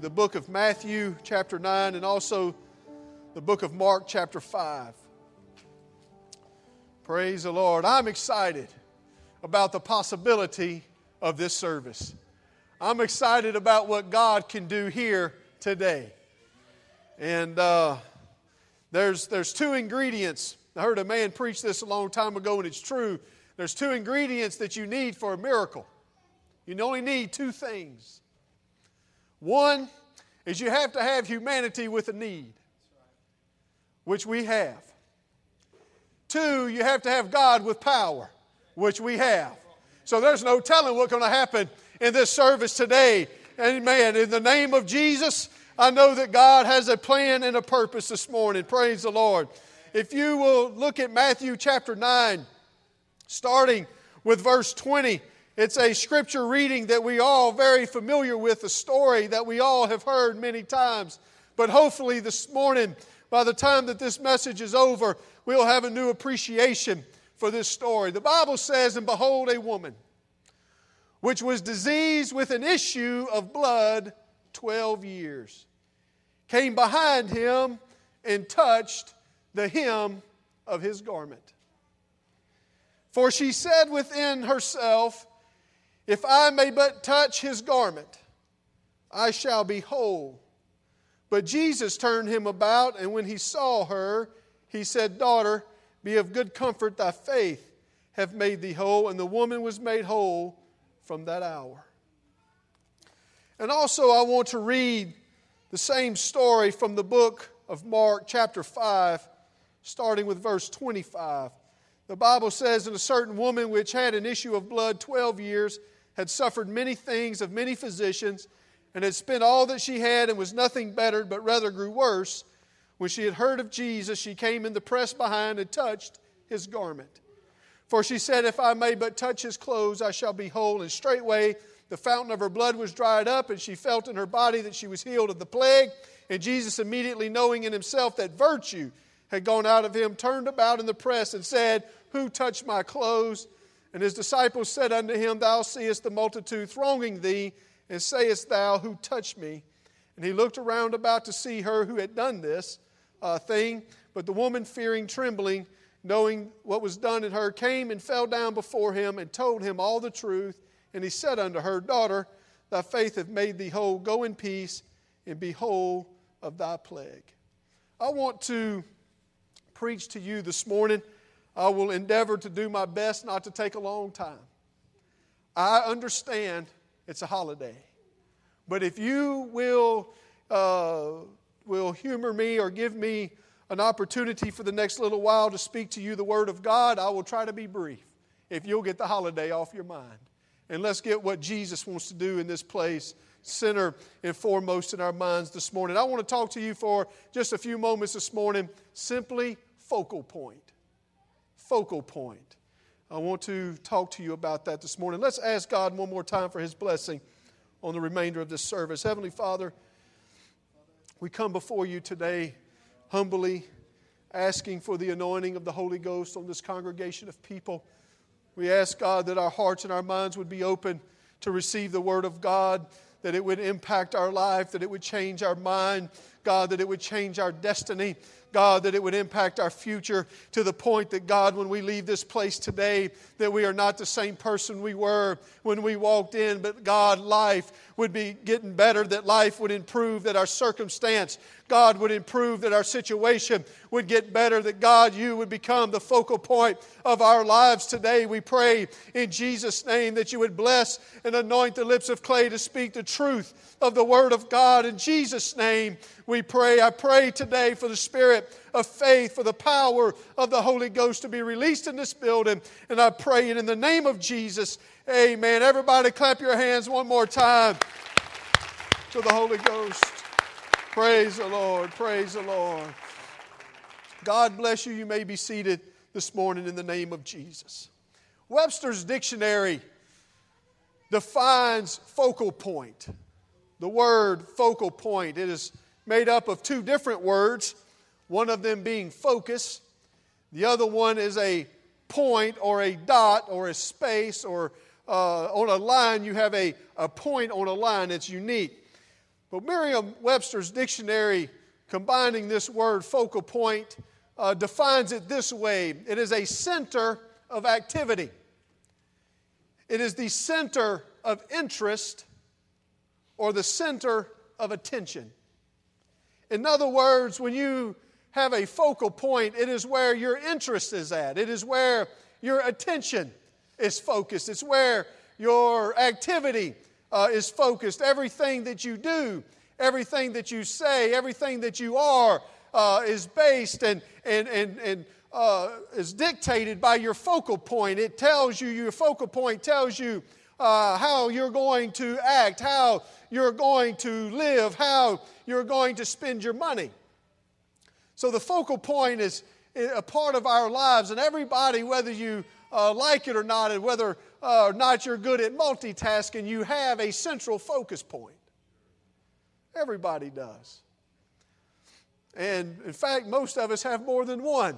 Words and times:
the 0.00 0.10
book 0.10 0.36
of 0.36 0.48
Matthew, 0.48 1.16
chapter 1.24 1.58
9, 1.58 1.96
and 1.96 2.04
also 2.04 2.54
the 3.34 3.40
book 3.40 3.62
of 3.62 3.74
Mark, 3.74 4.06
chapter 4.06 4.40
5. 4.40 4.94
Praise 7.02 7.42
the 7.42 7.52
Lord. 7.52 7.84
I'm 7.84 8.06
excited 8.06 8.68
about 9.42 9.72
the 9.72 9.80
possibility 9.80 10.84
of 11.20 11.36
this 11.36 11.52
service. 11.52 12.14
I'm 12.80 13.00
excited 13.00 13.56
about 13.56 13.88
what 13.88 14.10
God 14.10 14.48
can 14.48 14.68
do 14.68 14.86
here 14.86 15.34
today. 15.58 16.12
And 17.18 17.58
uh, 17.58 17.96
there's, 18.92 19.26
there's 19.26 19.52
two 19.52 19.72
ingredients. 19.72 20.56
I 20.76 20.82
heard 20.82 20.98
a 20.98 21.04
man 21.04 21.32
preach 21.32 21.60
this 21.60 21.82
a 21.82 21.86
long 21.86 22.10
time 22.10 22.36
ago, 22.36 22.58
and 22.58 22.66
it's 22.66 22.80
true. 22.80 23.18
There's 23.56 23.74
two 23.74 23.90
ingredients 23.90 24.56
that 24.58 24.76
you 24.76 24.86
need 24.86 25.16
for 25.16 25.32
a 25.32 25.38
miracle. 25.38 25.86
You 26.66 26.78
only 26.80 27.00
need 27.00 27.32
two 27.32 27.50
things. 27.50 28.20
One 29.40 29.88
is 30.44 30.60
you 30.60 30.70
have 30.70 30.92
to 30.92 31.02
have 31.02 31.26
humanity 31.26 31.88
with 31.88 32.08
a 32.08 32.12
need, 32.12 32.52
which 34.04 34.26
we 34.26 34.44
have. 34.44 34.82
Two, 36.28 36.68
you 36.68 36.82
have 36.82 37.02
to 37.02 37.10
have 37.10 37.30
God 37.30 37.64
with 37.64 37.80
power, 37.80 38.30
which 38.74 39.00
we 39.00 39.16
have. 39.16 39.56
So 40.04 40.20
there's 40.20 40.42
no 40.42 40.60
telling 40.60 40.96
what's 40.96 41.10
going 41.10 41.22
to 41.22 41.28
happen 41.28 41.68
in 42.00 42.12
this 42.12 42.30
service 42.30 42.74
today. 42.74 43.28
Amen. 43.60 44.16
In 44.16 44.30
the 44.30 44.40
name 44.40 44.74
of 44.74 44.86
Jesus, 44.86 45.48
I 45.78 45.90
know 45.90 46.14
that 46.14 46.32
God 46.32 46.66
has 46.66 46.88
a 46.88 46.96
plan 46.96 47.42
and 47.42 47.56
a 47.56 47.62
purpose 47.62 48.08
this 48.08 48.28
morning. 48.28 48.64
Praise 48.64 49.02
the 49.02 49.10
Lord. 49.10 49.48
If 49.94 50.12
you 50.12 50.36
will 50.36 50.70
look 50.70 50.98
at 50.98 51.12
Matthew 51.12 51.56
chapter 51.56 51.94
9, 51.94 52.44
starting 53.26 53.86
with 54.24 54.42
verse 54.42 54.72
20, 54.74 55.20
it's 55.58 55.76
a 55.76 55.92
scripture 55.92 56.46
reading 56.46 56.86
that 56.86 57.02
we 57.02 57.18
all 57.18 57.50
very 57.50 57.84
familiar 57.84 58.38
with, 58.38 58.62
a 58.62 58.68
story 58.68 59.26
that 59.26 59.44
we 59.44 59.58
all 59.58 59.88
have 59.88 60.04
heard 60.04 60.38
many 60.38 60.62
times. 60.62 61.18
But 61.56 61.68
hopefully 61.68 62.20
this 62.20 62.48
morning, 62.52 62.94
by 63.28 63.42
the 63.42 63.52
time 63.52 63.86
that 63.86 63.98
this 63.98 64.20
message 64.20 64.60
is 64.60 64.72
over, 64.72 65.16
we'll 65.46 65.66
have 65.66 65.82
a 65.82 65.90
new 65.90 66.10
appreciation 66.10 67.04
for 67.38 67.50
this 67.50 67.66
story. 67.66 68.12
The 68.12 68.20
Bible 68.20 68.56
says, 68.56 68.96
And 68.96 69.04
behold, 69.04 69.50
a 69.50 69.60
woman 69.60 69.96
which 71.22 71.42
was 71.42 71.60
diseased 71.60 72.32
with 72.32 72.52
an 72.52 72.62
issue 72.62 73.26
of 73.32 73.52
blood 73.52 74.12
12 74.52 75.04
years, 75.04 75.66
came 76.46 76.76
behind 76.76 77.30
him 77.30 77.80
and 78.24 78.48
touched 78.48 79.12
the 79.54 79.66
hem 79.66 80.22
of 80.68 80.82
his 80.82 81.00
garment. 81.00 81.42
For 83.10 83.32
she 83.32 83.50
said 83.50 83.90
within 83.90 84.42
herself, 84.44 85.26
If 86.08 86.24
I 86.24 86.48
may 86.48 86.70
but 86.70 87.02
touch 87.02 87.42
his 87.42 87.60
garment, 87.60 88.18
I 89.12 89.30
shall 89.30 89.62
be 89.62 89.80
whole. 89.80 90.40
But 91.28 91.44
Jesus 91.44 91.98
turned 91.98 92.30
him 92.30 92.46
about, 92.46 92.98
and 92.98 93.12
when 93.12 93.26
he 93.26 93.36
saw 93.36 93.84
her, 93.84 94.30
he 94.68 94.84
said, 94.84 95.18
Daughter, 95.18 95.66
be 96.02 96.16
of 96.16 96.32
good 96.32 96.54
comfort, 96.54 96.96
thy 96.96 97.10
faith 97.10 97.62
hath 98.12 98.32
made 98.32 98.62
thee 98.62 98.72
whole. 98.72 99.08
And 99.08 99.20
the 99.20 99.26
woman 99.26 99.60
was 99.60 99.78
made 99.78 100.06
whole 100.06 100.58
from 101.04 101.26
that 101.26 101.42
hour. 101.42 101.84
And 103.58 103.70
also, 103.70 104.10
I 104.10 104.22
want 104.22 104.48
to 104.48 104.58
read 104.58 105.12
the 105.70 105.76
same 105.76 106.16
story 106.16 106.70
from 106.70 106.94
the 106.94 107.04
book 107.04 107.50
of 107.68 107.84
Mark, 107.84 108.26
chapter 108.26 108.62
5, 108.62 109.28
starting 109.82 110.24
with 110.24 110.42
verse 110.42 110.70
25. 110.70 111.50
The 112.06 112.16
Bible 112.16 112.50
says, 112.50 112.86
And 112.86 112.96
a 112.96 112.98
certain 112.98 113.36
woman 113.36 113.68
which 113.68 113.92
had 113.92 114.14
an 114.14 114.24
issue 114.24 114.56
of 114.56 114.70
blood 114.70 115.00
12 115.00 115.38
years 115.40 115.78
had 116.18 116.28
suffered 116.28 116.68
many 116.68 116.96
things 116.96 117.40
of 117.40 117.52
many 117.52 117.76
physicians, 117.76 118.48
and 118.92 119.04
had 119.04 119.14
spent 119.14 119.44
all 119.44 119.66
that 119.66 119.80
she 119.80 120.00
had, 120.00 120.28
and 120.28 120.36
was 120.36 120.52
nothing 120.52 120.92
bettered, 120.92 121.30
but 121.30 121.44
rather 121.44 121.70
grew 121.70 121.90
worse. 121.90 122.42
When 122.98 123.08
she 123.08 123.24
had 123.24 123.34
heard 123.34 123.60
of 123.60 123.70
Jesus, 123.70 124.18
she 124.18 124.34
came 124.34 124.66
in 124.66 124.72
the 124.72 124.80
press 124.80 125.12
behind 125.12 125.60
and 125.60 125.70
touched 125.70 126.18
his 126.46 126.66
garment. 126.66 127.20
For 127.86 128.02
she 128.02 128.18
said, 128.18 128.44
If 128.44 128.58
I 128.58 128.74
may 128.74 128.96
but 128.96 129.16
touch 129.16 129.42
his 129.42 129.56
clothes, 129.56 130.02
I 130.02 130.10
shall 130.10 130.32
be 130.32 130.48
whole. 130.48 130.82
And 130.82 130.90
straightway 130.90 131.54
the 131.88 131.96
fountain 131.96 132.32
of 132.32 132.40
her 132.40 132.48
blood 132.48 132.74
was 132.74 132.92
dried 132.92 133.28
up, 133.28 133.48
and 133.48 133.60
she 133.60 133.76
felt 133.76 134.08
in 134.08 134.16
her 134.16 134.26
body 134.26 134.60
that 134.62 134.74
she 134.74 134.88
was 134.88 135.04
healed 135.04 135.30
of 135.30 135.38
the 135.38 135.46
plague. 135.46 135.90
And 136.28 136.42
Jesus, 136.42 136.80
immediately 136.80 137.28
knowing 137.28 137.62
in 137.62 137.72
himself 137.72 138.16
that 138.16 138.36
virtue 138.36 138.90
had 139.28 139.44
gone 139.44 139.66
out 139.66 139.84
of 139.84 139.94
him, 139.94 140.16
turned 140.16 140.48
about 140.48 140.80
in 140.80 140.86
the 140.86 140.94
press 140.94 141.32
and 141.32 141.46
said, 141.46 141.84
Who 142.10 142.28
touched 142.28 142.66
my 142.66 142.82
clothes? 142.82 143.46
And 143.94 144.02
his 144.02 144.14
disciples 144.14 144.68
said 144.68 144.92
unto 144.92 145.14
him, 145.14 145.38
Thou 145.38 145.62
seest 145.62 146.02
the 146.02 146.10
multitude 146.10 146.70
thronging 146.70 147.20
thee, 147.20 147.52
and 147.88 148.00
sayest 148.00 148.48
thou, 148.48 148.78
Who 148.78 148.96
touched 148.96 149.38
me? 149.38 149.62
And 150.16 150.24
he 150.24 150.32
looked 150.32 150.58
around 150.58 150.94
about 150.94 151.24
to 151.26 151.32
see 151.32 151.60
her 151.62 151.84
who 151.84 151.96
had 151.96 152.14
done 152.14 152.40
this 152.40 152.78
uh, 153.22 153.38
thing. 153.38 153.82
But 154.14 154.26
the 154.26 154.32
woman, 154.32 154.64
fearing, 154.64 155.06
trembling, 155.06 155.66
knowing 156.02 156.50
what 156.64 156.82
was 156.82 156.96
done 156.96 157.24
in 157.24 157.32
her, 157.32 157.50
came 157.50 157.90
and 157.90 158.02
fell 158.02 158.26
down 158.26 158.52
before 158.52 158.92
him 158.92 159.18
and 159.18 159.32
told 159.32 159.62
him 159.62 159.80
all 159.80 160.00
the 160.00 160.10
truth. 160.10 160.58
And 160.92 161.04
he 161.04 161.10
said 161.10 161.38
unto 161.38 161.60
her, 161.60 161.80
Daughter, 161.80 162.26
thy 162.70 162.82
faith 162.82 163.16
hath 163.16 163.28
made 163.28 163.58
thee 163.58 163.68
whole. 163.68 163.98
Go 163.98 164.24
in 164.24 164.34
peace 164.34 164.82
and 165.26 165.38
be 165.38 165.52
whole 165.52 166.08
of 166.42 166.58
thy 166.58 166.76
plague. 166.76 167.24
I 168.00 168.10
want 168.10 168.40
to 168.42 168.84
preach 169.74 170.08
to 170.08 170.20
you 170.20 170.42
this 170.42 170.66
morning. 170.66 171.02
I 171.58 171.68
will 171.70 171.90
endeavor 171.90 172.38
to 172.38 172.48
do 172.48 172.68
my 172.68 172.86
best 172.86 173.26
not 173.26 173.42
to 173.44 173.50
take 173.50 173.74
a 173.74 173.80
long 173.80 174.12
time. 174.12 174.38
I 175.56 175.80
understand 175.80 176.68
it's 177.08 177.20
a 177.22 177.26
holiday. 177.26 177.76
But 178.68 178.84
if 178.84 178.96
you 178.96 179.50
will, 179.52 180.14
uh, 180.50 181.10
will 181.66 181.90
humor 181.90 182.32
me 182.32 182.60
or 182.60 182.70
give 182.70 182.94
me 182.94 183.32
an 183.70 183.80
opportunity 183.80 184.52
for 184.52 184.62
the 184.62 184.70
next 184.70 185.00
little 185.00 185.20
while 185.20 185.50
to 185.50 185.58
speak 185.58 185.90
to 185.90 186.00
you 186.00 186.14
the 186.14 186.24
Word 186.24 186.48
of 186.48 186.62
God, 186.62 187.00
I 187.00 187.10
will 187.10 187.24
try 187.24 187.44
to 187.44 187.52
be 187.52 187.66
brief 187.66 188.06
if 188.50 188.64
you'll 188.64 188.82
get 188.82 188.96
the 188.96 189.06
holiday 189.06 189.50
off 189.50 189.74
your 189.74 189.84
mind. 189.84 190.18
And 190.68 190.80
let's 190.80 191.00
get 191.00 191.20
what 191.20 191.40
Jesus 191.40 191.86
wants 191.88 192.08
to 192.08 192.14
do 192.14 192.38
in 192.38 192.46
this 192.46 192.62
place 192.62 193.14
center 193.42 193.94
and 194.22 194.36
foremost 194.36 194.94
in 194.94 195.00
our 195.00 195.12
minds 195.12 195.50
this 195.50 195.72
morning. 195.72 195.96
I 195.96 196.02
want 196.04 196.20
to 196.20 196.34
talk 196.34 196.50
to 196.50 196.60
you 196.60 196.74
for 196.74 197.08
just 197.32 197.52
a 197.52 197.58
few 197.58 197.78
moments 197.78 198.12
this 198.12 198.32
morning, 198.32 198.68
simply 198.92 199.56
focal 199.78 200.22
point. 200.22 200.67
Focal 201.68 202.00
point. 202.00 202.56
I 203.10 203.18
want 203.18 203.42
to 203.42 203.74
talk 203.84 204.10
to 204.12 204.22
you 204.22 204.32
about 204.32 204.64
that 204.64 204.80
this 204.80 204.98
morning. 204.98 205.20
Let's 205.20 205.38
ask 205.38 205.68
God 205.68 205.94
one 205.94 206.08
more 206.08 206.24
time 206.24 206.48
for 206.48 206.60
His 206.60 206.72
blessing 206.72 207.20
on 207.82 207.92
the 207.92 208.00
remainder 208.00 208.40
of 208.40 208.48
this 208.48 208.62
service. 208.62 209.02
Heavenly 209.02 209.28
Father, 209.28 209.74
we 211.20 211.28
come 211.28 211.52
before 211.52 211.84
you 211.84 212.00
today 212.00 212.54
humbly 213.08 213.66
asking 214.32 214.80
for 214.80 214.96
the 214.96 215.10
anointing 215.10 215.56
of 215.56 215.66
the 215.66 215.72
Holy 215.72 215.98
Ghost 215.98 216.38
on 216.38 216.46
this 216.46 216.62
congregation 216.62 217.28
of 217.28 217.42
people. 217.42 217.84
We 218.56 218.72
ask 218.72 218.98
God 218.98 219.26
that 219.26 219.36
our 219.36 219.50
hearts 219.50 219.84
and 219.84 219.92
our 219.92 220.02
minds 220.02 220.38
would 220.38 220.48
be 220.48 220.64
open 220.64 221.02
to 221.42 221.50
receive 221.50 221.92
the 221.92 222.00
Word 222.00 222.24
of 222.24 222.40
God, 222.40 222.86
that 223.20 223.34
it 223.34 223.44
would 223.44 223.58
impact 223.58 224.14
our 224.14 224.32
life, 224.32 224.72
that 224.72 224.82
it 224.82 224.88
would 224.88 225.02
change 225.02 225.42
our 225.42 225.54
mind, 225.54 226.08
God, 226.44 226.70
that 226.70 226.80
it 226.80 226.88
would 226.88 227.00
change 227.00 227.38
our 227.38 227.52
destiny. 227.52 228.16
God, 228.52 228.82
that 228.84 228.94
it 228.94 229.02
would 229.02 229.14
impact 229.14 229.60
our 229.60 229.70
future 229.70 230.26
to 230.52 230.62
the 230.62 230.72
point 230.72 231.10
that, 231.10 231.26
God, 231.26 231.56
when 231.56 231.68
we 231.68 231.82
leave 231.82 232.06
this 232.06 232.24
place 232.24 232.58
today, 232.58 233.10
that 233.38 233.52
we 233.52 233.64
are 233.64 233.72
not 233.72 233.98
the 233.98 234.06
same 234.06 234.36
person 234.36 234.82
we 234.82 234.94
were 234.94 235.38
when 235.62 235.82
we 235.82 235.96
walked 235.96 236.34
in, 236.34 236.60
but 236.60 236.84
God, 236.84 237.18
life 237.18 237.72
would 237.96 238.12
be 238.12 238.36
getting 238.44 238.74
better, 238.74 239.04
that 239.04 239.26
life 239.26 239.60
would 239.60 239.72
improve, 239.72 240.22
that 240.22 240.36
our 240.36 240.46
circumstance, 240.46 241.38
God, 241.66 241.98
would 241.98 242.10
improve, 242.10 242.60
that 242.60 242.72
our 242.72 242.84
situation 242.84 243.64
would 243.90 244.06
get 244.06 244.32
better, 244.32 244.62
that 244.62 244.80
God, 244.80 245.14
you 245.14 245.36
would 245.36 245.48
become 245.48 245.90
the 245.90 246.00
focal 246.00 246.38
point 246.38 246.78
of 247.04 247.20
our 247.20 247.44
lives 247.44 247.86
today. 247.86 248.26
We 248.26 248.40
pray 248.40 248.86
in 249.14 249.30
Jesus' 249.30 249.84
name 249.84 250.14
that 250.14 250.32
you 250.32 250.38
would 250.38 250.56
bless 250.56 250.98
and 251.24 251.34
anoint 251.34 251.74
the 251.74 251.84
lips 251.84 252.08
of 252.08 252.22
clay 252.22 252.48
to 252.48 252.58
speak 252.58 252.92
the 252.92 253.02
truth 253.02 253.76
of 253.80 253.94
the 253.94 254.04
Word 254.04 254.32
of 254.32 254.48
God. 254.48 254.86
In 254.86 254.96
Jesus' 254.96 255.56
name, 255.56 255.96
we 256.26 256.42
pray. 256.42 256.80
I 256.80 256.90
pray 256.90 257.30
today 257.30 257.74
for 257.74 257.88
the 257.88 257.96
Spirit 257.96 258.37
of 258.74 258.86
faith, 258.86 259.34
for 259.34 259.42
the 259.42 259.52
power 259.52 260.14
of 260.36 260.50
the 260.50 260.60
Holy 260.60 260.88
Ghost 260.88 261.22
to 261.22 261.28
be 261.28 261.42
released 261.42 261.86
in 261.86 261.96
this 261.96 262.12
building. 262.12 262.60
And 262.88 263.00
I 263.00 263.10
pray 263.10 263.50
it 263.50 263.56
in 263.56 263.66
the 263.66 263.76
name 263.76 264.06
of 264.06 264.18
Jesus. 264.18 264.78
Amen. 265.08 265.62
Everybody, 265.62 266.10
clap 266.10 266.40
your 266.40 266.56
hands 266.56 266.88
one 266.88 267.06
more 267.06 267.26
time 267.26 267.76
to 269.12 269.20
the 269.20 269.32
Holy 269.32 269.58
Ghost. 269.58 270.04
Praise 270.90 271.36
the 271.36 271.46
Lord. 271.46 271.90
Praise 271.92 272.34
the 272.34 272.42
Lord. 272.42 272.92
God 274.24 274.56
bless 274.56 274.84
you. 274.84 274.92
You 274.92 275.06
may 275.06 275.24
be 275.24 275.36
seated 275.36 275.80
this 276.12 276.34
morning 276.34 276.66
in 276.66 276.74
the 276.74 276.82
name 276.82 277.12
of 277.12 277.24
Jesus. 277.24 277.88
Webster's 278.48 279.04
dictionary 279.04 279.80
defines 281.10 281.96
focal 281.96 282.50
point. 282.50 283.08
The 283.80 283.88
word 283.88 284.48
focal 284.48 284.90
point. 284.90 285.38
It 285.38 285.48
is 285.48 285.72
made 286.06 286.28
up 286.28 286.48
of 286.48 286.62
two 286.62 286.82
different 286.82 287.22
words, 287.22 287.74
one 288.28 288.48
of 288.48 288.62
them 288.62 288.82
being 288.82 289.10
focus, 289.10 289.80
the 290.52 290.64
other 290.64 290.86
one 290.86 291.18
is 291.18 291.36
a 291.36 291.66
point 292.08 292.56
or 292.60 292.82
a 292.82 292.94
dot 292.94 293.44
or 293.48 293.68
a 293.68 293.74
space 293.74 294.44
or 294.44 294.72
uh, 295.08 295.46
on 295.46 295.68
a 295.70 295.76
line, 295.76 296.24
you 296.24 296.34
have 296.34 296.54
a, 296.54 296.74
a 296.96 297.08
point 297.08 297.50
on 297.50 297.66
a 297.66 297.72
line 297.72 298.10
that's 298.10 298.28
unique. 298.28 298.84
But 299.50 299.64
Merriam 299.64 300.14
Webster's 300.20 300.70
dictionary, 300.70 301.48
combining 301.88 302.48
this 302.48 302.68
word 302.68 303.04
focal 303.04 303.40
point, 303.40 303.96
uh, 304.36 304.54
defines 304.54 305.12
it 305.12 305.28
this 305.28 305.52
way 305.52 305.94
it 306.06 306.18
is 306.18 306.32
a 306.32 306.44
center 306.44 307.20
of 307.50 307.64
activity, 307.64 308.30
it 309.88 310.00
is 310.00 310.14
the 310.14 310.28
center 310.28 311.04
of 311.24 311.42
interest 311.50 312.26
or 313.38 313.52
the 313.52 313.62
center 313.62 314.28
of 314.58 314.72
attention. 314.72 315.30
In 316.50 316.66
other 316.66 316.88
words, 316.88 317.40
when 317.40 317.54
you 317.54 317.96
have 318.32 318.52
a 318.52 318.66
focal 318.66 319.10
point, 319.10 319.54
it 319.56 319.68
is 319.68 319.86
where 319.86 320.14
your 320.14 320.36
interest 320.36 320.92
is 320.92 321.12
at, 321.12 321.38
it 321.38 321.48
is 321.48 321.64
where 321.64 322.08
your 322.40 322.60
attention 322.60 323.32
is 323.78 323.98
focused, 323.98 324.48
it's 324.48 324.62
where 324.62 325.06
your 325.38 325.98
activity 325.98 326.74
uh, 327.12 327.28
is 327.30 327.50
focused. 327.50 328.02
Everything 328.02 328.64
that 328.64 328.84
you 328.84 328.96
do, 328.96 329.42
everything 329.78 330.32
that 330.32 330.50
you 330.50 330.64
say, 330.64 331.14
everything 331.14 331.60
that 331.60 331.80
you 331.80 331.96
are 331.96 332.42
uh, 332.74 333.02
is 333.06 333.26
based 333.26 333.82
and, 333.82 334.02
and, 334.24 334.48
and, 334.48 334.78
and 334.78 335.04
uh, 335.32 335.70
is 335.96 336.12
dictated 336.12 336.80
by 336.80 336.96
your 336.96 337.14
focal 337.14 337.58
point. 337.58 337.98
It 337.98 338.18
tells 338.18 338.60
you, 338.60 338.68
your 338.68 338.92
focal 338.92 339.26
point 339.26 339.62
tells 339.62 339.98
you 339.98 340.22
uh, 340.58 340.98
how 340.98 341.28
you're 341.28 341.50
going 341.50 341.92
to 341.92 342.18
act, 342.24 342.60
how 342.60 343.02
you're 343.30 343.52
going 343.52 343.96
to 343.96 344.30
live, 344.30 344.74
how 344.74 345.20
you're 345.46 345.64
going 345.64 345.96
to 345.96 346.04
spend 346.04 346.42
your 346.42 346.54
money. 346.54 346.90
So 348.18 348.32
the 348.32 348.40
focal 348.40 348.78
point 348.78 349.20
is 349.20 349.44
a 349.76 350.02
part 350.02 350.34
of 350.34 350.44
our 350.44 350.68
lives, 350.68 351.12
and 351.12 351.20
everybody, 351.20 351.84
whether 351.84 352.10
you 352.10 352.44
uh, 352.72 352.92
like 352.92 353.28
it 353.28 353.36
or 353.36 353.44
not, 353.44 353.70
and 353.70 353.80
whether 353.80 354.18
uh, 354.42 354.64
or 354.64 354.72
not 354.72 355.06
you're 355.06 355.16
good 355.16 355.40
at 355.40 355.56
multitasking, 355.56 356.44
you 356.44 356.64
have 356.64 356.98
a 356.98 357.12
central 357.12 357.60
focus 357.60 358.02
point. 358.02 358.34
Everybody 359.76 360.30
does. 360.30 360.80
And 362.36 362.80
in 362.84 362.92
fact, 362.92 363.28
most 363.28 363.56
of 363.56 363.70
us 363.70 363.84
have 363.84 364.04
more 364.04 364.24
than 364.24 364.42
one. 364.42 364.76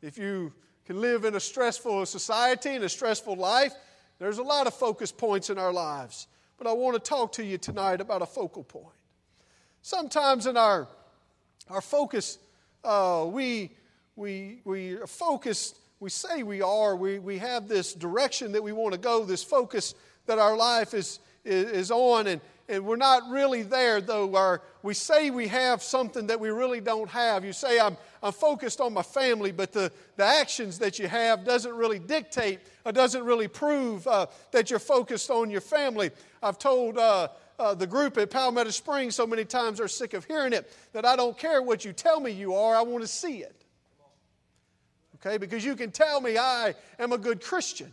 If 0.00 0.16
you 0.16 0.54
can 0.86 0.98
live 0.98 1.26
in 1.26 1.34
a 1.34 1.40
stressful 1.40 2.06
society 2.06 2.70
and 2.70 2.84
a 2.84 2.88
stressful 2.88 3.36
life, 3.36 3.74
there's 4.18 4.38
a 4.38 4.42
lot 4.42 4.66
of 4.66 4.72
focus 4.72 5.12
points 5.12 5.50
in 5.50 5.58
our 5.58 5.74
lives. 5.74 6.26
But 6.56 6.66
I 6.66 6.72
want 6.72 6.94
to 6.94 7.06
talk 7.06 7.32
to 7.32 7.44
you 7.44 7.58
tonight 7.58 8.00
about 8.00 8.22
a 8.22 8.26
focal 8.26 8.64
point. 8.64 8.96
Sometimes 9.82 10.46
in 10.46 10.56
our, 10.56 10.88
our 11.68 11.82
focus, 11.82 12.38
uh, 12.84 13.26
we, 13.28 13.70
we, 14.16 14.60
we 14.64 14.94
are 14.94 15.06
focused 15.06 15.78
we 16.00 16.10
say 16.10 16.42
we 16.42 16.62
are. 16.62 16.94
We, 16.94 17.18
we 17.18 17.38
have 17.38 17.66
this 17.66 17.92
direction 17.92 18.52
that 18.52 18.62
we 18.62 18.72
want 18.72 18.92
to 18.92 19.00
go, 19.00 19.24
this 19.24 19.42
focus 19.42 19.94
that 20.26 20.38
our 20.38 20.56
life 20.56 20.94
is, 20.94 21.18
is, 21.44 21.70
is 21.70 21.90
on, 21.90 22.28
and, 22.28 22.40
and 22.68 22.84
we're 22.84 22.96
not 22.96 23.28
really 23.30 23.62
there, 23.62 24.00
though. 24.00 24.36
Our, 24.36 24.62
we 24.82 24.94
say 24.94 25.30
we 25.30 25.48
have 25.48 25.82
something 25.82 26.28
that 26.28 26.38
we 26.38 26.50
really 26.50 26.80
don't 26.80 27.10
have. 27.10 27.44
You 27.44 27.52
say, 27.52 27.80
I'm, 27.80 27.96
I'm 28.22 28.32
focused 28.32 28.80
on 28.80 28.92
my 28.92 29.02
family, 29.02 29.50
but 29.50 29.72
the, 29.72 29.90
the 30.16 30.24
actions 30.24 30.78
that 30.78 30.98
you 30.98 31.08
have 31.08 31.44
doesn't 31.44 31.74
really 31.74 31.98
dictate 31.98 32.60
or 32.84 32.92
doesn't 32.92 33.24
really 33.24 33.48
prove 33.48 34.06
uh, 34.06 34.26
that 34.52 34.70
you're 34.70 34.78
focused 34.78 35.30
on 35.30 35.50
your 35.50 35.62
family. 35.62 36.10
I've 36.42 36.58
told 36.58 36.98
uh, 36.98 37.28
uh, 37.58 37.74
the 37.74 37.86
group 37.86 38.16
at 38.18 38.30
Palmetto 38.30 38.70
Springs 38.70 39.14
so 39.14 39.26
many 39.26 39.44
times 39.44 39.78
they're 39.78 39.88
sick 39.88 40.14
of 40.14 40.24
hearing 40.24 40.52
it 40.52 40.70
that 40.92 41.04
I 41.04 41.16
don't 41.16 41.36
care 41.36 41.62
what 41.62 41.84
you 41.84 41.92
tell 41.92 42.20
me 42.20 42.30
you 42.30 42.54
are, 42.54 42.76
I 42.76 42.82
want 42.82 43.02
to 43.02 43.08
see 43.08 43.38
it 43.38 43.58
okay? 45.20 45.38
Because 45.38 45.64
you 45.64 45.76
can 45.76 45.90
tell 45.90 46.20
me 46.20 46.38
I 46.38 46.74
am 46.98 47.12
a 47.12 47.18
good 47.18 47.42
Christian, 47.42 47.92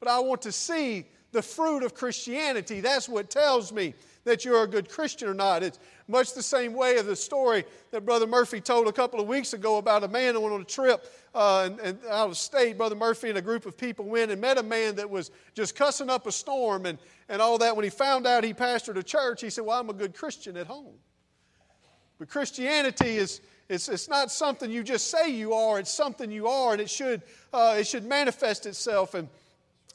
but 0.00 0.08
I 0.08 0.18
want 0.18 0.42
to 0.42 0.52
see 0.52 1.06
the 1.32 1.42
fruit 1.42 1.82
of 1.82 1.94
Christianity. 1.94 2.80
That's 2.80 3.08
what 3.08 3.30
tells 3.30 3.72
me 3.72 3.94
that 4.24 4.44
you're 4.44 4.64
a 4.64 4.66
good 4.66 4.88
Christian 4.88 5.28
or 5.28 5.34
not. 5.34 5.62
It's 5.62 5.78
much 6.08 6.34
the 6.34 6.42
same 6.42 6.72
way 6.72 6.96
of 6.96 7.06
the 7.06 7.14
story 7.14 7.64
that 7.92 8.04
Brother 8.04 8.26
Murphy 8.26 8.60
told 8.60 8.88
a 8.88 8.92
couple 8.92 9.20
of 9.20 9.28
weeks 9.28 9.52
ago 9.52 9.76
about 9.76 10.02
a 10.02 10.08
man 10.08 10.34
who 10.34 10.40
went 10.40 10.54
on 10.54 10.60
a 10.62 10.64
trip 10.64 11.12
uh, 11.34 11.68
and, 11.70 11.80
and 11.80 11.98
out 12.10 12.30
of 12.30 12.36
state. 12.36 12.76
Brother 12.76 12.96
Murphy 12.96 13.28
and 13.28 13.38
a 13.38 13.42
group 13.42 13.66
of 13.66 13.76
people 13.76 14.04
went 14.04 14.32
and 14.32 14.40
met 14.40 14.58
a 14.58 14.62
man 14.62 14.96
that 14.96 15.08
was 15.08 15.30
just 15.54 15.76
cussing 15.76 16.10
up 16.10 16.26
a 16.26 16.32
storm 16.32 16.86
and, 16.86 16.98
and 17.28 17.42
all 17.42 17.58
that. 17.58 17.76
When 17.76 17.84
he 17.84 17.90
found 17.90 18.26
out 18.26 18.44
he 18.44 18.54
pastored 18.54 18.96
a 18.96 19.02
church, 19.02 19.40
he 19.40 19.50
said, 19.50 19.64
Well, 19.64 19.78
I'm 19.78 19.90
a 19.90 19.94
good 19.94 20.14
Christian 20.14 20.56
at 20.56 20.66
home. 20.66 20.94
But 22.18 22.28
Christianity 22.28 23.16
is, 23.16 23.40
it's, 23.68 23.88
it's 23.88 24.08
not 24.08 24.30
something 24.30 24.70
you 24.70 24.82
just 24.82 25.10
say 25.10 25.28
you 25.28 25.52
are, 25.52 25.78
it's 25.78 25.92
something 25.92 26.30
you 26.30 26.46
are, 26.46 26.72
and 26.72 26.80
it 26.80 26.88
should, 26.88 27.22
uh, 27.52 27.76
it 27.78 27.86
should 27.86 28.04
manifest 28.04 28.64
itself. 28.64 29.14
And, 29.14 29.28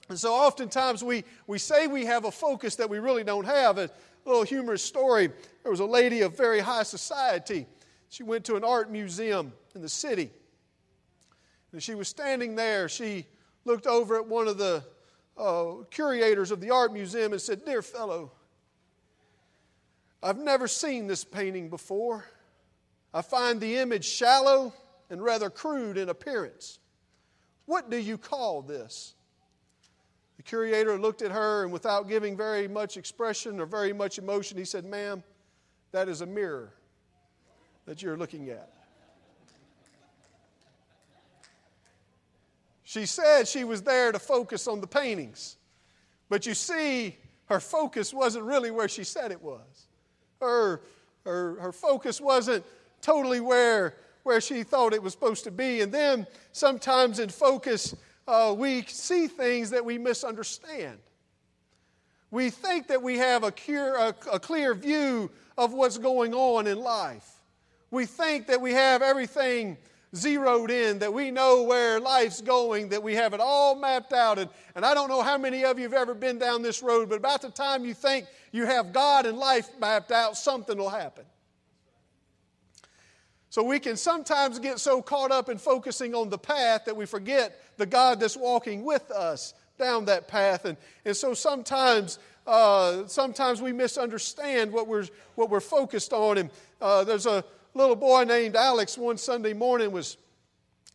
and 0.10 0.20
so 0.20 0.34
oftentimes 0.34 1.04
we, 1.04 1.24
we 1.48 1.58
say 1.58 1.88
we 1.88 2.06
have 2.06 2.26
a 2.26 2.32
focus 2.32 2.76
that 2.76 2.90
we 2.90 3.00
really 3.00 3.24
don't 3.24 3.46
have. 3.46 3.78
A 3.78 3.90
little 4.26 4.44
humorous 4.44 4.84
story 4.84 5.32
there 5.64 5.72
was 5.72 5.80
a 5.80 5.86
lady 5.86 6.22
of 6.22 6.36
very 6.36 6.60
high 6.60 6.84
society. 6.84 7.68
She 8.10 8.24
went 8.24 8.46
to 8.46 8.56
an 8.56 8.64
art 8.64 8.92
museum 8.92 9.54
in 9.76 9.82
the 9.82 9.90
city. 9.90 10.32
And 11.72 11.82
she 11.82 11.96
was 11.96 12.08
standing 12.08 12.56
there. 12.56 12.90
She 12.90 13.28
looked 13.64 13.88
over 13.88 14.18
at 14.18 14.28
one 14.28 14.48
of 14.48 14.58
the 14.58 14.84
uh, 15.38 15.84
curators 15.90 16.52
of 16.52 16.60
the 16.60 16.72
art 16.72 16.94
museum 16.94 17.32
and 17.32 17.42
said, 17.42 17.66
Dear 17.66 17.82
fellow, 17.82 18.32
I've 20.24 20.38
never 20.38 20.68
seen 20.68 21.08
this 21.08 21.24
painting 21.24 21.70
before. 21.70 22.26
I 23.14 23.22
find 23.22 23.60
the 23.60 23.78
image 23.78 24.06
shallow 24.06 24.74
and 25.10 25.22
rather 25.22 25.50
crude 25.50 25.98
in 25.98 26.10
appearance. 26.10 26.80
What 27.66 27.90
do 27.90 27.98
you 27.98 28.18
call 28.18 28.62
this? 28.62 29.16
The 30.38 30.44
curator 30.44 30.98
looked 31.00 31.22
at 31.22 31.32
her 31.32 31.64
and, 31.64 31.72
without 31.72 32.08
giving 32.08 32.36
very 32.36 32.68
much 32.68 32.98
expression 32.98 33.60
or 33.60 33.66
very 33.66 33.94
much 33.94 34.18
emotion, 34.18 34.58
he 34.58 34.66
said, 34.66 34.86
Ma'am, 34.86 35.24
that 35.92 36.10
is 36.10 36.22
a 36.22 36.26
mirror 36.26 36.74
that 37.86 38.02
you're 38.02 38.18
looking 38.18 38.50
at. 38.50 38.74
She 42.92 43.06
said 43.06 43.48
she 43.48 43.64
was 43.64 43.84
there 43.84 44.12
to 44.12 44.20
focus 44.20 44.68
on 44.68 44.82
the 44.82 44.86
paintings, 44.86 45.56
but 46.28 46.46
you 46.46 46.54
see, 46.54 47.16
her 47.46 47.62
focus 47.62 48.14
wasn't 48.14 48.44
really 48.44 48.70
where 48.70 48.90
she 48.90 49.06
said 49.06 49.32
it 49.32 49.42
was. 49.42 49.88
Her, 50.42 50.82
her, 51.24 51.56
her 51.62 51.72
focus 51.72 52.20
wasn't 52.20 52.66
totally 53.02 53.40
where, 53.40 53.96
where 54.24 54.42
she 54.42 54.64
thought 54.64 54.94
it 54.94 55.02
was 55.02 55.14
supposed 55.14 55.46
to 55.46 55.52
be. 55.52 55.80
And 55.80 55.90
then 55.90 56.28
sometimes 56.52 57.20
in 57.20 57.30
focus, 57.30 57.96
uh, 58.28 58.54
we 58.58 58.82
see 58.82 59.28
things 59.28 59.70
that 59.70 59.86
we 59.86 59.98
misunderstand. 59.98 60.98
We 62.30 62.50
think 62.50 62.88
that 62.88 63.02
we 63.02 63.18
have 63.20 63.46
a, 63.46 63.54
cure, 63.54 63.96
a, 63.96 64.14
a 64.34 64.38
clear 64.38 64.74
view 64.74 65.32
of 65.58 65.72
what's 65.72 65.98
going 65.98 66.34
on 66.34 66.68
in 66.68 66.78
life. 66.78 67.42
We 67.90 68.06
think 68.06 68.48
that 68.48 68.60
we 68.60 68.74
have 68.74 69.02
everything 69.02 69.78
zeroed 70.16 70.72
in, 70.72 71.00
that 71.00 71.14
we 71.14 71.32
know 71.32 71.64
where 71.64 72.00
life's 72.00 72.42
going, 72.42 72.90
that 72.90 73.02
we 73.02 73.16
have 73.16 73.34
it 73.34 73.40
all 73.40 73.76
mapped 73.76 74.14
out. 74.14 74.40
And, 74.40 74.50
and 74.76 74.86
I 74.86 74.94
don't 74.94 75.10
know 75.10 75.22
how 75.22 75.38
many 75.38 75.64
of 75.64 75.78
you 75.78 75.84
have 75.84 75.94
ever 75.94 76.14
been 76.14 76.38
down 76.38 76.62
this 76.62 76.84
road, 76.84 77.10
but 77.10 77.16
about 77.16 77.42
the 77.42 77.50
time 77.50 77.86
you 77.86 77.94
think 77.94 78.26
you 78.52 78.66
have 78.66 78.92
God 78.92 79.26
and 79.26 79.38
life 79.38 79.70
mapped 79.80 80.12
out, 80.12 80.36
something 80.36 80.78
will 80.78 80.90
happen. 80.90 81.24
So 83.50 83.64
we 83.64 83.80
can 83.80 83.98
sometimes 83.98 84.60
get 84.60 84.80
so 84.80 85.02
caught 85.02 85.32
up 85.32 85.50
in 85.50 85.58
focusing 85.58 86.16
on 86.16 86.30
the 86.30 86.38
path 86.38 86.86
that 86.86 86.96
we 86.96 87.06
forget 87.06 87.62
the 87.78 87.86
God 87.86 88.20
that's 88.20 88.38
walking 88.38 88.86
with 88.86 89.12
us 89.12 89.54
down 89.78 90.06
that 90.06 90.28
path. 90.28 90.64
And, 90.64 90.78
and 91.04 91.16
so 91.16 91.34
sometimes, 91.34 92.18
uh, 92.48 93.08
sometimes 93.08 93.62
we 93.62 93.74
misunderstand 93.74 94.72
what 94.72 94.88
we're, 94.88 95.06
what 95.36 95.50
we're 95.50 95.60
focused 95.60 96.14
on. 96.14 96.38
And 96.38 96.50
uh, 96.80 97.04
there's 97.04 97.26
a 97.26 97.44
little 97.74 97.96
boy 97.96 98.24
named 98.24 98.56
Alex 98.56 98.98
one 98.98 99.18
Sunday 99.18 99.54
morning 99.54 99.92
was 99.92 100.18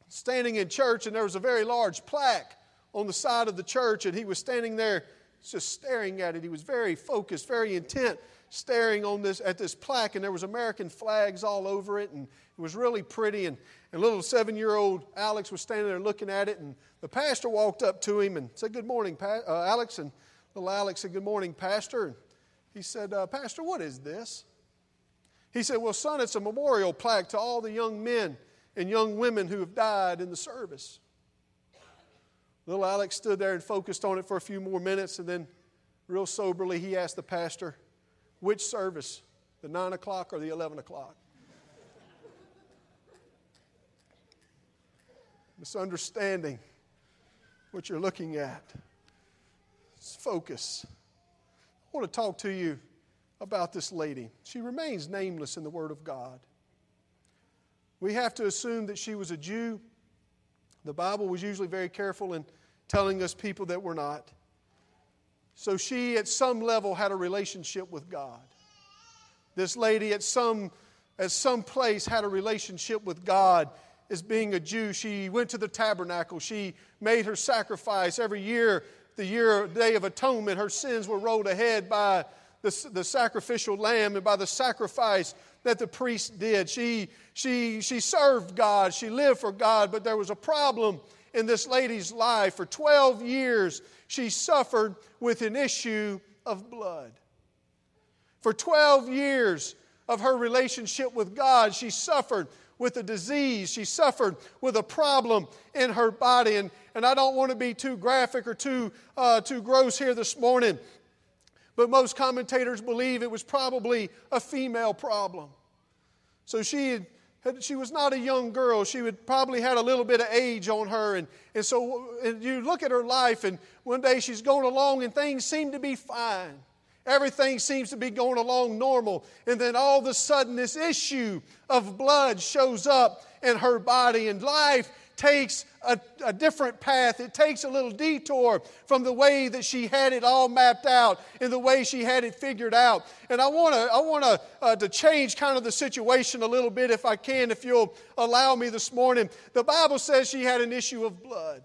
standing 0.08 0.56
in 0.56 0.68
church 0.68 1.06
and 1.06 1.16
there 1.16 1.22
was 1.22 1.34
a 1.34 1.40
very 1.40 1.64
large 1.64 2.04
plaque 2.06 2.56
on 2.92 3.06
the 3.06 3.12
side 3.12 3.48
of 3.48 3.56
the 3.56 3.62
church 3.62 4.06
and 4.06 4.16
he 4.16 4.24
was 4.24 4.38
standing 4.38 4.76
there 4.76 5.04
just 5.50 5.72
staring 5.72 6.20
at 6.20 6.36
it. 6.36 6.42
He 6.42 6.48
was 6.48 6.62
very 6.62 6.94
focused, 6.94 7.46
very 7.46 7.76
intent 7.76 8.18
staring 8.50 9.04
on 9.04 9.22
this 9.22 9.40
at 9.44 9.58
this 9.58 9.74
plaque, 9.74 10.14
and 10.14 10.24
there 10.24 10.32
was 10.32 10.42
American 10.42 10.88
flags 10.88 11.44
all 11.44 11.66
over 11.66 11.98
it, 11.98 12.10
and 12.12 12.26
it 12.26 12.60
was 12.60 12.74
really 12.74 13.02
pretty. 13.02 13.46
And, 13.46 13.56
and 13.92 14.00
little 14.00 14.22
seven-year-old 14.22 15.04
Alex 15.16 15.50
was 15.52 15.60
standing 15.60 15.86
there 15.86 16.00
looking 16.00 16.30
at 16.30 16.48
it, 16.48 16.58
and 16.58 16.74
the 17.00 17.08
pastor 17.08 17.48
walked 17.48 17.82
up 17.82 18.00
to 18.02 18.20
him 18.20 18.36
and 18.36 18.50
said, 18.54 18.72
"Good 18.72 18.86
morning, 18.86 19.16
pa- 19.16 19.42
uh, 19.46 19.64
Alex." 19.66 19.98
And 19.98 20.10
little 20.54 20.70
Alex 20.70 21.00
said, 21.00 21.12
"Good 21.12 21.24
morning, 21.24 21.52
Pastor." 21.54 22.06
And 22.06 22.14
he 22.74 22.82
said, 22.82 23.12
uh, 23.12 23.26
"Pastor, 23.26 23.62
what 23.62 23.80
is 23.80 23.98
this?" 23.98 24.44
He 25.56 25.62
said, 25.62 25.78
"Well, 25.78 25.94
son, 25.94 26.20
it's 26.20 26.34
a 26.34 26.40
memorial 26.40 26.92
plaque 26.92 27.30
to 27.30 27.38
all 27.38 27.62
the 27.62 27.72
young 27.72 28.04
men 28.04 28.36
and 28.76 28.90
young 28.90 29.16
women 29.16 29.48
who 29.48 29.60
have 29.60 29.74
died 29.74 30.20
in 30.20 30.28
the 30.28 30.36
service." 30.36 31.00
Little 32.66 32.84
Alex 32.84 33.16
stood 33.16 33.38
there 33.38 33.54
and 33.54 33.64
focused 33.64 34.04
on 34.04 34.18
it 34.18 34.28
for 34.28 34.36
a 34.36 34.40
few 34.40 34.60
more 34.60 34.78
minutes, 34.78 35.18
and 35.18 35.26
then, 35.26 35.48
real 36.08 36.26
soberly, 36.26 36.78
he 36.78 36.94
asked 36.94 37.16
the 37.16 37.22
pastor, 37.22 37.78
which 38.40 38.62
service, 38.62 39.22
the 39.62 39.68
9 39.68 39.94
o'clock 39.94 40.34
or 40.34 40.38
the 40.38 40.50
11 40.50 40.78
o'clock? 40.78 41.16
Misunderstanding 45.58 46.58
what 47.70 47.88
you're 47.88 47.98
looking 47.98 48.36
at. 48.36 48.74
It's 49.96 50.16
focus. 50.16 50.84
I 50.84 51.96
want 51.96 52.12
to 52.12 52.14
talk 52.14 52.36
to 52.38 52.50
you 52.50 52.78
about 53.40 53.72
this 53.72 53.92
lady. 53.92 54.30
She 54.42 54.60
remains 54.60 55.08
nameless 55.08 55.56
in 55.56 55.64
the 55.64 55.70
Word 55.70 55.90
of 55.90 56.04
God. 56.04 56.40
We 58.00 58.14
have 58.14 58.34
to 58.34 58.46
assume 58.46 58.86
that 58.86 58.98
she 58.98 59.14
was 59.14 59.30
a 59.30 59.36
Jew. 59.36 59.80
The 60.84 60.92
Bible 60.92 61.28
was 61.28 61.42
usually 61.42 61.68
very 61.68 61.88
careful 61.88 62.34
in 62.34 62.44
telling 62.88 63.22
us 63.22 63.34
people 63.34 63.66
that 63.66 63.82
were 63.82 63.94
not. 63.94 64.30
So 65.54 65.76
she, 65.76 66.16
at 66.16 66.28
some 66.28 66.60
level, 66.60 66.94
had 66.94 67.12
a 67.12 67.16
relationship 67.16 67.90
with 67.90 68.08
God. 68.08 68.40
This 69.54 69.76
lady, 69.76 70.12
at 70.12 70.22
some, 70.22 70.70
at 71.18 71.30
some 71.30 71.62
place, 71.62 72.06
had 72.06 72.24
a 72.24 72.28
relationship 72.28 73.02
with 73.04 73.24
God 73.24 73.70
as 74.10 74.22
being 74.22 74.54
a 74.54 74.60
Jew. 74.60 74.92
She 74.92 75.30
went 75.30 75.50
to 75.50 75.58
the 75.58 75.66
tabernacle. 75.66 76.38
She 76.38 76.74
made 77.00 77.24
her 77.24 77.36
sacrifice 77.36 78.18
every 78.18 78.42
year, 78.42 78.84
the 79.16 79.24
year, 79.24 79.66
Day 79.66 79.94
of 79.94 80.04
Atonement. 80.04 80.58
Her 80.58 80.68
sins 80.68 81.08
were 81.08 81.18
rolled 81.18 81.46
ahead 81.46 81.88
by 81.88 82.26
the, 82.62 82.88
the 82.92 83.04
sacrificial 83.04 83.76
lamb 83.76 84.16
and 84.16 84.24
by 84.24 84.36
the 84.36 84.46
sacrifice 84.46 85.34
that 85.62 85.78
the 85.78 85.86
priest 85.86 86.38
did. 86.38 86.68
She, 86.68 87.08
she, 87.34 87.80
she 87.80 88.00
served 88.00 88.54
God, 88.54 88.94
she 88.94 89.10
lived 89.10 89.40
for 89.40 89.52
God, 89.52 89.90
but 89.90 90.04
there 90.04 90.16
was 90.16 90.30
a 90.30 90.36
problem 90.36 91.00
in 91.34 91.46
this 91.46 91.66
lady's 91.66 92.12
life. 92.12 92.54
For 92.54 92.66
12 92.66 93.22
years, 93.22 93.82
she 94.08 94.30
suffered 94.30 94.96
with 95.20 95.42
an 95.42 95.56
issue 95.56 96.20
of 96.44 96.70
blood. 96.70 97.12
For 98.40 98.52
12 98.52 99.08
years 99.08 99.74
of 100.08 100.20
her 100.20 100.36
relationship 100.36 101.12
with 101.12 101.34
God, 101.34 101.74
she 101.74 101.90
suffered 101.90 102.48
with 102.78 102.96
a 102.96 103.02
disease. 103.02 103.72
She 103.72 103.84
suffered 103.84 104.36
with 104.60 104.76
a 104.76 104.82
problem 104.82 105.46
in 105.74 105.90
her 105.90 106.10
body. 106.10 106.56
And, 106.56 106.70
and 106.94 107.04
I 107.04 107.14
don't 107.14 107.34
want 107.34 107.50
to 107.50 107.56
be 107.56 107.74
too 107.74 107.96
graphic 107.96 108.46
or 108.46 108.54
too, 108.54 108.92
uh, 109.16 109.40
too 109.40 109.62
gross 109.62 109.98
here 109.98 110.14
this 110.14 110.38
morning, 110.38 110.78
but 111.76 111.90
most 111.90 112.16
commentators 112.16 112.80
believe 112.80 113.22
it 113.22 113.30
was 113.30 113.42
probably 113.42 114.10
a 114.32 114.40
female 114.40 114.94
problem. 114.94 115.50
So 116.46 116.62
she 116.62 116.90
had, 116.90 117.06
had, 117.40 117.62
she 117.62 117.76
was 117.76 117.92
not 117.92 118.12
a 118.12 118.18
young 118.18 118.52
girl. 118.52 118.84
She 118.84 119.02
would 119.02 119.26
probably 119.26 119.60
had 119.60 119.76
a 119.76 119.80
little 119.80 120.04
bit 120.04 120.20
of 120.20 120.28
age 120.32 120.68
on 120.68 120.88
her. 120.88 121.16
And, 121.16 121.28
and 121.54 121.64
so 121.64 122.16
and 122.24 122.42
you 122.42 122.62
look 122.62 122.82
at 122.82 122.90
her 122.90 123.04
life, 123.04 123.44
and 123.44 123.58
one 123.84 124.00
day 124.00 124.20
she's 124.20 124.42
going 124.42 124.64
along, 124.64 125.04
and 125.04 125.14
things 125.14 125.44
seem 125.44 125.72
to 125.72 125.78
be 125.78 125.94
fine. 125.94 126.54
Everything 127.04 127.60
seems 127.60 127.90
to 127.90 127.96
be 127.96 128.10
going 128.10 128.38
along 128.38 128.78
normal. 128.78 129.24
And 129.46 129.60
then 129.60 129.76
all 129.76 130.00
of 130.00 130.06
a 130.06 130.14
sudden, 130.14 130.56
this 130.56 130.76
issue 130.76 131.40
of 131.70 131.96
blood 131.96 132.40
shows 132.40 132.86
up 132.86 133.22
in 133.42 133.56
her 133.58 133.78
body, 133.78 134.28
and 134.28 134.42
life 134.42 134.90
takes 135.16 135.64
a, 135.82 135.98
a, 136.24 136.32
different 136.32 136.78
path. 136.80 137.20
It 137.20 137.32
takes 137.32 137.64
a 137.64 137.68
little 137.68 137.90
detour 137.90 138.62
from 138.86 139.02
the 139.02 139.12
way 139.12 139.48
that 139.48 139.64
she 139.64 139.86
had 139.86 140.12
it 140.12 140.24
all 140.24 140.48
mapped 140.48 140.86
out 140.86 141.20
and 141.40 141.52
the 141.52 141.58
way 141.58 141.84
she 141.84 142.04
had 142.04 142.24
it 142.24 142.34
figured 142.34 142.74
out. 142.74 143.06
And 143.30 143.40
I 143.40 143.46
want 143.46 143.74
to 143.74 143.80
I 143.92 143.98
want 144.00 144.40
uh, 144.60 144.76
to 144.76 144.88
change 144.88 145.36
kind 145.36 145.56
of 145.56 145.64
the 145.64 145.72
situation 145.72 146.42
a 146.42 146.46
little 146.46 146.70
bit, 146.70 146.90
if 146.90 147.04
I 147.04 147.16
can, 147.16 147.50
if 147.50 147.64
you'll 147.64 147.94
allow 148.18 148.54
me 148.54 148.68
this 148.68 148.92
morning. 148.92 149.30
The 149.54 149.64
Bible 149.64 149.98
says 149.98 150.28
she 150.28 150.42
had 150.42 150.60
an 150.60 150.72
issue 150.72 151.04
of 151.06 151.22
blood. 151.22 151.64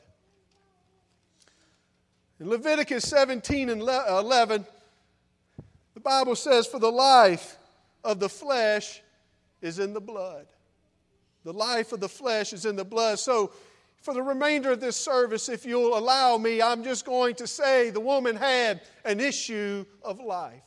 In 2.40 2.50
Leviticus 2.50 3.04
17 3.08 3.70
and 3.70 3.82
11, 3.82 4.66
the 5.94 6.00
Bible 6.00 6.36
says, 6.36 6.66
"For 6.66 6.80
the 6.80 6.92
life 6.92 7.58
of 8.04 8.20
the 8.20 8.30
flesh 8.30 9.02
is 9.62 9.78
in 9.78 9.94
the 9.94 10.02
blood." 10.02 10.48
The 11.44 11.54
life 11.54 11.92
of 11.92 12.00
the 12.00 12.10
flesh 12.10 12.54
is 12.54 12.66
in 12.66 12.76
the 12.76 12.86
blood. 12.86 13.20
So, 13.20 13.52
for 14.02 14.14
the 14.14 14.22
remainder 14.22 14.72
of 14.72 14.80
this 14.80 14.96
service, 14.96 15.48
if 15.48 15.66
you'll 15.66 15.98
allow 15.98 16.38
me, 16.38 16.62
I'm 16.62 16.84
just 16.84 17.06
going 17.06 17.36
to 17.36 17.48
say 17.48 17.92
the 17.92 18.00
woman 18.00 18.36
had 18.36 18.82
an 19.06 19.20
issue 19.20 19.86
of 20.02 20.20
life. 20.20 20.64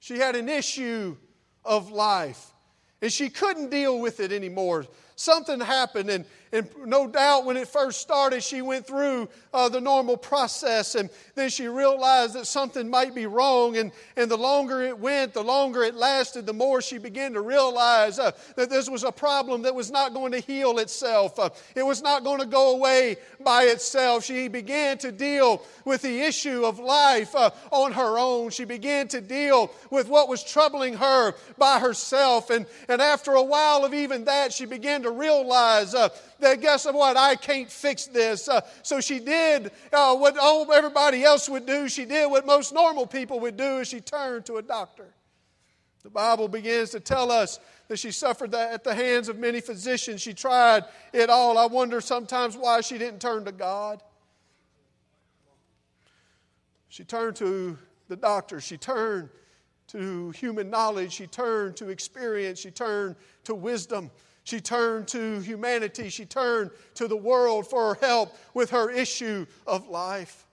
She 0.00 0.18
had 0.18 0.34
an 0.34 0.48
issue 0.48 1.16
of 1.64 1.90
life, 1.90 2.52
and 3.00 3.12
she 3.12 3.30
couldn't 3.30 3.70
deal 3.70 4.00
with 4.00 4.20
it 4.20 4.32
anymore. 4.32 4.84
Something 5.16 5.60
happened, 5.60 6.10
and, 6.10 6.24
and 6.52 6.68
no 6.84 7.06
doubt 7.06 7.44
when 7.44 7.56
it 7.56 7.68
first 7.68 8.00
started, 8.00 8.42
she 8.42 8.62
went 8.62 8.84
through 8.84 9.28
uh, 9.52 9.68
the 9.68 9.80
normal 9.80 10.16
process, 10.16 10.96
and 10.96 11.08
then 11.36 11.50
she 11.50 11.68
realized 11.68 12.34
that 12.34 12.48
something 12.48 12.90
might 12.90 13.14
be 13.14 13.26
wrong. 13.26 13.76
And, 13.76 13.92
and 14.16 14.28
the 14.28 14.36
longer 14.36 14.82
it 14.82 14.98
went, 14.98 15.32
the 15.32 15.44
longer 15.44 15.84
it 15.84 15.94
lasted, 15.94 16.46
the 16.46 16.52
more 16.52 16.82
she 16.82 16.98
began 16.98 17.32
to 17.34 17.42
realize 17.42 18.18
uh, 18.18 18.32
that 18.56 18.70
this 18.70 18.90
was 18.90 19.04
a 19.04 19.12
problem 19.12 19.62
that 19.62 19.74
was 19.74 19.92
not 19.92 20.14
going 20.14 20.32
to 20.32 20.40
heal 20.40 20.80
itself. 20.80 21.38
Uh, 21.38 21.50
it 21.76 21.86
was 21.86 22.02
not 22.02 22.24
going 22.24 22.40
to 22.40 22.46
go 22.46 22.74
away 22.74 23.16
by 23.44 23.64
itself. 23.64 24.24
She 24.24 24.48
began 24.48 24.98
to 24.98 25.12
deal 25.12 25.62
with 25.84 26.02
the 26.02 26.22
issue 26.22 26.64
of 26.64 26.80
life 26.80 27.36
uh, 27.36 27.50
on 27.70 27.92
her 27.92 28.18
own. 28.18 28.50
She 28.50 28.64
began 28.64 29.06
to 29.08 29.20
deal 29.20 29.70
with 29.90 30.08
what 30.08 30.28
was 30.28 30.42
troubling 30.42 30.94
her 30.94 31.34
by 31.56 31.78
herself. 31.78 32.50
And, 32.50 32.66
and 32.88 33.00
after 33.00 33.34
a 33.34 33.42
while 33.42 33.84
of 33.84 33.94
even 33.94 34.24
that, 34.24 34.52
she 34.52 34.66
began 34.66 35.03
to 35.04 35.10
realize 35.10 35.94
uh, 35.94 36.08
that 36.40 36.60
guess 36.60 36.84
what? 36.84 37.16
I 37.16 37.36
can't 37.36 37.70
fix 37.70 38.06
this. 38.06 38.48
Uh, 38.48 38.60
so 38.82 39.00
she 39.00 39.20
did 39.20 39.70
uh, 39.92 40.16
what 40.16 40.36
everybody 40.72 41.24
else 41.24 41.48
would 41.48 41.66
do. 41.66 41.88
She 41.88 42.04
did 42.04 42.30
what 42.30 42.44
most 42.44 42.74
normal 42.74 43.06
people 43.06 43.40
would 43.40 43.56
do 43.56 43.78
is 43.78 43.88
she 43.88 44.00
turned 44.00 44.44
to 44.46 44.56
a 44.56 44.62
doctor. 44.62 45.14
The 46.02 46.10
Bible 46.10 46.48
begins 46.48 46.90
to 46.90 47.00
tell 47.00 47.30
us 47.30 47.58
that 47.88 47.98
she 47.98 48.10
suffered 48.10 48.54
at 48.54 48.84
the 48.84 48.94
hands 48.94 49.30
of 49.30 49.38
many 49.38 49.62
physicians. 49.62 50.20
She 50.20 50.34
tried 50.34 50.84
it 51.14 51.30
all. 51.30 51.56
I 51.56 51.64
wonder 51.64 52.00
sometimes 52.02 52.56
why 52.56 52.82
she 52.82 52.98
didn't 52.98 53.20
turn 53.20 53.46
to 53.46 53.52
God. 53.52 54.02
She 56.88 57.04
turned 57.04 57.36
to 57.36 57.78
the 58.08 58.16
doctor. 58.16 58.60
She 58.60 58.76
turned 58.76 59.30
to 59.88 60.30
human 60.30 60.70
knowledge. 60.70 61.12
She 61.12 61.26
turned 61.26 61.76
to 61.76 61.88
experience. 61.88 62.58
She 62.58 62.70
turned 62.70 63.16
to 63.44 63.54
wisdom. 63.54 64.10
She 64.44 64.60
turned 64.60 65.08
to 65.08 65.40
humanity. 65.40 66.10
She 66.10 66.26
turned 66.26 66.70
to 66.94 67.08
the 67.08 67.16
world 67.16 67.66
for 67.66 67.96
help 68.00 68.36
with 68.52 68.70
her 68.70 68.90
issue 68.90 69.46
of 69.66 69.88
life. 69.88 70.46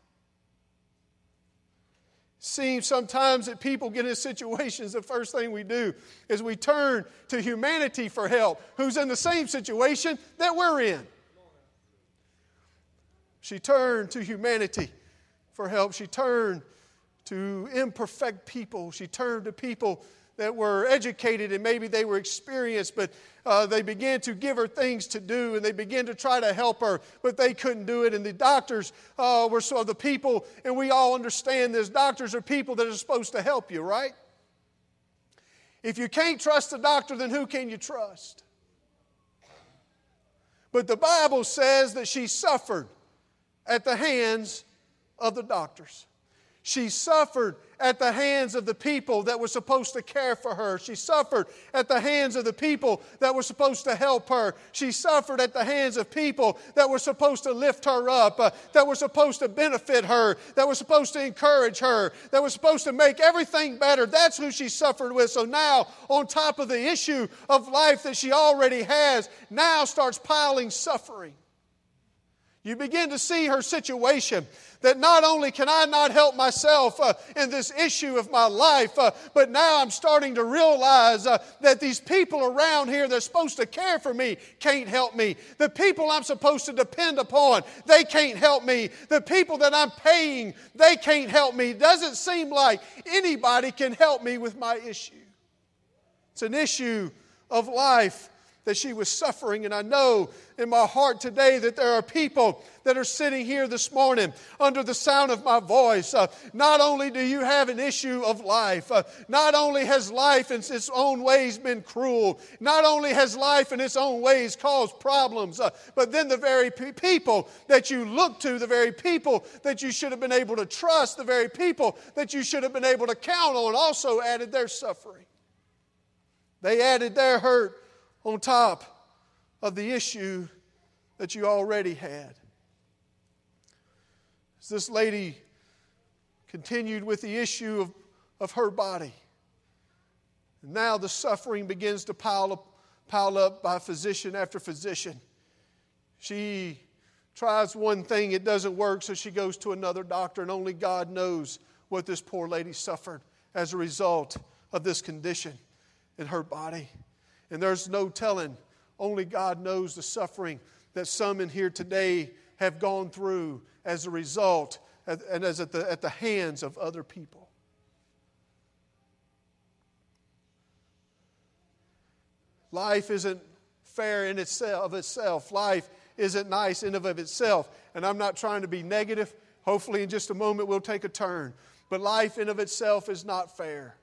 Seems 2.39 2.87
sometimes 2.87 3.45
that 3.45 3.59
people 3.59 3.89
get 3.91 4.07
in 4.07 4.15
situations, 4.15 4.93
the 4.93 5.01
first 5.01 5.31
thing 5.31 5.51
we 5.51 5.63
do 5.63 5.93
is 6.27 6.41
we 6.41 6.55
turn 6.55 7.05
to 7.27 7.39
humanity 7.39 8.09
for 8.09 8.27
help, 8.27 8.59
who's 8.77 8.97
in 8.97 9.07
the 9.07 9.15
same 9.15 9.47
situation 9.47 10.17
that 10.39 10.55
we're 10.55 10.81
in. 10.81 11.05
She 13.41 13.59
turned 13.59 14.09
to 14.11 14.23
humanity 14.23 14.89
for 15.53 15.67
help. 15.67 15.93
She 15.93 16.07
turned 16.07 16.61
to 17.25 17.69
imperfect 17.73 18.47
people. 18.47 18.91
She 18.91 19.05
turned 19.05 19.45
to 19.45 19.51
people 19.51 20.03
that 20.37 20.55
were 20.55 20.85
educated 20.87 21.51
and 21.51 21.63
maybe 21.63 21.87
they 21.87 22.05
were 22.05 22.17
experienced, 22.17 22.95
but 22.95 23.11
uh, 23.45 23.65
they 23.65 23.81
began 23.81 24.21
to 24.21 24.33
give 24.33 24.57
her 24.57 24.67
things 24.67 25.07
to 25.07 25.19
do 25.19 25.55
and 25.55 25.65
they 25.65 25.71
began 25.71 26.05
to 26.05 26.15
try 26.15 26.39
to 26.39 26.53
help 26.53 26.79
her, 26.81 27.01
but 27.21 27.37
they 27.37 27.53
couldn't 27.53 27.85
do 27.85 28.03
it. 28.03 28.13
And 28.13 28.25
the 28.25 28.33
doctors 28.33 28.93
uh, 29.17 29.47
were 29.51 29.61
of 29.75 29.87
the 29.87 29.95
people, 29.95 30.45
and 30.65 30.75
we 30.75 30.91
all 30.91 31.15
understand 31.15 31.73
this 31.73 31.89
doctors 31.89 32.35
are 32.35 32.41
people 32.41 32.75
that 32.75 32.87
are 32.87 32.93
supposed 32.93 33.31
to 33.33 33.41
help 33.41 33.71
you, 33.71 33.81
right? 33.81 34.13
If 35.83 35.97
you 35.97 36.07
can't 36.09 36.39
trust 36.39 36.71
the 36.71 36.77
doctor, 36.77 37.15
then 37.15 37.29
who 37.29 37.47
can 37.47 37.69
you 37.69 37.77
trust? 37.77 38.43
But 40.71 40.87
the 40.87 40.97
Bible 40.97 41.43
says 41.43 41.95
that 41.95 42.07
she 42.07 42.27
suffered 42.27 42.87
at 43.65 43.83
the 43.83 43.95
hands 43.95 44.63
of 45.19 45.35
the 45.35 45.43
doctors. 45.43 46.05
She 46.63 46.89
suffered 46.89 47.55
at 47.79 47.97
the 47.97 48.11
hands 48.11 48.53
of 48.53 48.67
the 48.67 48.75
people 48.75 49.23
that 49.23 49.39
were 49.39 49.47
supposed 49.47 49.93
to 49.93 50.03
care 50.03 50.35
for 50.35 50.53
her. 50.53 50.77
She 50.77 50.93
suffered 50.93 51.47
at 51.73 51.87
the 51.87 51.99
hands 51.99 52.35
of 52.35 52.45
the 52.45 52.53
people 52.53 53.01
that 53.19 53.33
were 53.33 53.41
supposed 53.41 53.83
to 53.85 53.95
help 53.95 54.29
her. 54.29 54.53
She 54.71 54.91
suffered 54.91 55.41
at 55.41 55.53
the 55.53 55.63
hands 55.63 55.97
of 55.97 56.11
people 56.11 56.59
that 56.75 56.87
were 56.87 56.99
supposed 56.99 57.43
to 57.43 57.51
lift 57.51 57.85
her 57.85 58.07
up, 58.09 58.39
uh, 58.39 58.51
that 58.73 58.85
were 58.85 58.93
supposed 58.93 59.39
to 59.39 59.49
benefit 59.49 60.05
her, 60.05 60.37
that 60.53 60.67
were 60.67 60.75
supposed 60.75 61.13
to 61.13 61.25
encourage 61.25 61.79
her, 61.79 62.13
that 62.29 62.43
were 62.43 62.51
supposed 62.51 62.83
to 62.83 62.93
make 62.93 63.19
everything 63.19 63.79
better. 63.79 64.05
That's 64.05 64.37
who 64.37 64.51
she 64.51 64.69
suffered 64.69 65.13
with. 65.13 65.31
So 65.31 65.43
now, 65.45 65.87
on 66.09 66.27
top 66.27 66.59
of 66.59 66.67
the 66.67 66.91
issue 66.91 67.27
of 67.49 67.67
life 67.67 68.03
that 68.03 68.15
she 68.15 68.31
already 68.31 68.83
has, 68.83 69.29
now 69.49 69.85
starts 69.85 70.19
piling 70.19 70.69
suffering. 70.69 71.33
You 72.63 72.75
begin 72.75 73.09
to 73.09 73.17
see 73.17 73.47
her 73.47 73.63
situation 73.63 74.45
that 74.81 74.99
not 74.99 75.23
only 75.23 75.49
can 75.49 75.67
I 75.67 75.85
not 75.85 76.11
help 76.11 76.35
myself 76.35 76.99
uh, 76.99 77.13
in 77.35 77.49
this 77.49 77.71
issue 77.71 78.17
of 78.17 78.29
my 78.29 78.45
life, 78.45 78.99
uh, 78.99 79.11
but 79.33 79.49
now 79.49 79.81
I'm 79.81 79.89
starting 79.89 80.35
to 80.35 80.43
realize 80.43 81.25
uh, 81.25 81.39
that 81.61 81.79
these 81.79 81.99
people 81.99 82.43
around 82.43 82.89
here 82.89 83.07
that's 83.07 83.25
supposed 83.25 83.57
to 83.57 83.65
care 83.65 83.97
for 83.97 84.13
me 84.13 84.37
can't 84.59 84.87
help 84.87 85.15
me. 85.15 85.37
The 85.57 85.69
people 85.69 86.11
I'm 86.11 86.21
supposed 86.21 86.65
to 86.65 86.73
depend 86.73 87.17
upon, 87.17 87.63
they 87.87 88.03
can't 88.03 88.37
help 88.37 88.63
me. 88.63 88.89
The 89.09 89.21
people 89.21 89.57
that 89.59 89.73
I'm 89.73 89.89
paying, 89.89 90.53
they 90.75 90.97
can't 90.97 91.31
help 91.31 91.55
me. 91.55 91.73
Doesn't 91.73 92.15
seem 92.15 92.51
like 92.51 92.81
anybody 93.07 93.71
can 93.71 93.93
help 93.93 94.23
me 94.23 94.37
with 94.37 94.55
my 94.55 94.75
issue. 94.75 95.15
It's 96.33 96.43
an 96.43 96.53
issue 96.53 97.09
of 97.49 97.67
life 97.67 98.29
that 98.65 98.77
she 98.77 98.93
was 98.93 99.09
suffering. 99.09 99.65
And 99.65 99.73
I 99.73 99.81
know 99.81 100.29
in 100.61 100.69
my 100.69 100.85
heart 100.85 101.19
today 101.19 101.57
that 101.57 101.75
there 101.75 101.91
are 101.93 102.03
people 102.03 102.63
that 102.83 102.95
are 102.95 103.03
sitting 103.03 103.45
here 103.45 103.67
this 103.67 103.91
morning 103.91 104.31
under 104.59 104.83
the 104.83 104.93
sound 104.93 105.31
of 105.31 105.43
my 105.43 105.59
voice. 105.59 106.13
Uh, 106.13 106.27
not 106.53 106.79
only 106.79 107.09
do 107.09 107.19
you 107.19 107.41
have 107.41 107.67
an 107.67 107.79
issue 107.79 108.21
of 108.23 108.41
life, 108.41 108.91
uh, 108.91 109.01
not 109.27 109.55
only 109.55 109.85
has 109.85 110.11
life 110.11 110.51
in 110.51 110.59
its 110.59 110.89
own 110.93 111.23
ways 111.23 111.57
been 111.57 111.81
cruel, 111.81 112.39
not 112.59 112.85
only 112.85 113.11
has 113.11 113.35
life 113.35 113.71
in 113.71 113.81
its 113.81 113.97
own 113.97 114.21
ways 114.21 114.55
caused 114.55 114.99
problems, 114.99 115.59
uh, 115.59 115.71
but 115.95 116.11
then 116.11 116.27
the 116.27 116.37
very 116.37 116.69
pe- 116.69 116.91
people 116.91 117.49
that 117.67 117.89
you 117.89 118.05
look 118.05 118.39
to, 118.39 118.59
the 118.59 118.67
very 118.67 118.91
people 118.91 119.43
that 119.63 119.81
you 119.81 119.91
should 119.91 120.11
have 120.11 120.19
been 120.19 120.31
able 120.31 120.55
to 120.55 120.65
trust, 120.65 121.17
the 121.17 121.23
very 121.23 121.49
people 121.49 121.97
that 122.13 122.33
you 122.33 122.43
should 122.43 122.61
have 122.61 122.73
been 122.73 122.85
able 122.85 123.07
to 123.07 123.15
count 123.15 123.55
on 123.55 123.75
also 123.75 124.21
added 124.21 124.51
their 124.51 124.67
suffering. 124.67 125.25
They 126.61 126.81
added 126.81 127.15
their 127.15 127.39
hurt 127.39 127.83
on 128.23 128.39
top 128.39 128.90
of 129.61 129.75
the 129.75 129.91
issue 129.91 130.47
that 131.17 131.35
you 131.35 131.45
already 131.45 131.93
had. 131.93 132.33
As 134.61 134.69
this 134.69 134.89
lady 134.89 135.37
continued 136.47 137.03
with 137.03 137.21
the 137.21 137.35
issue 137.37 137.81
of, 137.81 137.93
of 138.39 138.51
her 138.51 138.69
body, 138.69 139.13
and 140.61 140.73
now 140.73 140.97
the 140.97 141.09
suffering 141.09 141.65
begins 141.65 142.03
to 142.05 142.13
pile 142.13 142.53
up, 142.53 142.67
pile 143.07 143.37
up 143.37 143.63
by 143.63 143.79
physician 143.79 144.35
after 144.35 144.59
physician. 144.59 145.19
She 146.19 146.79
tries 147.35 147.75
one 147.75 148.03
thing, 148.03 148.33
it 148.33 148.43
doesn't 148.43 148.75
work, 148.75 149.03
so 149.03 149.13
she 149.13 149.31
goes 149.31 149.57
to 149.57 149.71
another 149.71 150.03
doctor, 150.03 150.41
and 150.41 150.51
only 150.51 150.73
God 150.73 151.09
knows 151.09 151.59
what 151.89 152.05
this 152.05 152.21
poor 152.21 152.47
lady 152.47 152.73
suffered 152.73 153.21
as 153.55 153.73
a 153.73 153.77
result 153.77 154.37
of 154.71 154.83
this 154.83 155.01
condition 155.01 155.57
in 156.17 156.27
her 156.27 156.43
body. 156.43 156.87
And 157.49 157.61
there's 157.61 157.89
no 157.89 158.07
telling, 158.09 158.55
only 159.01 159.25
God 159.25 159.61
knows 159.61 159.95
the 159.95 160.01
suffering 160.01 160.59
that 160.93 161.07
some 161.07 161.41
in 161.41 161.49
here 161.49 161.69
today 161.69 162.31
have 162.57 162.79
gone 162.79 163.09
through 163.09 163.61
as 163.83 164.05
a 164.05 164.09
result 164.09 164.79
and 165.07 165.43
as 165.43 165.59
at 165.59 165.71
the, 165.71 165.91
at 165.91 166.01
the 166.01 166.09
hands 166.09 166.63
of 166.63 166.77
other 166.77 167.03
people. 167.03 167.49
Life 172.71 173.09
isn't 173.09 173.41
fair 173.83 174.27
in 174.27 174.39
itself 174.39 174.85
of 174.85 174.93
itself. 174.93 175.51
Life 175.51 175.89
isn't 176.15 176.49
nice 176.49 176.83
in 176.83 176.95
of 176.95 177.05
itself. 177.05 177.69
And 177.95 178.05
I'm 178.05 178.17
not 178.17 178.37
trying 178.37 178.61
to 178.61 178.69
be 178.69 178.83
negative. 178.83 179.33
Hopefully, 179.63 180.03
in 180.03 180.09
just 180.09 180.29
a 180.29 180.33
moment, 180.33 180.69
we'll 180.69 180.79
take 180.79 181.03
a 181.03 181.09
turn. 181.09 181.53
But 181.89 181.99
life 181.99 182.37
in 182.37 182.47
of 182.47 182.59
itself 182.59 183.09
is 183.09 183.25
not 183.25 183.57
fair. 183.57 183.97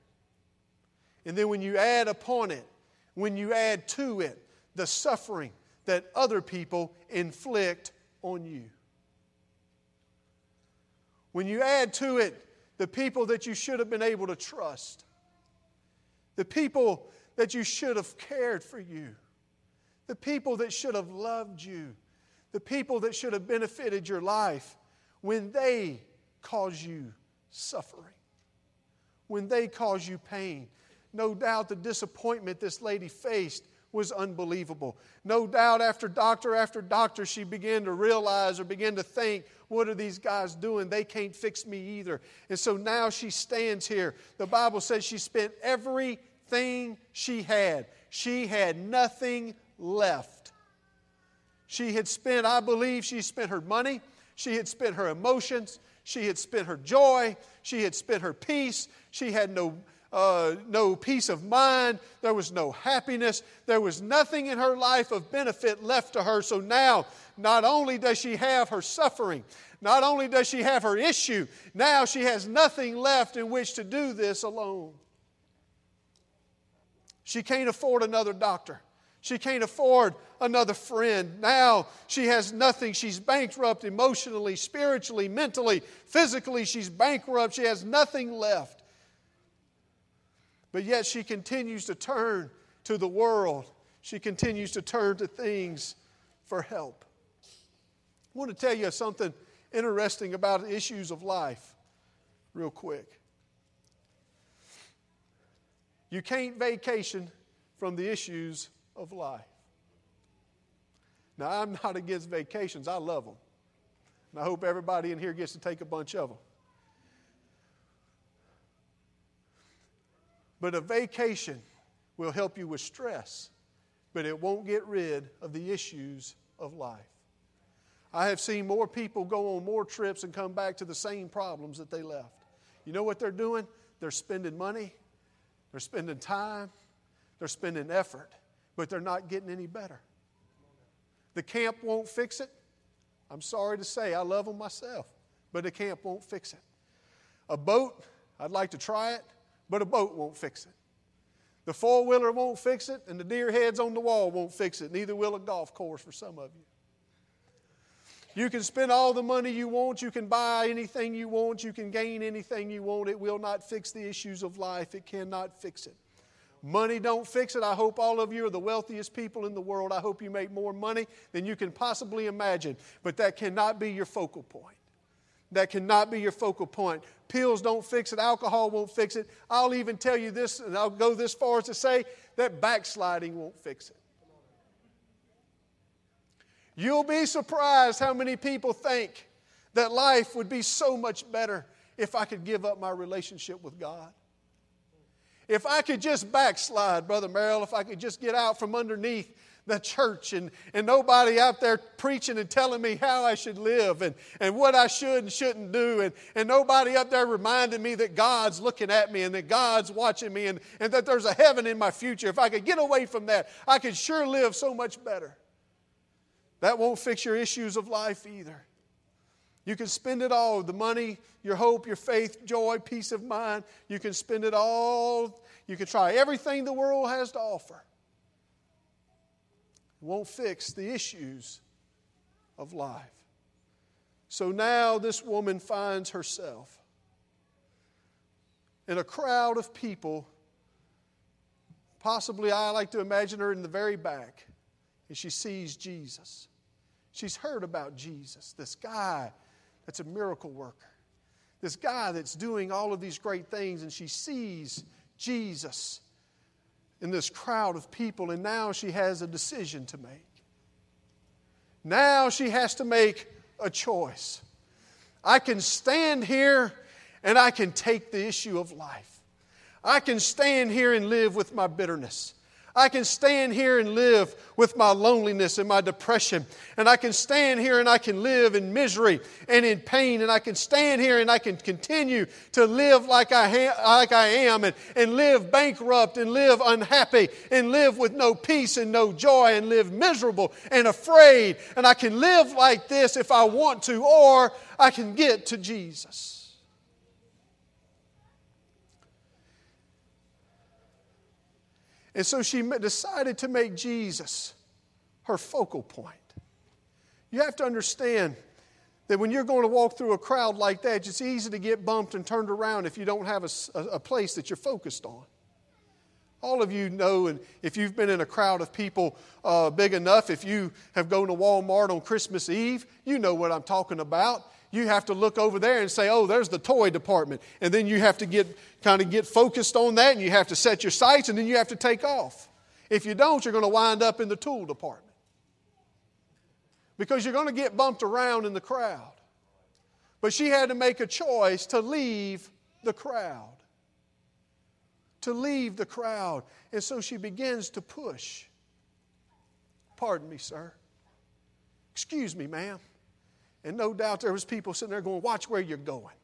And 1.25 1.35
then 1.35 1.49
when 1.49 1.61
you 1.61 1.77
add 1.77 2.07
upon 2.07 2.51
it 2.51 2.65
when 3.19 3.35
you 3.35 3.53
add 3.53 3.87
to 3.89 4.21
it 4.21 4.41
the 4.79 4.87
suffering 4.87 5.51
that 5.83 6.09
other 6.15 6.41
people 6.41 6.93
inflict 7.09 7.91
on 8.21 8.45
you. 8.45 8.63
When 11.33 11.47
you 11.47 11.61
add 11.61 11.91
to 11.95 12.19
it 12.19 12.45
the 12.77 12.87
people 12.87 13.25
that 13.25 13.45
you 13.45 13.53
should 13.53 13.79
have 13.79 13.89
been 13.89 14.01
able 14.01 14.25
to 14.27 14.37
trust, 14.37 15.03
the 16.37 16.45
people 16.45 17.09
that 17.35 17.53
you 17.53 17.61
should 17.61 17.97
have 17.97 18.17
cared 18.17 18.63
for 18.63 18.79
you, 18.79 19.09
the 20.07 20.15
people 20.15 20.55
that 20.55 20.71
should 20.71 20.95
have 20.95 21.09
loved 21.09 21.61
you, 21.61 21.93
the 22.53 22.61
people 22.61 23.01
that 23.01 23.13
should 23.13 23.33
have 23.33 23.45
benefited 23.45 24.07
your 24.07 24.21
life, 24.21 24.77
when 25.19 25.51
they 25.51 25.99
cause 26.41 26.81
you 26.81 27.13
suffering, 27.51 28.13
when 29.27 29.49
they 29.49 29.67
cause 29.67 30.07
you 30.07 30.17
pain, 30.17 30.69
no 31.11 31.35
doubt 31.35 31.67
the 31.67 31.75
disappointment 31.75 32.61
this 32.61 32.81
lady 32.81 33.09
faced 33.09 33.65
was 33.91 34.11
unbelievable. 34.11 34.97
No 35.23 35.47
doubt 35.47 35.81
after 35.81 36.07
doctor 36.07 36.55
after 36.55 36.81
doctor, 36.81 37.25
she 37.25 37.43
began 37.43 37.85
to 37.85 37.93
realize 37.93 38.59
or 38.59 38.63
began 38.63 38.95
to 38.95 39.03
think, 39.03 39.45
what 39.67 39.87
are 39.87 39.95
these 39.95 40.19
guys 40.19 40.55
doing? 40.55 40.89
They 40.89 41.03
can't 41.03 41.35
fix 41.35 41.65
me 41.65 41.99
either. 41.99 42.21
And 42.49 42.57
so 42.57 42.77
now 42.77 43.09
she 43.09 43.29
stands 43.29 43.87
here. 43.87 44.15
The 44.37 44.45
Bible 44.45 44.81
says 44.81 45.03
she 45.03 45.17
spent 45.17 45.53
everything 45.61 46.97
she 47.13 47.41
had, 47.43 47.87
she 48.09 48.47
had 48.47 48.77
nothing 48.77 49.55
left. 49.77 50.51
She 51.67 51.93
had 51.93 52.07
spent, 52.07 52.47
I 52.47 52.61
believe, 52.61 53.05
she 53.05 53.21
spent 53.21 53.51
her 53.51 53.61
money, 53.61 54.01
she 54.35 54.55
had 54.55 54.67
spent 54.67 54.95
her 54.95 55.09
emotions, 55.09 55.79
she 56.03 56.25
had 56.25 56.39
spent 56.39 56.65
her 56.65 56.77
joy, 56.77 57.37
she 57.61 57.83
had 57.83 57.93
spent 57.93 58.23
her 58.23 58.33
peace, 58.33 58.87
she 59.11 59.31
had 59.31 59.51
no 59.51 59.77
uh, 60.11 60.55
no 60.67 60.95
peace 60.95 61.29
of 61.29 61.43
mind. 61.43 61.99
There 62.21 62.33
was 62.33 62.51
no 62.51 62.71
happiness. 62.71 63.43
There 63.65 63.81
was 63.81 64.01
nothing 64.01 64.47
in 64.47 64.57
her 64.57 64.75
life 64.75 65.11
of 65.11 65.31
benefit 65.31 65.83
left 65.83 66.13
to 66.13 66.23
her. 66.23 66.41
So 66.41 66.59
now, 66.59 67.05
not 67.37 67.63
only 67.63 67.97
does 67.97 68.17
she 68.17 68.35
have 68.35 68.69
her 68.69 68.81
suffering, 68.81 69.43
not 69.81 70.03
only 70.03 70.27
does 70.27 70.47
she 70.47 70.63
have 70.63 70.83
her 70.83 70.97
issue, 70.97 71.47
now 71.73 72.05
she 72.05 72.21
has 72.21 72.47
nothing 72.47 72.97
left 72.97 73.37
in 73.37 73.49
which 73.49 73.75
to 73.75 73.83
do 73.83 74.13
this 74.13 74.43
alone. 74.43 74.93
She 77.23 77.43
can't 77.43 77.69
afford 77.69 78.01
another 78.01 78.33
doctor. 78.33 78.81
She 79.21 79.37
can't 79.37 79.63
afford 79.63 80.15
another 80.41 80.73
friend. 80.73 81.39
Now 81.39 81.87
she 82.07 82.25
has 82.25 82.51
nothing. 82.51 82.93
She's 82.93 83.19
bankrupt 83.19 83.83
emotionally, 83.83 84.55
spiritually, 84.55 85.27
mentally, 85.27 85.81
physically. 86.07 86.65
She's 86.65 86.89
bankrupt. 86.89 87.53
She 87.53 87.63
has 87.63 87.83
nothing 87.83 88.31
left. 88.31 88.78
But 90.71 90.83
yet 90.83 91.05
she 91.05 91.23
continues 91.23 91.85
to 91.85 91.95
turn 91.95 92.49
to 92.83 92.97
the 92.97 93.07
world. 93.07 93.71
She 94.01 94.19
continues 94.19 94.71
to 94.71 94.81
turn 94.81 95.17
to 95.17 95.27
things 95.27 95.95
for 96.45 96.61
help. 96.61 97.05
I 97.43 98.37
want 98.37 98.51
to 98.51 98.55
tell 98.55 98.75
you 98.75 98.89
something 98.91 99.33
interesting 99.71 100.33
about 100.33 100.69
issues 100.69 101.11
of 101.11 101.23
life, 101.23 101.75
real 102.53 102.69
quick. 102.69 103.19
You 106.09 106.21
can't 106.21 106.57
vacation 106.57 107.29
from 107.77 107.95
the 107.95 108.09
issues 108.09 108.69
of 108.95 109.11
life. 109.11 109.41
Now, 111.37 111.61
I'm 111.61 111.77
not 111.83 111.95
against 111.95 112.29
vacations, 112.29 112.87
I 112.87 112.95
love 112.95 113.25
them. 113.25 113.35
And 114.31 114.41
I 114.41 114.43
hope 114.43 114.63
everybody 114.63 115.11
in 115.11 115.19
here 115.19 115.33
gets 115.33 115.53
to 115.53 115.59
take 115.59 115.81
a 115.81 115.85
bunch 115.85 116.15
of 116.15 116.29
them. 116.29 116.37
But 120.61 120.75
a 120.75 120.81
vacation 120.81 121.61
will 122.17 122.31
help 122.31 122.57
you 122.57 122.67
with 122.67 122.81
stress, 122.81 123.49
but 124.13 124.25
it 124.25 124.39
won't 124.39 124.65
get 124.65 124.85
rid 124.85 125.29
of 125.41 125.53
the 125.53 125.71
issues 125.71 126.35
of 126.57 126.73
life. 126.73 126.99
I 128.13 128.27
have 128.27 128.39
seen 128.39 128.67
more 128.67 128.87
people 128.87 129.23
go 129.23 129.55
on 129.55 129.63
more 129.63 129.85
trips 129.85 130.23
and 130.23 130.33
come 130.33 130.53
back 130.53 130.75
to 130.77 130.85
the 130.85 130.95
same 130.95 131.29
problems 131.29 131.77
that 131.77 131.91
they 131.91 132.01
left. 132.01 132.33
You 132.85 132.91
know 132.91 133.03
what 133.03 133.19
they're 133.19 133.31
doing? 133.31 133.67
They're 133.99 134.11
spending 134.11 134.57
money, 134.57 134.95
they're 135.71 135.79
spending 135.79 136.17
time, 136.17 136.69
they're 137.37 137.47
spending 137.47 137.91
effort, 137.91 138.31
but 138.75 138.89
they're 138.89 138.99
not 138.99 139.27
getting 139.27 139.49
any 139.49 139.67
better. 139.67 140.01
The 141.35 141.43
camp 141.43 141.77
won't 141.83 142.07
fix 142.07 142.39
it. 142.39 142.49
I'm 143.29 143.41
sorry 143.41 143.77
to 143.77 143.83
say, 143.83 144.13
I 144.13 144.21
love 144.21 144.45
them 144.45 144.57
myself, 144.57 145.07
but 145.53 145.63
the 145.63 145.71
camp 145.71 145.99
won't 146.03 146.23
fix 146.23 146.53
it. 146.53 146.59
A 147.49 147.57
boat, 147.57 148.03
I'd 148.39 148.51
like 148.51 148.71
to 148.71 148.77
try 148.77 149.13
it 149.13 149.23
but 149.69 149.81
a 149.81 149.85
boat 149.85 150.15
won't 150.15 150.35
fix 150.35 150.65
it. 150.65 150.71
The 151.65 151.73
four 151.73 152.05
wheeler 152.05 152.31
won't 152.31 152.57
fix 152.57 152.89
it, 152.89 153.01
and 153.07 153.19
the 153.19 153.23
deer 153.23 153.51
heads 153.51 153.79
on 153.79 153.93
the 153.93 153.99
wall 153.99 154.31
won't 154.31 154.53
fix 154.53 154.81
it. 154.81 154.91
Neither 154.91 155.15
will 155.15 155.35
a 155.35 155.39
golf 155.39 155.73
course 155.73 156.01
for 156.01 156.11
some 156.11 156.39
of 156.39 156.49
you. 156.55 156.63
You 158.35 158.49
can 158.49 158.63
spend 158.63 158.91
all 158.91 159.13
the 159.13 159.23
money 159.23 159.51
you 159.51 159.67
want, 159.67 160.01
you 160.01 160.11
can 160.11 160.27
buy 160.27 160.67
anything 160.69 161.13
you 161.13 161.27
want, 161.27 161.63
you 161.63 161.73
can 161.73 161.91
gain 161.91 162.23
anything 162.23 162.71
you 162.71 162.83
want. 162.83 163.09
It 163.09 163.19
will 163.19 163.39
not 163.39 163.67
fix 163.67 163.91
the 163.91 164.07
issues 164.07 164.43
of 164.43 164.57
life. 164.57 164.95
It 164.95 165.05
cannot 165.05 165.61
fix 165.61 165.87
it. 165.87 165.95
Money 166.61 166.99
don't 166.99 167.27
fix 167.27 167.55
it. 167.55 167.63
I 167.63 167.73
hope 167.73 167.99
all 167.99 168.19
of 168.19 168.33
you 168.33 168.45
are 168.45 168.49
the 168.49 168.59
wealthiest 168.59 169.13
people 169.13 169.45
in 169.45 169.53
the 169.53 169.61
world. 169.61 169.91
I 169.91 169.99
hope 169.99 170.21
you 170.21 170.29
make 170.29 170.51
more 170.51 170.73
money 170.73 171.07
than 171.31 171.45
you 171.45 171.55
can 171.55 171.71
possibly 171.71 172.27
imagine, 172.27 172.77
but 173.01 173.15
that 173.17 173.35
cannot 173.35 173.79
be 173.79 173.91
your 173.91 174.05
focal 174.05 174.43
point. 174.43 174.75
That 175.51 175.69
cannot 175.69 176.11
be 176.11 176.21
your 176.21 176.31
focal 176.31 176.67
point. 176.67 177.03
Pills 177.27 177.61
don't 177.61 177.83
fix 177.83 178.13
it, 178.13 178.19
alcohol 178.19 178.69
won't 178.69 178.91
fix 178.91 179.15
it. 179.15 179.29
I'll 179.49 179.73
even 179.73 179.97
tell 179.97 180.17
you 180.17 180.31
this, 180.31 180.59
and 180.59 180.77
I'll 180.77 180.89
go 180.89 181.13
this 181.15 181.33
far 181.33 181.59
as 181.59 181.65
to 181.65 181.73
say 181.73 182.05
that 182.35 182.61
backsliding 182.61 183.37
won't 183.37 183.57
fix 183.57 183.89
it. 183.89 183.95
You'll 186.75 187.03
be 187.03 187.25
surprised 187.25 187.99
how 187.99 188.13
many 188.13 188.35
people 188.35 188.73
think 188.73 189.27
that 189.73 189.91
life 189.91 190.35
would 190.35 190.47
be 190.47 190.61
so 190.61 190.95
much 190.95 191.29
better 191.31 191.65
if 191.97 192.15
I 192.15 192.25
could 192.25 192.45
give 192.45 192.63
up 192.63 192.79
my 192.79 192.89
relationship 192.89 193.61
with 193.61 193.77
God. 193.79 194.09
If 195.49 195.65
I 195.65 195.81
could 195.81 195.99
just 195.99 196.31
backslide, 196.31 197.07
Brother 197.07 197.27
Merrill, 197.27 197.63
if 197.63 197.73
I 197.73 197.83
could 197.83 197.99
just 197.99 198.21
get 198.21 198.35
out 198.35 198.57
from 198.59 198.75
underneath 198.75 199.35
the 199.69 199.79
church 199.79 200.33
and, 200.33 200.51
and 200.73 200.85
nobody 200.85 201.39
out 201.39 201.61
there 201.61 201.77
preaching 201.77 202.37
and 202.37 202.49
telling 202.49 202.81
me 202.81 202.95
how 202.95 203.23
I 203.23 203.35
should 203.35 203.57
live 203.57 204.01
and, 204.01 204.13
and 204.41 204.55
what 204.55 204.75
I 204.75 204.87
should 204.87 205.23
and 205.23 205.31
shouldn't 205.31 205.71
do. 205.71 206.01
And, 206.01 206.13
and 206.35 206.47
nobody 206.47 206.97
up 206.97 207.09
there 207.09 207.25
reminding 207.25 207.81
me 207.81 207.95
that 207.95 208.15
God's 208.15 208.59
looking 208.59 208.91
at 208.91 209.11
me 209.11 209.23
and 209.23 209.33
that 209.33 209.47
God's 209.47 209.91
watching 209.91 210.33
me 210.33 210.47
and, 210.47 210.59
and 210.81 210.91
that 210.91 211.05
there's 211.05 211.25
a 211.25 211.33
heaven 211.33 211.65
in 211.65 211.77
my 211.77 211.91
future. 211.91 212.27
If 212.27 212.39
I 212.39 212.49
could 212.49 212.65
get 212.65 212.77
away 212.77 213.05
from 213.05 213.27
that, 213.27 213.49
I 213.67 213.79
could 213.79 213.95
sure 213.95 214.27
live 214.27 214.55
so 214.55 214.73
much 214.73 215.03
better. 215.03 215.37
That 216.59 216.77
won't 216.77 216.99
fix 216.99 217.23
your 217.23 217.37
issues 217.37 217.77
of 217.77 217.87
life 217.87 218.27
either. 218.27 218.65
You 219.65 219.75
can 219.75 219.87
spend 219.87 220.21
it 220.21 220.31
all 220.31 220.63
the 220.63 220.73
money, 220.73 221.19
your 221.43 221.55
hope, 221.55 221.85
your 221.85 221.95
faith, 221.95 222.43
joy, 222.45 222.79
peace 222.79 223.11
of 223.11 223.23
mind. 223.23 223.63
You 223.87 223.99
can 223.99 224.13
spend 224.13 224.43
it 224.43 224.53
all. 224.53 225.41
You 225.67 225.77
can 225.77 225.85
try 225.85 226.13
everything 226.13 226.65
the 226.65 226.73
world 226.73 227.07
has 227.09 227.31
to 227.33 227.39
offer. 227.39 227.83
Won't 230.01 230.27
fix 230.27 230.71
the 230.71 230.93
issues 230.93 231.59
of 232.57 232.73
life. 232.73 233.03
So 234.29 234.51
now 234.51 234.99
this 234.99 235.23
woman 235.23 235.59
finds 235.59 236.11
herself 236.11 236.79
in 238.87 238.97
a 238.97 239.03
crowd 239.03 239.57
of 239.57 239.73
people. 239.73 240.27
Possibly, 241.99 242.51
I 242.51 242.69
like 242.69 242.91
to 242.91 242.99
imagine 242.99 243.39
her 243.39 243.51
in 243.51 243.61
the 243.61 243.67
very 243.67 243.95
back, 243.95 244.45
and 245.09 245.17
she 245.17 245.29
sees 245.29 245.75
Jesus. 245.75 246.47
She's 247.11 247.35
heard 247.35 247.63
about 247.63 247.95
Jesus, 247.95 248.53
this 248.57 248.75
guy 248.75 249.33
that's 249.85 249.99
a 249.99 250.03
miracle 250.03 250.51
worker, 250.51 250.87
this 251.61 251.75
guy 251.75 252.11
that's 252.11 252.35
doing 252.35 252.71
all 252.71 252.93
of 252.93 253.01
these 253.01 253.17
great 253.17 253.47
things, 253.47 253.81
and 253.81 253.91
she 253.91 254.07
sees 254.07 254.83
Jesus 255.17 256.01
in 257.01 257.11
this 257.11 257.29
crowd 257.29 257.75
of 257.75 257.89
people, 257.91 258.31
and 258.31 258.43
now 258.43 258.71
she 258.71 258.91
has 258.91 259.21
a 259.21 259.27
decision 259.27 259.85
to 259.87 259.97
make. 259.97 260.25
Now 261.83 262.29
she 262.29 262.49
has 262.49 262.75
to 262.75 262.85
make 262.85 263.27
a 263.59 263.69
choice. 263.69 264.41
I 265.23 265.39
can 265.39 265.61
stand 265.61 266.23
here 266.23 266.73
and 267.23 267.37
I 267.37 267.51
can 267.51 267.71
take 267.71 268.11
the 268.11 268.25
issue 268.25 268.59
of 268.59 268.71
life. 268.71 269.21
I 269.83 269.99
can 269.99 270.19
stand 270.19 270.71
here 270.71 270.93
and 270.93 271.09
live 271.09 271.35
with 271.35 271.53
my 271.53 271.67
bitterness. 271.67 272.33
I 272.79 272.87
can 272.87 273.03
stand 273.03 273.53
here 273.53 273.77
and 273.77 273.89
live 273.89 274.33
with 274.55 274.77
my 274.77 274.91
loneliness 274.91 275.57
and 275.57 275.67
my 275.67 275.81
depression. 275.81 276.45
And 276.77 276.87
I 276.87 276.95
can 276.95 277.11
stand 277.11 277.59
here 277.59 277.81
and 277.81 277.89
I 277.89 277.97
can 277.97 278.23
live 278.23 278.55
in 278.55 278.73
misery 278.73 279.19
and 279.49 279.65
in 279.65 279.81
pain. 279.81 280.21
And 280.21 280.31
I 280.31 280.39
can 280.39 280.55
stand 280.55 281.01
here 281.01 281.19
and 281.19 281.29
I 281.29 281.39
can 281.39 281.57
continue 281.57 282.25
to 282.53 282.65
live 282.65 283.05
like 283.05 283.33
I, 283.33 283.49
ha- 283.49 283.97
like 283.97 284.13
I 284.13 284.27
am 284.27 284.63
and, 284.63 284.73
and 284.95 285.15
live 285.15 285.51
bankrupt 285.51 286.17
and 286.17 286.31
live 286.31 286.61
unhappy 286.65 287.27
and 287.51 287.69
live 287.69 287.97
with 287.97 288.13
no 288.13 288.33
peace 288.33 288.77
and 288.77 288.93
no 288.93 289.11
joy 289.11 289.57
and 289.57 289.67
live 289.67 289.91
miserable 289.91 290.53
and 290.71 290.87
afraid. 290.87 291.57
And 291.75 291.85
I 291.85 291.93
can 291.93 292.21
live 292.21 292.53
like 292.53 292.87
this 292.87 293.17
if 293.17 293.29
I 293.29 293.43
want 293.43 293.83
to, 293.83 294.01
or 294.01 294.53
I 294.79 294.91
can 294.91 295.15
get 295.15 295.47
to 295.47 295.57
Jesus. 295.57 296.38
And 302.19 302.25
so 302.25 302.41
she 302.41 302.61
decided 302.61 303.37
to 303.37 303.47
make 303.47 303.77
Jesus 303.77 304.53
her 305.23 305.37
focal 305.37 305.81
point. 305.81 306.17
You 307.31 307.39
have 307.43 307.55
to 307.55 307.63
understand 307.63 308.35
that 309.07 309.17
when 309.17 309.31
you're 309.31 309.45
going 309.45 309.61
to 309.61 309.69
walk 309.69 309.97
through 309.97 310.11
a 310.11 310.17
crowd 310.17 310.57
like 310.57 310.81
that, 310.81 311.07
it's 311.07 311.21
easy 311.21 311.49
to 311.49 311.59
get 311.59 311.85
bumped 311.85 312.15
and 312.15 312.27
turned 312.27 312.49
around 312.49 312.85
if 312.87 312.97
you 312.97 313.05
don't 313.05 313.25
have 313.25 313.45
a, 313.45 313.79
a 313.93 313.99
place 314.01 314.35
that 314.35 314.49
you're 314.49 314.57
focused 314.57 315.05
on. 315.05 315.23
All 316.41 316.61
of 316.61 316.73
you 316.73 316.89
know, 316.89 317.27
and 317.27 317.39
if 317.63 317.77
you've 317.77 317.95
been 317.95 318.09
in 318.09 318.19
a 318.19 318.25
crowd 318.25 318.59
of 318.59 318.73
people 318.73 319.15
uh, 319.45 319.69
big 319.69 319.93
enough, 319.93 320.29
if 320.29 320.43
you 320.43 320.73
have 320.95 321.07
gone 321.07 321.27
to 321.27 321.33
Walmart 321.33 321.89
on 321.89 322.01
Christmas 322.01 322.49
Eve, 322.49 322.85
you 323.05 323.17
know 323.17 323.33
what 323.33 323.53
I'm 323.53 323.63
talking 323.63 324.01
about 324.01 324.43
you 324.71 324.87
have 324.87 325.05
to 325.05 325.13
look 325.13 325.37
over 325.37 325.57
there 325.59 325.81
and 325.81 325.89
say, 325.89 326.09
oh, 326.09 326.27
there's 326.27 326.49
the 326.49 326.59
toy 326.59 326.89
department. 326.89 327.41
And 327.61 327.73
then 327.73 327.87
you 327.87 327.99
have 327.99 328.17
to 328.19 328.25
get 328.25 328.57
kind 328.83 329.01
of 329.01 329.09
get 329.09 329.25
focused 329.25 329.75
on 329.75 329.95
that 329.95 330.13
and 330.13 330.21
you 330.21 330.29
have 330.29 330.47
to 330.47 330.55
set 330.55 330.83
your 330.83 330.91
sights 330.91 331.29
and 331.29 331.37
then 331.37 331.47
you 331.47 331.57
have 331.57 331.69
to 331.69 331.75
take 331.75 332.03
off. 332.03 332.47
If 332.89 333.05
you 333.05 333.15
don't, 333.15 333.43
you're 333.43 333.51
going 333.51 333.63
to 333.63 333.69
wind 333.69 334.03
up 334.03 334.19
in 334.21 334.29
the 334.29 334.35
tool 334.35 334.65
department. 334.65 335.05
Because 336.97 337.23
you're 337.23 337.33
going 337.33 337.47
to 337.47 337.53
get 337.53 337.77
bumped 337.77 338.03
around 338.03 338.45
in 338.45 338.53
the 338.53 338.61
crowd. 338.61 339.13
But 340.21 340.33
she 340.33 340.47
had 340.47 340.69
to 340.69 340.75
make 340.75 340.99
a 340.99 341.07
choice 341.07 341.65
to 341.67 341.79
leave 341.79 342.49
the 342.83 342.93
crowd. 342.93 343.55
To 345.21 345.33
leave 345.33 345.77
the 345.77 345.85
crowd. 345.85 346.43
And 346.71 346.83
so 346.83 346.99
she 346.99 347.17
begins 347.17 347.69
to 347.71 347.81
push. 347.81 348.45
Pardon 349.97 350.29
me, 350.29 350.37
sir. 350.37 350.73
Excuse 351.93 352.35
me, 352.35 352.47
ma'am. 352.47 352.79
And 353.63 353.77
no 353.77 353.93
doubt 353.93 354.21
there 354.21 354.33
was 354.33 354.45
people 354.45 354.73
sitting 354.73 354.91
there 354.91 355.01
going, 355.01 355.21
watch 355.21 355.49
where 355.49 355.61
you're 355.61 355.77
going. 355.77 356.15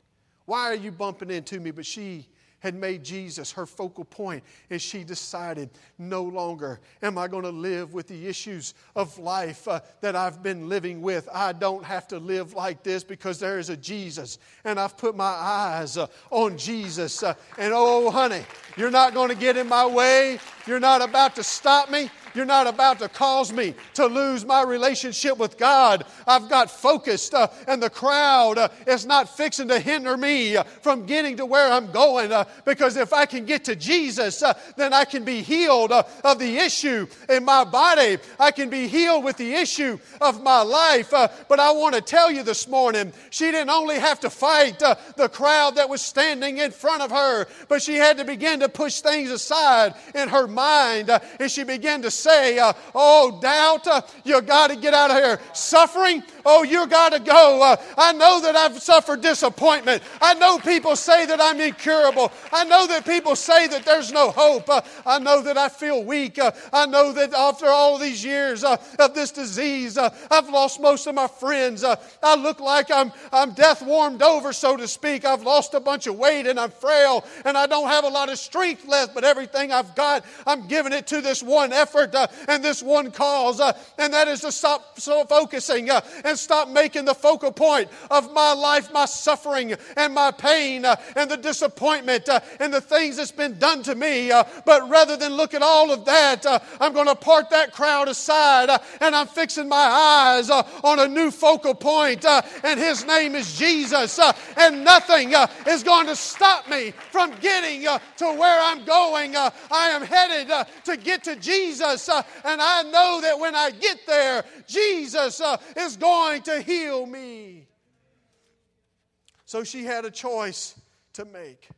Why 0.46 0.64
are 0.64 0.76
you 0.76 0.92
bumping 0.92 1.32
into 1.32 1.60
me? 1.60 1.72
But 1.72 1.86
she 1.86 2.28
had 2.60 2.74
made 2.74 3.04
Jesus 3.04 3.52
her 3.52 3.68
focal 3.68 4.06
point, 4.06 4.44
and 4.72 4.82
she 4.82 5.04
decided 5.04 5.70
no 6.00 6.24
longer 6.24 6.80
am 7.04 7.16
I 7.16 7.28
going 7.28 7.44
to 7.44 7.52
live 7.52 7.94
with 7.94 8.08
the 8.08 8.28
issues 8.28 8.74
of 8.96 9.20
life 9.20 9.68
uh, 9.68 9.82
that 10.02 10.16
I've 10.16 10.42
been 10.42 10.68
living 10.68 11.02
with. 11.02 11.30
I 11.32 11.54
don't 11.54 11.86
have 11.86 12.08
to 12.08 12.18
live 12.18 12.54
like 12.54 12.82
this 12.82 13.04
because 13.04 13.40
there 13.40 13.60
is 13.60 13.70
a 13.70 13.78
Jesus, 13.78 14.40
and 14.64 14.80
I've 14.80 14.98
put 14.98 15.16
my 15.16 15.26
eyes 15.26 15.96
uh, 15.98 16.08
on 16.32 16.58
Jesus. 16.58 17.22
Uh, 17.22 17.36
and 17.60 17.72
oh, 17.72 18.10
honey, 18.10 18.42
you're 18.78 18.90
not 18.90 19.14
going 19.14 19.30
to 19.30 19.36
get 19.36 19.58
in 19.58 19.68
my 19.68 19.86
way. 19.86 20.40
You're 20.66 20.80
not 20.80 21.04
about 21.04 21.36
to 21.36 21.44
stop 21.44 21.92
me. 21.92 22.10
You're 22.36 22.46
not 22.46 22.68
about 22.68 23.00
to 23.00 23.08
cause 23.08 23.54
me 23.54 23.76
to 23.94 24.08
lose 24.08 24.46
my 24.46 24.64
relationship 24.64 25.38
with 25.38 25.58
God. 25.58 26.06
I've 26.28 26.50
got 26.50 26.70
focused, 26.70 27.34
uh, 27.34 27.48
and 27.68 27.82
the 27.82 27.90
crowd 27.90 28.58
uh, 28.58 28.68
is 28.86 29.06
not 29.06 29.30
fixing 29.30 29.70
to 29.70 29.80
hinder 29.80 30.18
me 30.18 30.58
uh, 30.58 30.64
from 30.64 31.06
getting 31.06 31.38
to 31.38 31.46
where 31.46 31.72
I'm 31.72 31.92
going. 31.92 32.34
Uh, 32.34 32.44
because 32.66 32.98
if 32.98 33.14
I 33.14 33.26
can 33.26 33.46
get 33.46 33.64
to 33.66 33.76
Jesus, 33.76 34.44
uh, 34.44 34.54
then 34.76 34.94
I 34.94 35.06
can 35.06 35.24
be 35.24 35.42
healed 35.42 35.94
uh, 35.94 36.04
of 36.26 36.40
the 36.40 36.58
issue 36.58 37.08
in 37.30 37.46
my 37.46 37.64
body. 37.64 38.18
I 38.38 38.52
can 38.52 38.70
be 38.70 38.88
healed 38.88 39.24
with 39.24 39.38
the 39.38 39.54
issue 39.54 39.98
of 40.20 40.44
my 40.44 40.62
life. 40.62 41.12
but 41.12 41.60
I 41.60 41.72
want 41.72 41.96
to 41.96 42.02
tell 42.02 42.30
you 42.30 42.44
this 42.44 42.68
morning, 42.68 43.14
she 43.30 43.46
didn't 43.52 43.70
only 43.70 43.98
have 43.98 44.20
to 44.22 44.30
fight 44.30 44.80
the 44.80 45.30
crowd 45.30 45.76
that 45.76 45.88
was 45.88 46.02
standing 46.02 46.58
in 46.58 46.72
front 46.72 47.02
of 47.02 47.12
her, 47.12 47.48
but 47.70 47.82
she 47.82 47.96
had 47.96 48.18
to 48.18 48.26
begin 48.26 48.60
to 48.60 48.70
push 48.70 49.00
things 49.00 49.32
aside 49.32 49.94
in 50.14 50.28
her 50.30 50.48
mind, 50.48 51.10
and 51.40 51.50
she 51.50 51.64
began 51.64 52.02
to 52.02 52.12
say, 52.26 52.60
uh, 52.60 52.74
Oh, 52.94 53.40
doubt, 53.42 53.88
uh, 53.88 54.02
you 54.24 54.42
got 54.42 54.70
to 54.70 54.76
get 54.76 54.94
out 54.94 55.12
of 55.12 55.18
here. 55.18 55.40
Suffering, 55.54 56.24
oh, 56.46 56.64
you 56.64 56.88
got 56.88 57.14
to 57.14 57.20
go. 57.20 57.62
Uh, 57.62 57.76
I 57.98 58.14
know 58.14 58.42
that 58.42 58.56
I've 58.56 58.82
suffered 58.82 59.22
disappointment. 59.22 60.04
I 60.22 60.34
know 60.36 60.58
people 60.60 60.96
say 60.96 61.26
that 61.26 61.42
I'm 61.42 61.60
incurable. 61.60 62.32
I 62.54 62.64
know 62.66 62.88
that 62.88 63.06
people 63.06 63.36
say 63.36 63.68
that 63.68 63.84
there's 63.84 64.12
no 64.12 64.32
hope. 64.32 64.70
Uh, 64.70 64.82
I 65.06 65.20
know 65.20 65.42
that 65.42 65.58
I 65.58 65.70
feel 65.70 66.04
weak. 66.04 66.40
Uh, 66.40 66.52
I 66.72 66.86
know 66.86 67.12
that 67.12 67.34
after 67.34 67.68
all 67.68 67.98
these 67.98 68.24
years 68.24 68.64
uh, 68.64 68.78
of 69.00 69.14
this 69.14 69.32
disease, 69.32 69.98
I've 69.98 70.50
lost 70.50 70.80
most 70.80 71.08
of 71.08 71.16
my 71.16 71.28
friends. 71.28 71.84
I 71.84 72.36
look 72.36 72.60
like 72.60 72.92
I'm, 72.92 73.12
I'm 73.32 73.54
death 73.54 73.82
warmed 73.82 74.22
over, 74.22 74.54
so 74.54 74.78
to 74.78 74.88
speak. 74.88 75.26
I've 75.26 75.44
lost 75.44 75.74
a 75.74 75.80
bunch 75.80 76.08
of 76.08 76.16
weight 76.18 76.48
and 76.48 76.60
I'm 76.60 76.72
frail 76.72 77.26
and 77.44 77.58
I 77.58 77.66
don't 77.68 77.88
have 77.88 78.04
a 78.04 78.10
lot 78.10 78.30
of 78.30 78.38
strength 78.38 78.88
left, 78.88 79.14
but 79.14 79.24
everything 79.24 79.72
I've 79.72 79.96
got, 79.96 80.26
I'm 80.46 80.68
giving 80.68 80.94
it 80.94 81.08
to 81.08 81.22
this 81.22 81.42
one 81.42 81.74
effort 81.74 82.14
uh, 82.16 82.28
and 82.48 82.64
this 82.64 82.82
one 82.84 83.12
cause, 83.12 83.60
uh, 83.60 83.74
and 83.98 84.14
that 84.14 84.28
is 84.28 84.42
to 84.42 84.52
stop 84.52 85.00
so 85.00 85.26
focusing 85.26 85.90
uh, 85.90 86.02
stop 86.38 86.70
making 86.70 87.06
the 87.06 87.14
focal 87.14 87.52
point 87.52 87.90
of 88.12 88.32
my 88.34 88.54
life, 88.54 88.92
my 88.92 89.06
suffering, 89.06 89.74
and 89.98 90.14
my 90.14 90.32
pain, 90.32 90.86
uh, 90.86 90.96
and 91.16 91.30
the 91.30 91.38
disappointment, 91.38 92.28
uh, 92.30 92.40
and 92.60 92.74
the 92.74 92.82
things 92.82 93.18
that's 93.18 93.32
been 93.32 93.58
done 93.60 93.84
to 93.84 93.96
me. 93.96 94.32
Uh, 94.32 94.44
but 94.66 94.90
rather 94.90 95.18
than 95.18 95.34
look 95.34 95.54
at 95.54 95.62
all 95.62 95.92
of 95.92 96.06
that, 96.06 96.46
uh, 96.46 96.60
I'm 96.80 96.94
going 96.94 97.08
to 97.08 97.16
part 97.16 97.50
that 97.52 97.72
crowd 97.72 98.08
aside, 98.08 98.70
uh, 98.70 98.80
and 99.02 99.16
I'm 99.16 99.28
fixing 99.28 99.70
my 99.70 99.76
eyes 99.76 100.50
uh, 100.50 100.64
on 100.84 101.00
a 101.00 101.08
new 101.08 101.32
focal 101.32 101.76
point, 101.76 102.26
and 102.26 102.80
His 102.80 103.06
name 103.06 103.36
is 103.36 103.58
Jesus. 103.58 104.20
and 104.58 104.84
nothing 104.84 105.34
is 105.68 105.84
going 105.84 106.08
to 106.08 106.16
stop 106.16 106.70
me 106.70 106.92
from 107.12 107.32
getting 107.42 107.82
to 107.82 108.26
where 108.26 108.62
I'm 108.62 108.86
going. 108.86 109.36
I 109.36 109.90
am 109.90 110.02
headed 110.02 110.52
to 110.86 110.98
get 110.98 111.24
to 111.26 111.36
Jesus 111.36 112.10
and 112.10 112.62
I 112.62 112.84
know 112.84 113.20
that 113.22 113.40
when 113.40 113.56
I 113.56 113.72
get 113.72 114.00
there, 114.06 114.44
Jesus 114.68 115.42
is 115.76 115.98
going 115.98 116.25
to 116.46 116.62
heal 116.62 117.06
me. 117.06 117.68
So 119.46 119.64
she 119.64 119.84
had 119.84 120.06
a 120.06 120.12
choice 120.12 120.80
to 121.14 121.26
make. 121.26 121.70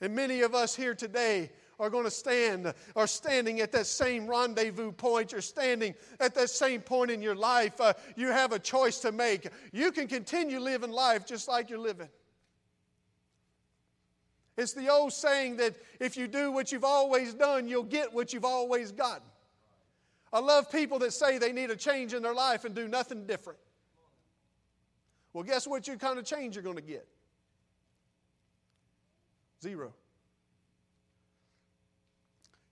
And 0.00 0.14
many 0.14 0.42
of 0.42 0.54
us 0.54 0.74
here 0.74 0.94
today 0.94 1.50
are 1.80 1.90
going 1.90 2.04
to 2.04 2.10
stand, 2.10 2.72
are 2.96 3.06
standing 3.06 3.60
at 3.60 3.72
that 3.72 3.86
same 3.86 4.26
rendezvous 4.26 4.92
point. 4.92 5.32
You're 5.32 5.40
standing 5.40 5.94
at 6.20 6.34
that 6.34 6.50
same 6.50 6.80
point 6.80 7.10
in 7.10 7.22
your 7.22 7.34
life. 7.34 7.80
Uh, 7.80 7.92
you 8.16 8.28
have 8.28 8.52
a 8.52 8.58
choice 8.58 8.98
to 9.00 9.12
make. 9.12 9.48
You 9.72 9.92
can 9.92 10.06
continue 10.06 10.58
living 10.58 10.90
life 10.90 11.26
just 11.26 11.48
like 11.48 11.70
you're 11.70 11.78
living. 11.78 12.08
It's 14.56 14.72
the 14.72 14.88
old 14.88 15.12
saying 15.12 15.58
that 15.58 15.76
if 16.00 16.16
you 16.16 16.26
do 16.26 16.50
what 16.50 16.72
you've 16.72 16.84
always 16.84 17.32
done, 17.32 17.68
you'll 17.68 17.84
get 17.84 18.12
what 18.12 18.32
you've 18.32 18.44
always 18.44 18.90
gotten. 18.90 19.27
I 20.32 20.40
love 20.40 20.70
people 20.70 20.98
that 21.00 21.12
say 21.12 21.38
they 21.38 21.52
need 21.52 21.70
a 21.70 21.76
change 21.76 22.12
in 22.14 22.22
their 22.22 22.34
life 22.34 22.64
and 22.64 22.74
do 22.74 22.86
nothing 22.86 23.26
different. 23.26 23.58
Well, 25.32 25.44
guess 25.44 25.66
what 25.66 25.86
you 25.88 25.96
kind 25.96 26.18
of 26.18 26.24
change 26.24 26.56
you're 26.56 26.64
going 26.64 26.76
to 26.76 26.82
get? 26.82 27.06
Zero. 29.62 29.92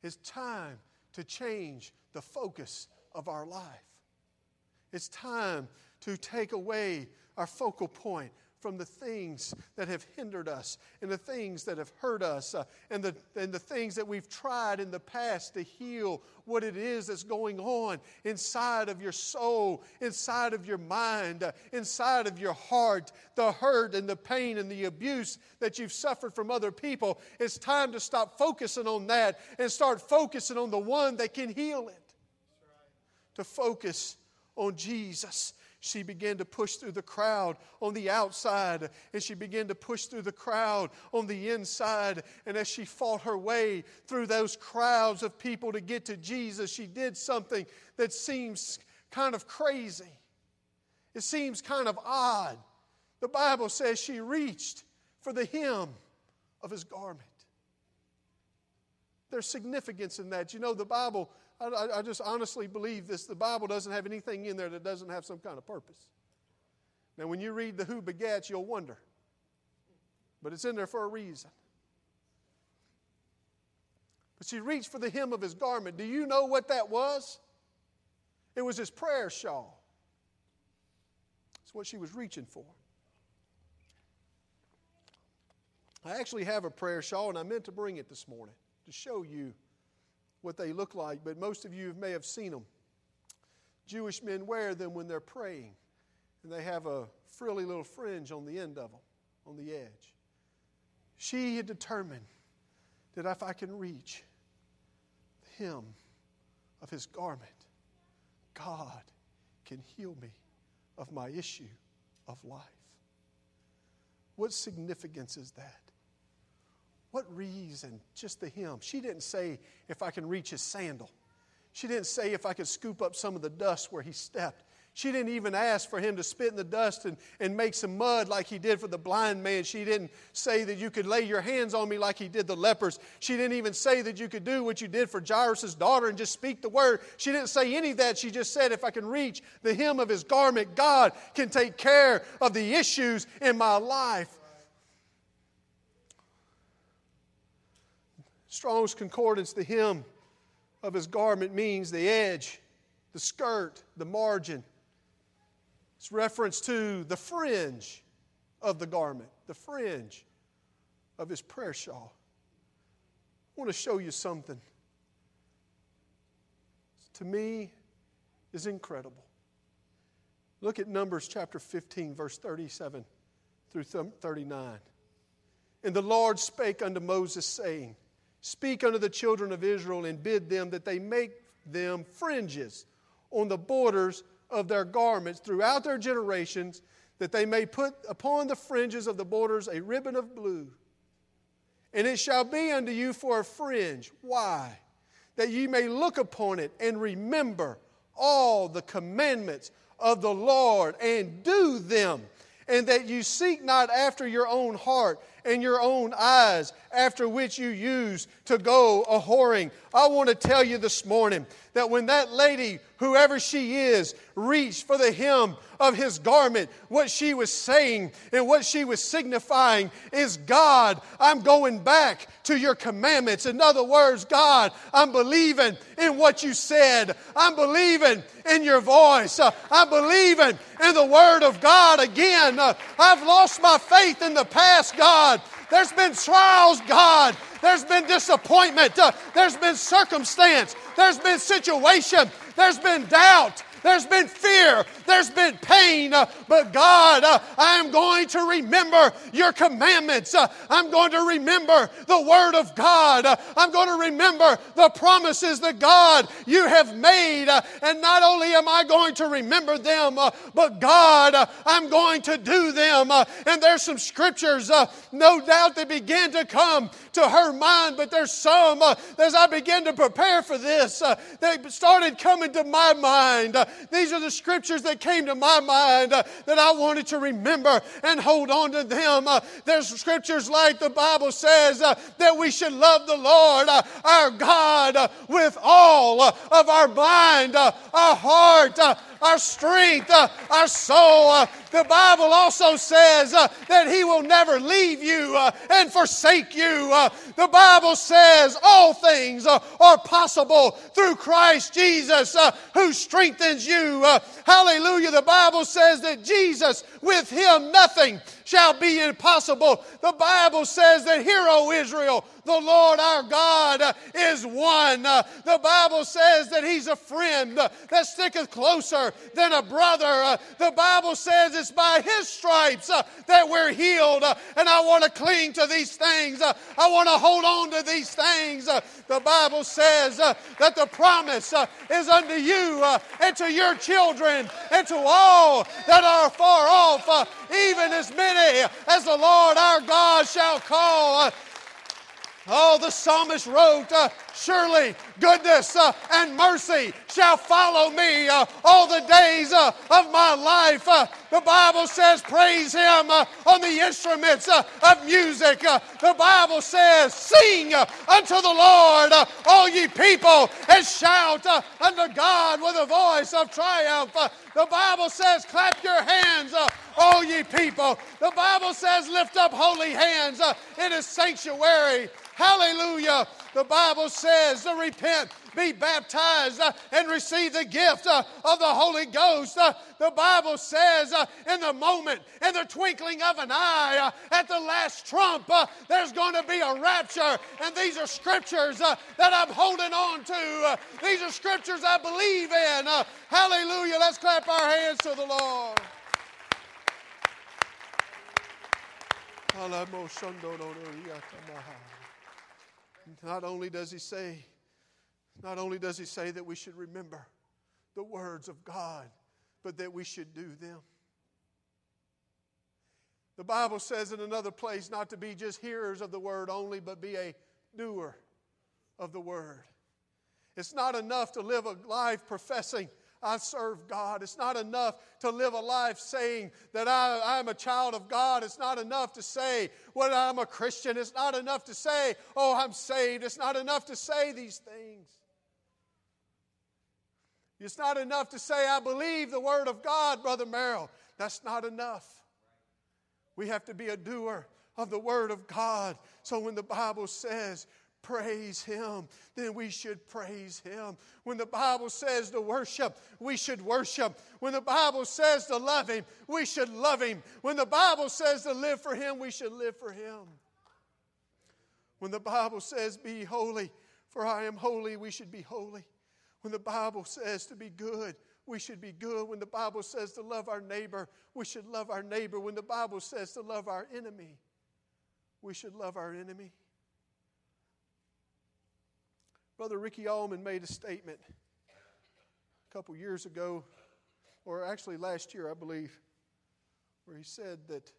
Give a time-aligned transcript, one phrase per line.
[0.03, 0.79] It's time
[1.15, 3.63] to change the focus of our life.
[4.93, 5.69] It's time
[6.01, 8.31] to take away our focal point
[8.67, 12.65] from the things that have hindered us and the things that have hurt us uh,
[12.91, 16.77] and, the, and the things that we've tried in the past to heal what it
[16.77, 22.41] is that's going on inside of your soul, inside of your mind, uh, inside of
[22.41, 26.73] your heart, the hurt and the pain and the abuse that you've suffered from other
[26.73, 27.21] people.
[27.39, 31.51] It's time to stop focusing on that and start focusing on the one that can
[31.51, 32.03] heal it.
[33.37, 34.17] To focus
[34.57, 35.53] on Jesus
[35.87, 40.07] she began to push through the crowd on the outside, and she began to push
[40.07, 42.23] through the crowd on the inside.
[42.45, 46.71] And as she fought her way through those crowds of people to get to Jesus,
[46.71, 47.65] she did something
[47.97, 48.79] that seems
[49.11, 50.05] kind of crazy.
[51.15, 52.59] It seems kind of odd.
[53.21, 54.85] The Bible says she reached
[55.21, 55.89] for the hem
[56.63, 57.23] of his garment.
[59.31, 60.55] There's significance in that.
[60.55, 63.27] You know, the Bible I, I just honestly believe this.
[63.27, 66.07] The Bible doesn't have anything in there that doesn't have some kind of purpose.
[67.17, 68.99] Now, when you read the who begats, you'll wonder.
[70.43, 71.51] But it's in there for a reason.
[74.39, 75.97] But she reached for the hem of his garment.
[75.97, 77.39] Do you know what that was?
[78.55, 79.83] It was his prayer shawl.
[81.55, 82.65] That's what she was reaching for.
[86.05, 88.93] I actually have a prayer shawl, and I meant to bring it this morning to
[88.93, 89.55] show you
[90.47, 92.65] what they look like, but most of you may have seen them.
[93.87, 95.73] Jewish men wear them when they're praying,
[96.45, 99.01] and they have a frilly little fringe on the end of them,
[99.47, 100.15] on the edge.
[101.19, 102.27] She had determined
[103.15, 104.23] that if I can reach
[105.43, 105.85] the hem
[106.81, 107.51] of his garment,
[108.55, 109.03] God
[109.65, 110.31] can heal me
[110.97, 111.65] of my issue
[112.29, 112.63] of life.
[114.37, 115.81] What significance is that?
[117.17, 117.99] What reason?
[118.15, 118.77] Just the hem.
[118.83, 121.11] She didn't say, if I can reach his sandal.
[121.73, 124.65] She didn't say, if I could scoop up some of the dust where he stepped.
[124.93, 127.97] She didn't even ask for him to spit in the dust and, and make some
[127.97, 129.65] mud like he did for the blind man.
[129.65, 132.55] She didn't say that you could lay your hands on me like he did the
[132.55, 132.99] lepers.
[133.21, 136.19] She didn't even say that you could do what you did for Jairus' daughter and
[136.19, 137.01] just speak the word.
[137.17, 138.19] She didn't say any of that.
[138.19, 141.79] She just said, if I can reach the hem of his garment, God can take
[141.79, 144.29] care of the issues in my life.
[148.57, 150.03] Strong's Concordance, the hem
[150.83, 152.59] of his garment means the edge,
[153.13, 154.65] the skirt, the margin.
[155.99, 158.03] It's reference to the fringe
[158.63, 160.25] of the garment, the fringe
[161.19, 162.15] of his prayer shawl.
[162.17, 164.59] I want to show you something.
[167.15, 167.73] To me,
[168.55, 169.25] is incredible.
[170.63, 173.05] Look at Numbers chapter 15, verse 37
[173.71, 174.79] through 39.
[175.85, 177.97] And the Lord spake unto Moses, saying,
[178.47, 181.33] Speak unto the children of Israel and bid them that they make
[181.67, 182.87] them fringes
[183.33, 186.83] on the borders of their garments throughout their generations,
[187.19, 190.69] that they may put upon the fringes of the borders a ribbon of blue.
[191.93, 194.13] And it shall be unto you for a fringe.
[194.21, 194.79] Why?
[195.35, 197.81] That ye may look upon it and remember
[198.15, 202.23] all the commandments of the Lord and do them,
[202.69, 207.59] and that you seek not after your own heart and your own eyes, after which
[207.59, 209.71] you use to go a whoring.
[209.95, 214.87] I want to tell you this morning that when that lady, whoever she is, reached
[214.87, 219.91] for the hem of his garment, what she was saying and what she was signifying
[220.13, 223.47] is God, I'm going back to your commandments.
[223.47, 227.17] In other words, God, I'm believing in what you said.
[227.35, 229.39] I'm believing in your voice.
[229.71, 232.59] I'm believing in the word of God again.
[232.59, 235.36] I've lost my faith in the past, God.
[235.71, 237.37] There's been trials, God.
[237.61, 238.99] There's been disappointment.
[238.99, 240.77] Uh, there's been circumstance.
[240.97, 242.31] There's been situation.
[242.55, 243.63] There's been doubt.
[243.87, 244.85] There's been fear.
[245.07, 246.13] There's been pain.
[246.13, 250.35] Uh, but God, uh, I am going to remember your commandments.
[250.35, 253.27] Uh, I'm going to remember the word of God.
[253.27, 257.49] Uh, I'm going to remember the promises that God you have made.
[257.49, 262.23] Uh, and not only am I going to remember them, uh, but God, I'm going
[262.23, 263.13] to do them.
[263.13, 264.69] and there's some scriptures,
[265.13, 268.83] no doubt, that begin to come to her mind, but there's some,
[269.17, 271.05] as I began to prepare for this,
[271.39, 273.57] they started coming to my mind.
[273.91, 277.81] These are the scriptures that came to my mind uh, that I wanted to remember
[278.03, 279.29] and hold on to them.
[279.29, 283.83] Uh, there's scriptures like the Bible says uh, that we should love the Lord uh,
[284.05, 288.79] our God uh, with all uh, of our mind, our heart,
[289.23, 290.11] our strength,
[290.51, 291.47] our soul.
[291.71, 295.37] the Bible also says that He will never leave you
[295.71, 296.89] and forsake you.
[297.37, 302.37] the Bible says all things are possible through Christ Jesus
[302.75, 304.03] who strengthens you.
[304.05, 305.11] Uh, hallelujah.
[305.11, 309.85] The Bible says that Jesus, with Him, nothing shall be impossible.
[310.01, 313.83] The Bible says that, Hear, O Israel, the Lord our God
[314.15, 315.03] is one.
[315.03, 320.39] The Bible says that He's a friend that sticketh closer than a brother.
[320.59, 324.23] The Bible says it's by His stripes that we're healed.
[324.57, 326.41] And I want to cling to these things.
[326.41, 328.67] I want to hold on to these things.
[328.67, 331.53] The Bible says that the promise
[331.91, 332.85] is unto you
[333.21, 338.36] and to your children and to all that are far off, even as many
[338.89, 341.31] as the Lord our God shall call.
[342.49, 348.87] Oh, the psalmist wrote, uh, Surely goodness uh, and mercy shall follow me uh, all
[348.87, 350.87] the days uh, of my life.
[350.87, 355.61] Uh, the Bible says, Praise him uh, on the instruments of music.
[355.61, 359.13] the Bible says, Sing unto the Lord,
[359.47, 364.13] all ye people, and shout unto God with a voice of triumph.
[364.55, 366.55] the Bible says, Clap your hands,
[366.97, 367.99] all ye people.
[368.21, 370.41] The Bible says, Lift up holy hands
[370.79, 372.09] in his sanctuary.
[372.37, 373.27] Hallelujah.
[373.55, 378.67] The Bible says to repent, be baptized, uh, and receive the gift uh, of the
[378.67, 379.57] Holy Ghost.
[379.57, 384.35] Uh, the Bible says uh, in the moment, in the twinkling of an eye, uh,
[384.35, 387.39] at the last trump, uh, there's going to be a rapture.
[387.65, 390.79] And these are scriptures that I'm holding on to.
[391.03, 393.05] these are scriptures I believe in.
[393.29, 393.97] hallelujah.
[393.99, 395.81] Let's clap our hands to the Lord.
[403.23, 404.45] Not only does he say,
[405.43, 407.27] not only does he say that we should remember
[407.95, 409.07] the words of God,
[409.63, 410.79] but that we should do them.
[413.37, 416.81] The Bible says in another place not to be just hearers of the word only,
[416.81, 417.35] but be a
[417.77, 418.17] doer
[418.99, 419.63] of the word.
[420.57, 422.89] It's not enough to live a life professing
[423.27, 424.23] I serve God.
[424.23, 428.45] It's not enough to live a life saying that I, am a child of God.
[428.45, 430.97] It's not enough to say, well, I'm a Christian.
[430.97, 433.25] It's not enough to say, oh, I'm saved.
[433.25, 435.09] It's not enough to say these things.
[437.59, 440.89] It's not enough to say, I believe the Word of God, Brother Merrill.
[441.19, 442.07] That's not enough.
[443.35, 445.97] We have to be a doer of the Word of God.
[446.23, 447.67] So when the Bible says,
[448.07, 450.97] praise Him, then we should praise Him.
[451.25, 454.19] When the Bible says to worship, we should worship.
[454.39, 457.23] When the Bible says to love Him, we should love Him.
[457.43, 460.21] When the Bible says to live for Him, we should live for Him.
[461.99, 463.71] When the Bible says, Be holy,
[464.09, 465.85] for I am holy, we should be holy.
[466.43, 468.15] When the Bible says to be good,
[468.47, 469.29] we should be good.
[469.29, 472.39] When the Bible says to love our neighbor, we should love our neighbor.
[472.39, 474.39] When the Bible says to love our enemy,
[475.43, 476.53] we should love our enemy.
[479.57, 483.65] Brother Ricky Allman made a statement a couple years ago,
[484.45, 485.99] or actually last year, I believe,
[487.07, 487.91] where he said that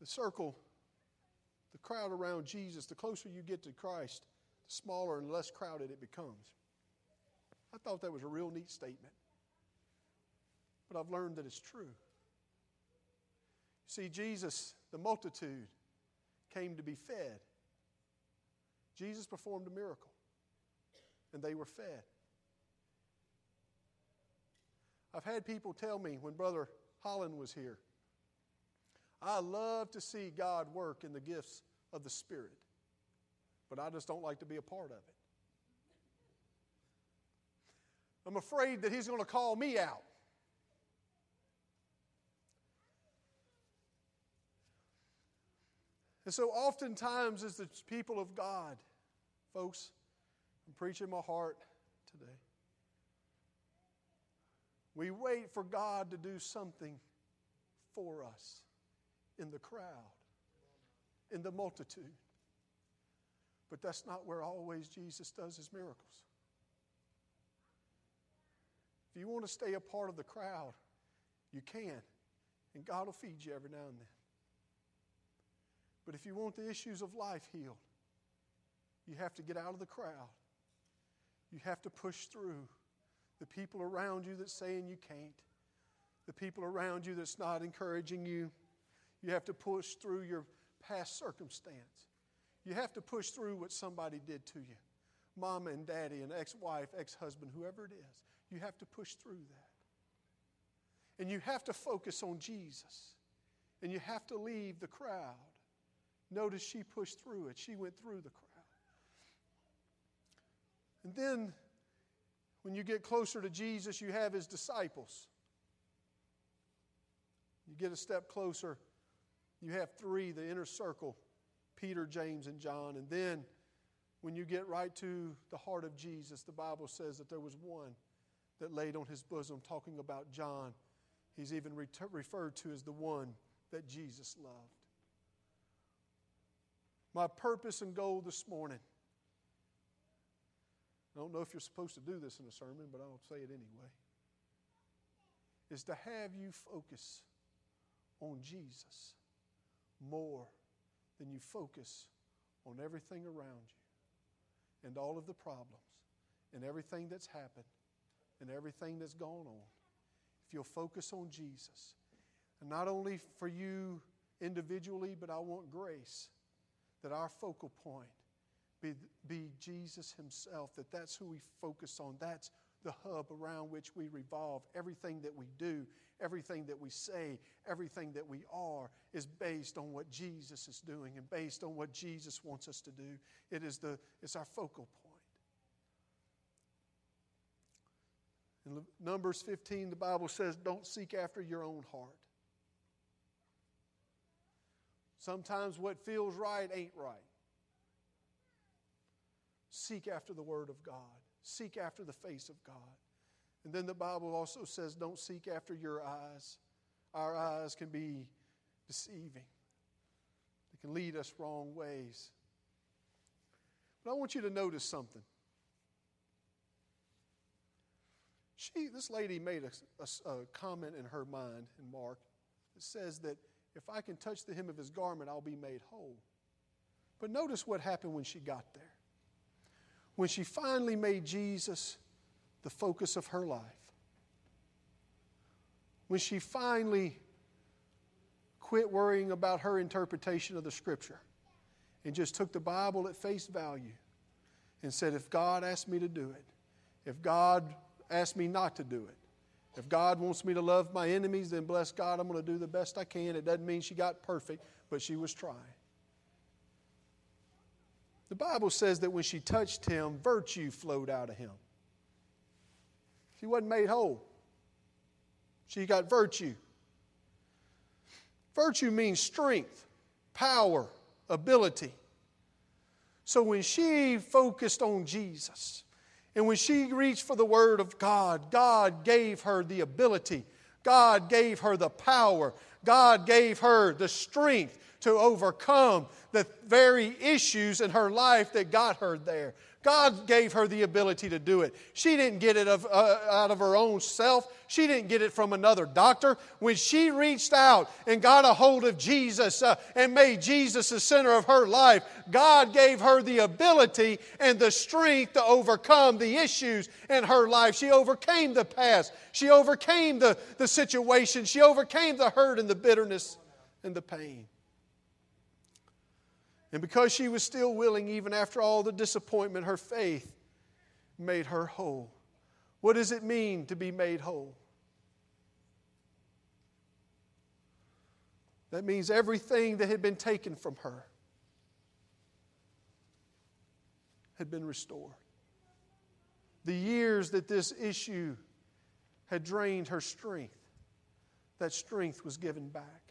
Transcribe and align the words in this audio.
the 0.00 0.06
circle, 0.06 0.54
the 1.72 1.78
crowd 1.78 2.12
around 2.12 2.44
Jesus, 2.44 2.84
the 2.84 2.94
closer 2.94 3.30
you 3.30 3.40
get 3.40 3.62
to 3.62 3.70
Christ, 3.70 4.22
the 4.68 4.74
smaller 4.74 5.18
and 5.18 5.30
less 5.30 5.50
crowded 5.50 5.90
it 5.90 5.98
becomes. 5.98 6.52
I 7.74 7.78
thought 7.78 8.02
that 8.02 8.12
was 8.12 8.22
a 8.22 8.28
real 8.28 8.50
neat 8.50 8.70
statement. 8.70 9.14
But 10.90 11.00
I've 11.00 11.10
learned 11.10 11.36
that 11.36 11.46
it's 11.46 11.58
true. 11.58 11.90
See, 13.86 14.10
Jesus, 14.10 14.74
the 14.92 14.98
multitude, 14.98 15.68
came 16.52 16.76
to 16.76 16.82
be 16.82 16.94
fed. 16.94 17.40
Jesus 18.94 19.26
performed 19.26 19.66
a 19.66 19.70
miracle 19.70 20.10
and 21.34 21.42
they 21.42 21.54
were 21.54 21.66
fed. 21.66 22.02
I've 25.12 25.24
had 25.24 25.44
people 25.44 25.74
tell 25.74 25.98
me 25.98 26.16
when 26.20 26.34
Brother 26.34 26.68
Holland 27.00 27.36
was 27.36 27.52
here, 27.52 27.78
I 29.20 29.40
love 29.40 29.90
to 29.92 30.00
see 30.00 30.32
God 30.36 30.72
work 30.72 31.04
in 31.04 31.12
the 31.12 31.20
gifts 31.20 31.62
of 31.92 32.04
the 32.04 32.10
Spirit, 32.10 32.52
but 33.68 33.78
I 33.78 33.90
just 33.90 34.08
don't 34.08 34.22
like 34.22 34.38
to 34.40 34.44
be 34.44 34.56
a 34.56 34.62
part 34.62 34.90
of 34.90 34.96
it. 34.96 35.14
I'm 38.26 38.36
afraid 38.36 38.82
that 38.82 38.92
He's 38.92 39.06
going 39.06 39.20
to 39.20 39.26
call 39.26 39.54
me 39.54 39.78
out. 39.78 40.02
And 46.24 46.32
so, 46.32 46.48
oftentimes, 46.48 47.44
as 47.44 47.58
the 47.58 47.68
people 47.86 48.18
of 48.18 48.34
God, 48.34 48.78
folks, 49.52 49.90
I'm 50.66 50.74
preaching 50.74 51.10
my 51.10 51.20
heart 51.20 51.58
today. 52.10 52.32
We 54.94 55.10
wait 55.10 55.50
for 55.52 55.64
God 55.64 56.10
to 56.12 56.16
do 56.16 56.38
something 56.38 56.96
for 57.94 58.24
us 58.24 58.62
in 59.38 59.50
the 59.50 59.58
crowd, 59.58 59.82
in 61.32 61.42
the 61.42 61.50
multitude. 61.50 62.04
But 63.70 63.82
that's 63.82 64.06
not 64.06 64.26
where 64.26 64.42
always 64.42 64.88
Jesus 64.88 65.32
does 65.32 65.56
his 65.56 65.72
miracles. 65.72 65.96
If 69.10 69.20
you 69.20 69.28
want 69.28 69.44
to 69.44 69.52
stay 69.52 69.74
a 69.74 69.80
part 69.80 70.08
of 70.08 70.16
the 70.16 70.22
crowd, 70.22 70.74
you 71.52 71.60
can, 71.60 72.02
and 72.74 72.84
God 72.84 73.06
will 73.06 73.12
feed 73.12 73.44
you 73.44 73.52
every 73.54 73.70
now 73.70 73.86
and 73.88 73.98
then. 73.98 74.06
But 76.06 76.14
if 76.14 76.26
you 76.26 76.34
want 76.34 76.56
the 76.56 76.68
issues 76.68 77.00
of 77.00 77.14
life 77.14 77.42
healed, 77.52 77.76
you 79.06 79.16
have 79.16 79.34
to 79.36 79.42
get 79.42 79.56
out 79.56 79.72
of 79.72 79.78
the 79.78 79.86
crowd 79.86 80.28
you 81.54 81.60
have 81.64 81.80
to 81.82 81.90
push 81.90 82.26
through 82.26 82.68
the 83.40 83.46
people 83.46 83.80
around 83.80 84.26
you 84.26 84.34
that's 84.36 84.52
saying 84.52 84.88
you 84.88 84.96
can't, 85.08 85.42
the 86.26 86.32
people 86.32 86.64
around 86.64 87.06
you 87.06 87.14
that's 87.14 87.38
not 87.38 87.62
encouraging 87.62 88.26
you. 88.26 88.50
You 89.22 89.32
have 89.32 89.44
to 89.46 89.54
push 89.54 89.94
through 89.94 90.22
your 90.22 90.44
past 90.86 91.18
circumstance. 91.18 92.08
You 92.64 92.74
have 92.74 92.92
to 92.94 93.00
push 93.00 93.30
through 93.30 93.56
what 93.56 93.72
somebody 93.72 94.20
did 94.26 94.44
to 94.46 94.58
you 94.58 94.76
mama 95.36 95.70
and 95.70 95.86
daddy, 95.86 96.20
an 96.20 96.32
ex 96.38 96.54
wife, 96.60 96.88
ex 96.98 97.14
husband, 97.14 97.50
whoever 97.56 97.84
it 97.84 97.92
is. 97.92 98.14
You 98.50 98.60
have 98.60 98.78
to 98.78 98.86
push 98.86 99.14
through 99.14 99.32
that. 99.32 101.22
And 101.22 101.30
you 101.30 101.40
have 101.40 101.64
to 101.64 101.72
focus 101.72 102.22
on 102.22 102.38
Jesus. 102.38 103.16
And 103.82 103.92
you 103.92 104.00
have 104.00 104.26
to 104.28 104.36
leave 104.36 104.80
the 104.80 104.86
crowd. 104.86 105.34
Notice 106.30 106.62
she 106.62 106.82
pushed 106.82 107.22
through 107.22 107.48
it, 107.48 107.58
she 107.58 107.74
went 107.74 107.98
through 108.00 108.20
the 108.22 108.30
crowd. 108.30 108.53
And 111.04 111.14
then, 111.14 111.52
when 112.62 112.74
you 112.74 112.82
get 112.82 113.02
closer 113.02 113.42
to 113.42 113.50
Jesus, 113.50 114.00
you 114.00 114.10
have 114.10 114.32
his 114.32 114.46
disciples. 114.46 115.28
You 117.66 117.76
get 117.76 117.92
a 117.92 117.96
step 117.96 118.28
closer, 118.28 118.78
you 119.60 119.72
have 119.72 119.90
three, 119.98 120.32
the 120.32 120.48
inner 120.48 120.66
circle 120.66 121.16
Peter, 121.76 122.06
James, 122.06 122.46
and 122.46 122.60
John. 122.60 122.96
And 122.96 123.08
then, 123.10 123.44
when 124.20 124.34
you 124.34 124.44
get 124.44 124.66
right 124.68 124.94
to 124.96 125.36
the 125.50 125.58
heart 125.58 125.84
of 125.84 125.96
Jesus, 125.96 126.42
the 126.42 126.52
Bible 126.52 126.88
says 126.88 127.18
that 127.18 127.28
there 127.28 127.40
was 127.40 127.56
one 127.60 127.94
that 128.60 128.72
laid 128.72 128.96
on 128.96 129.06
his 129.06 129.22
bosom, 129.22 129.60
talking 129.66 129.98
about 129.98 130.30
John. 130.30 130.72
He's 131.36 131.52
even 131.52 131.72
referred 131.74 132.56
to 132.56 132.72
as 132.72 132.82
the 132.82 132.92
one 132.92 133.34
that 133.72 133.86
Jesus 133.86 134.36
loved. 134.42 134.56
My 137.12 137.26
purpose 137.26 137.82
and 137.82 137.94
goal 137.94 138.22
this 138.24 138.44
morning. 138.48 138.78
I 141.14 141.20
don't 141.20 141.32
know 141.32 141.40
if 141.40 141.52
you're 141.52 141.60
supposed 141.60 141.94
to 141.94 142.00
do 142.00 142.18
this 142.18 142.40
in 142.40 142.46
a 142.46 142.52
sermon, 142.52 142.86
but 142.90 143.00
I'll 143.00 143.20
say 143.28 143.36
it 143.36 143.50
anyway. 143.50 143.90
Is 145.70 145.84
to 145.84 145.94
have 145.94 146.30
you 146.36 146.50
focus 146.52 147.22
on 148.20 148.38
Jesus 148.42 149.14
more 150.10 150.46
than 151.18 151.30
you 151.30 151.38
focus 151.38 152.06
on 152.66 152.76
everything 152.82 153.24
around 153.26 153.68
you 153.68 154.88
and 154.88 154.98
all 154.98 155.16
of 155.18 155.26
the 155.26 155.34
problems 155.34 155.82
and 156.54 156.64
everything 156.64 157.08
that's 157.08 157.26
happened 157.26 157.64
and 158.40 158.50
everything 158.50 158.98
that's 158.98 159.14
gone 159.14 159.46
on. 159.46 159.66
If 160.46 160.52
you'll 160.52 160.64
focus 160.64 161.12
on 161.12 161.30
Jesus, 161.30 161.94
and 162.60 162.68
not 162.68 162.88
only 162.88 163.20
for 163.38 163.48
you 163.48 164.00
individually, 164.40 165.16
but 165.18 165.30
I 165.30 165.38
want 165.38 165.70
grace 165.70 166.28
that 167.02 167.12
our 167.12 167.28
focal 167.28 167.72
point 167.82 168.08
be, 168.84 168.94
be 169.26 169.50
Jesus 169.58 170.14
Himself, 170.16 170.74
that 170.76 170.92
that's 170.92 171.16
who 171.16 171.24
we 171.24 171.40
focus 171.60 171.98
on. 172.00 172.16
That's 172.20 172.50
the 172.84 172.92
hub 173.02 173.26
around 173.30 173.70
which 173.70 173.96
we 173.96 174.06
revolve. 174.12 174.62
Everything 174.76 175.22
that 175.22 175.34
we 175.34 175.46
do, 175.58 175.86
everything 176.22 176.66
that 176.66 176.78
we 176.78 176.90
say, 176.90 177.38
everything 177.66 178.12
that 178.12 178.28
we 178.28 178.44
are 178.52 178.90
is 179.14 179.24
based 179.24 179.78
on 179.78 179.92
what 179.92 180.10
Jesus 180.10 180.68
is 180.68 180.80
doing 180.80 181.14
and 181.16 181.28
based 181.30 181.64
on 181.64 181.76
what 181.76 181.92
Jesus 181.92 182.40
wants 182.44 182.68
us 182.68 182.82
to 182.82 182.90
do. 182.90 183.16
It 183.50 183.64
is 183.64 183.78
the, 183.78 183.98
it's 184.22 184.36
our 184.36 184.44
focal 184.44 184.86
point. 185.02 185.14
In 188.66 188.82
Numbers 189.04 189.42
15, 189.42 189.90
the 189.90 189.96
Bible 189.96 190.28
says, 190.28 190.56
Don't 190.56 190.86
seek 190.86 191.14
after 191.14 191.40
your 191.40 191.64
own 191.64 191.84
heart. 191.90 192.16
Sometimes 195.18 195.78
what 195.78 196.04
feels 196.04 196.34
right 196.34 196.68
ain't 196.74 196.92
right. 196.94 197.14
Seek 199.76 200.06
after 200.06 200.32
the 200.32 200.42
Word 200.42 200.70
of 200.70 200.80
God, 200.84 201.18
seek 201.42 201.76
after 201.76 202.04
the 202.04 202.12
face 202.12 202.48
of 202.48 202.54
God. 202.62 202.76
And 203.64 203.72
then 203.72 203.86
the 203.86 203.94
Bible 203.94 204.32
also 204.32 204.62
says, 204.62 204.94
Don't 204.94 205.18
seek 205.18 205.48
after 205.48 205.74
your 205.74 206.00
eyes. 206.00 206.58
Our 207.12 207.36
eyes 207.36 207.74
can 207.74 207.88
be 207.88 208.28
deceiving, 208.86 209.32
they 209.34 210.78
can 210.80 210.94
lead 210.94 211.16
us 211.16 211.34
wrong 211.40 211.74
ways. 211.74 212.30
But 214.04 214.12
I 214.12 214.14
want 214.14 214.36
you 214.36 214.42
to 214.42 214.50
notice 214.50 214.84
something. 214.84 215.22
She, 218.54 218.86
this 218.94 219.10
lady 219.10 219.40
made 219.40 219.64
a, 219.64 219.70
a, 220.00 220.30
a 220.30 220.46
comment 220.52 220.94
in 220.96 221.04
her 221.06 221.24
mind 221.24 221.66
in 221.80 221.90
Mark 221.90 222.20
that 222.76 222.82
says 222.84 223.18
that 223.20 223.38
if 223.74 223.90
I 223.92 224.02
can 224.02 224.18
touch 224.18 224.44
the 224.44 224.54
hem 224.54 224.68
of 224.68 224.76
his 224.76 224.90
garment, 224.90 225.28
I'll 225.28 225.40
be 225.40 225.56
made 225.56 225.80
whole. 225.90 226.14
But 227.18 227.30
notice 227.30 227.66
what 227.66 227.80
happened 227.80 228.14
when 228.14 228.22
she 228.22 228.38
got 228.38 228.66
there. 228.72 228.93
When 230.16 230.28
she 230.28 230.44
finally 230.44 230.96
made 230.96 231.24
Jesus 231.24 231.96
the 232.62 232.70
focus 232.70 233.16
of 233.16 233.26
her 233.28 233.44
life, 233.44 233.60
when 236.08 236.20
she 236.20 236.38
finally 236.38 237.18
quit 238.60 238.90
worrying 238.90 239.32
about 239.32 239.60
her 239.60 239.78
interpretation 239.78 240.56
of 240.56 240.64
the 240.64 240.70
scripture 240.70 241.20
and 242.04 242.14
just 242.14 242.34
took 242.34 242.52
the 242.52 242.60
Bible 242.60 243.08
at 243.08 243.16
face 243.16 243.46
value 243.46 243.92
and 244.82 244.92
said, 244.92 245.14
If 245.14 245.28
God 245.30 245.64
asked 245.64 245.88
me 245.88 245.98
to 245.98 246.08
do 246.08 246.30
it, 246.36 246.44
if 247.04 247.20
God 247.20 247.74
asked 248.10 248.36
me 248.36 248.48
not 248.48 248.76
to 248.76 248.84
do 248.84 249.06
it. 249.08 249.16
If 249.76 249.88
God 249.88 250.20
wants 250.20 250.44
me 250.44 250.54
to 250.54 250.60
love 250.60 250.92
my 250.94 251.08
enemies, 251.08 251.50
then 251.50 251.64
bless 251.64 251.90
God, 251.90 252.20
I'm 252.20 252.28
going 252.28 252.44
to 252.44 252.52
do 252.52 252.58
the 252.58 252.66
best 252.66 252.96
I 252.96 253.04
can. 253.04 253.34
It 253.34 253.44
doesn't 253.44 253.66
mean 253.66 253.80
she 253.80 253.94
got 253.94 254.22
perfect, 254.22 254.64
but 254.88 255.02
she 255.02 255.16
was 255.16 255.34
trying. 255.34 255.56
The 258.28 258.34
Bible 258.34 258.70
says 258.70 259.00
that 259.00 259.10
when 259.10 259.22
she 259.22 259.40
touched 259.40 259.84
him, 259.84 260.18
virtue 260.22 260.70
flowed 260.70 261.10
out 261.10 261.30
of 261.30 261.36
him. 261.36 261.50
She 263.38 263.46
wasn't 263.46 263.68
made 263.68 263.88
whole, 263.88 264.24
she 265.66 265.86
got 265.86 266.08
virtue. 266.08 266.54
Virtue 268.54 268.92
means 268.92 269.18
strength, 269.18 269.84
power, 270.32 270.86
ability. 271.28 271.92
So 273.24 273.42
when 273.42 273.62
she 273.62 274.18
focused 274.18 274.80
on 274.80 275.06
Jesus, 275.06 275.82
and 276.36 276.46
when 276.46 276.56
she 276.56 276.92
reached 276.92 277.24
for 277.24 277.36
the 277.36 277.44
Word 277.44 277.80
of 277.80 277.98
God, 277.98 278.50
God 278.50 279.04
gave 279.04 279.40
her 279.42 279.64
the 279.64 279.80
ability, 279.80 280.44
God 280.82 281.28
gave 281.28 281.60
her 281.60 281.76
the 281.76 281.90
power, 281.90 282.54
God 282.84 283.26
gave 283.26 283.60
her 283.60 283.92
the 283.92 284.08
strength 284.08 284.78
to 285.04 285.10
overcome 285.10 286.06
the 286.32 286.46
very 286.66 287.14
issues 287.20 287.82
in 287.82 287.90
her 287.90 288.10
life 288.10 288.54
that 288.54 288.70
got 288.70 288.96
her 288.96 289.18
there. 289.18 289.54
God 289.82 290.26
gave 290.26 290.54
her 290.54 290.66
the 290.66 290.80
ability 290.80 291.28
to 291.28 291.38
do 291.38 291.60
it. 291.60 291.74
She 291.92 292.16
didn't 292.16 292.38
get 292.38 292.56
it 292.56 292.66
of, 292.66 292.86
uh, 292.90 293.18
out 293.30 293.50
of 293.50 293.58
her 293.58 293.76
own 293.76 294.00
self. 294.00 294.48
She 294.66 294.86
didn't 294.86 295.08
get 295.08 295.20
it 295.20 295.30
from 295.30 295.52
another 295.52 295.84
doctor. 295.84 296.38
When 296.58 296.74
she 296.74 297.10
reached 297.10 297.52
out 297.52 297.90
and 298.06 298.22
got 298.22 298.46
a 298.46 298.54
hold 298.54 298.84
of 298.84 298.96
Jesus 298.96 299.60
uh, 299.60 299.74
and 299.94 300.14
made 300.14 300.40
Jesus 300.40 300.88
the 300.88 300.98
center 300.98 301.32
of 301.32 301.44
her 301.44 301.66
life, 301.66 302.02
God 302.30 302.72
gave 302.72 303.02
her 303.02 303.20
the 303.20 303.40
ability 303.40 304.20
and 304.40 304.58
the 304.58 304.70
strength 304.70 305.34
to 305.34 305.44
overcome 305.44 306.16
the 306.16 306.38
issues 306.38 306.88
in 307.10 307.22
her 307.22 307.46
life. 307.46 307.74
She 307.74 307.90
overcame 307.90 308.54
the 308.54 308.64
past. 308.64 309.12
She 309.32 309.50
overcame 309.50 310.18
the, 310.18 310.38
the 310.56 310.66
situation. 310.66 311.44
She 311.44 311.60
overcame 311.60 312.16
the 312.16 312.30
hurt 312.30 312.58
and 312.58 312.70
the 312.70 312.74
bitterness 312.74 313.36
and 313.82 313.94
the 313.94 314.02
pain. 314.02 314.46
And 316.74 316.80
because 316.80 317.12
she 317.12 317.28
was 317.28 317.44
still 317.44 317.72
willing, 317.72 318.08
even 318.08 318.34
after 318.34 318.60
all 318.60 318.82
the 318.82 318.90
disappointment, 318.90 319.64
her 319.64 319.76
faith 319.76 320.34
made 321.16 321.46
her 321.46 321.66
whole. 321.66 322.12
What 322.80 322.94
does 322.94 323.12
it 323.12 323.22
mean 323.22 323.66
to 323.66 323.76
be 323.76 323.92
made 323.92 324.20
whole? 324.20 324.56
That 328.72 328.82
means 328.82 329.08
everything 329.08 329.76
that 329.76 329.88
had 329.88 330.02
been 330.02 330.16
taken 330.16 330.56
from 330.56 330.74
her 330.82 331.06
had 334.38 334.50
been 334.50 334.64
restored. 334.64 335.14
The 336.64 336.74
years 336.74 337.30
that 337.30 337.46
this 337.46 337.72
issue 337.80 338.36
had 339.26 339.44
drained 339.44 339.86
her 339.88 340.00
strength, 340.00 340.58
that 341.60 341.72
strength 341.72 342.24
was 342.24 342.36
given 342.36 342.68
back. 342.68 343.03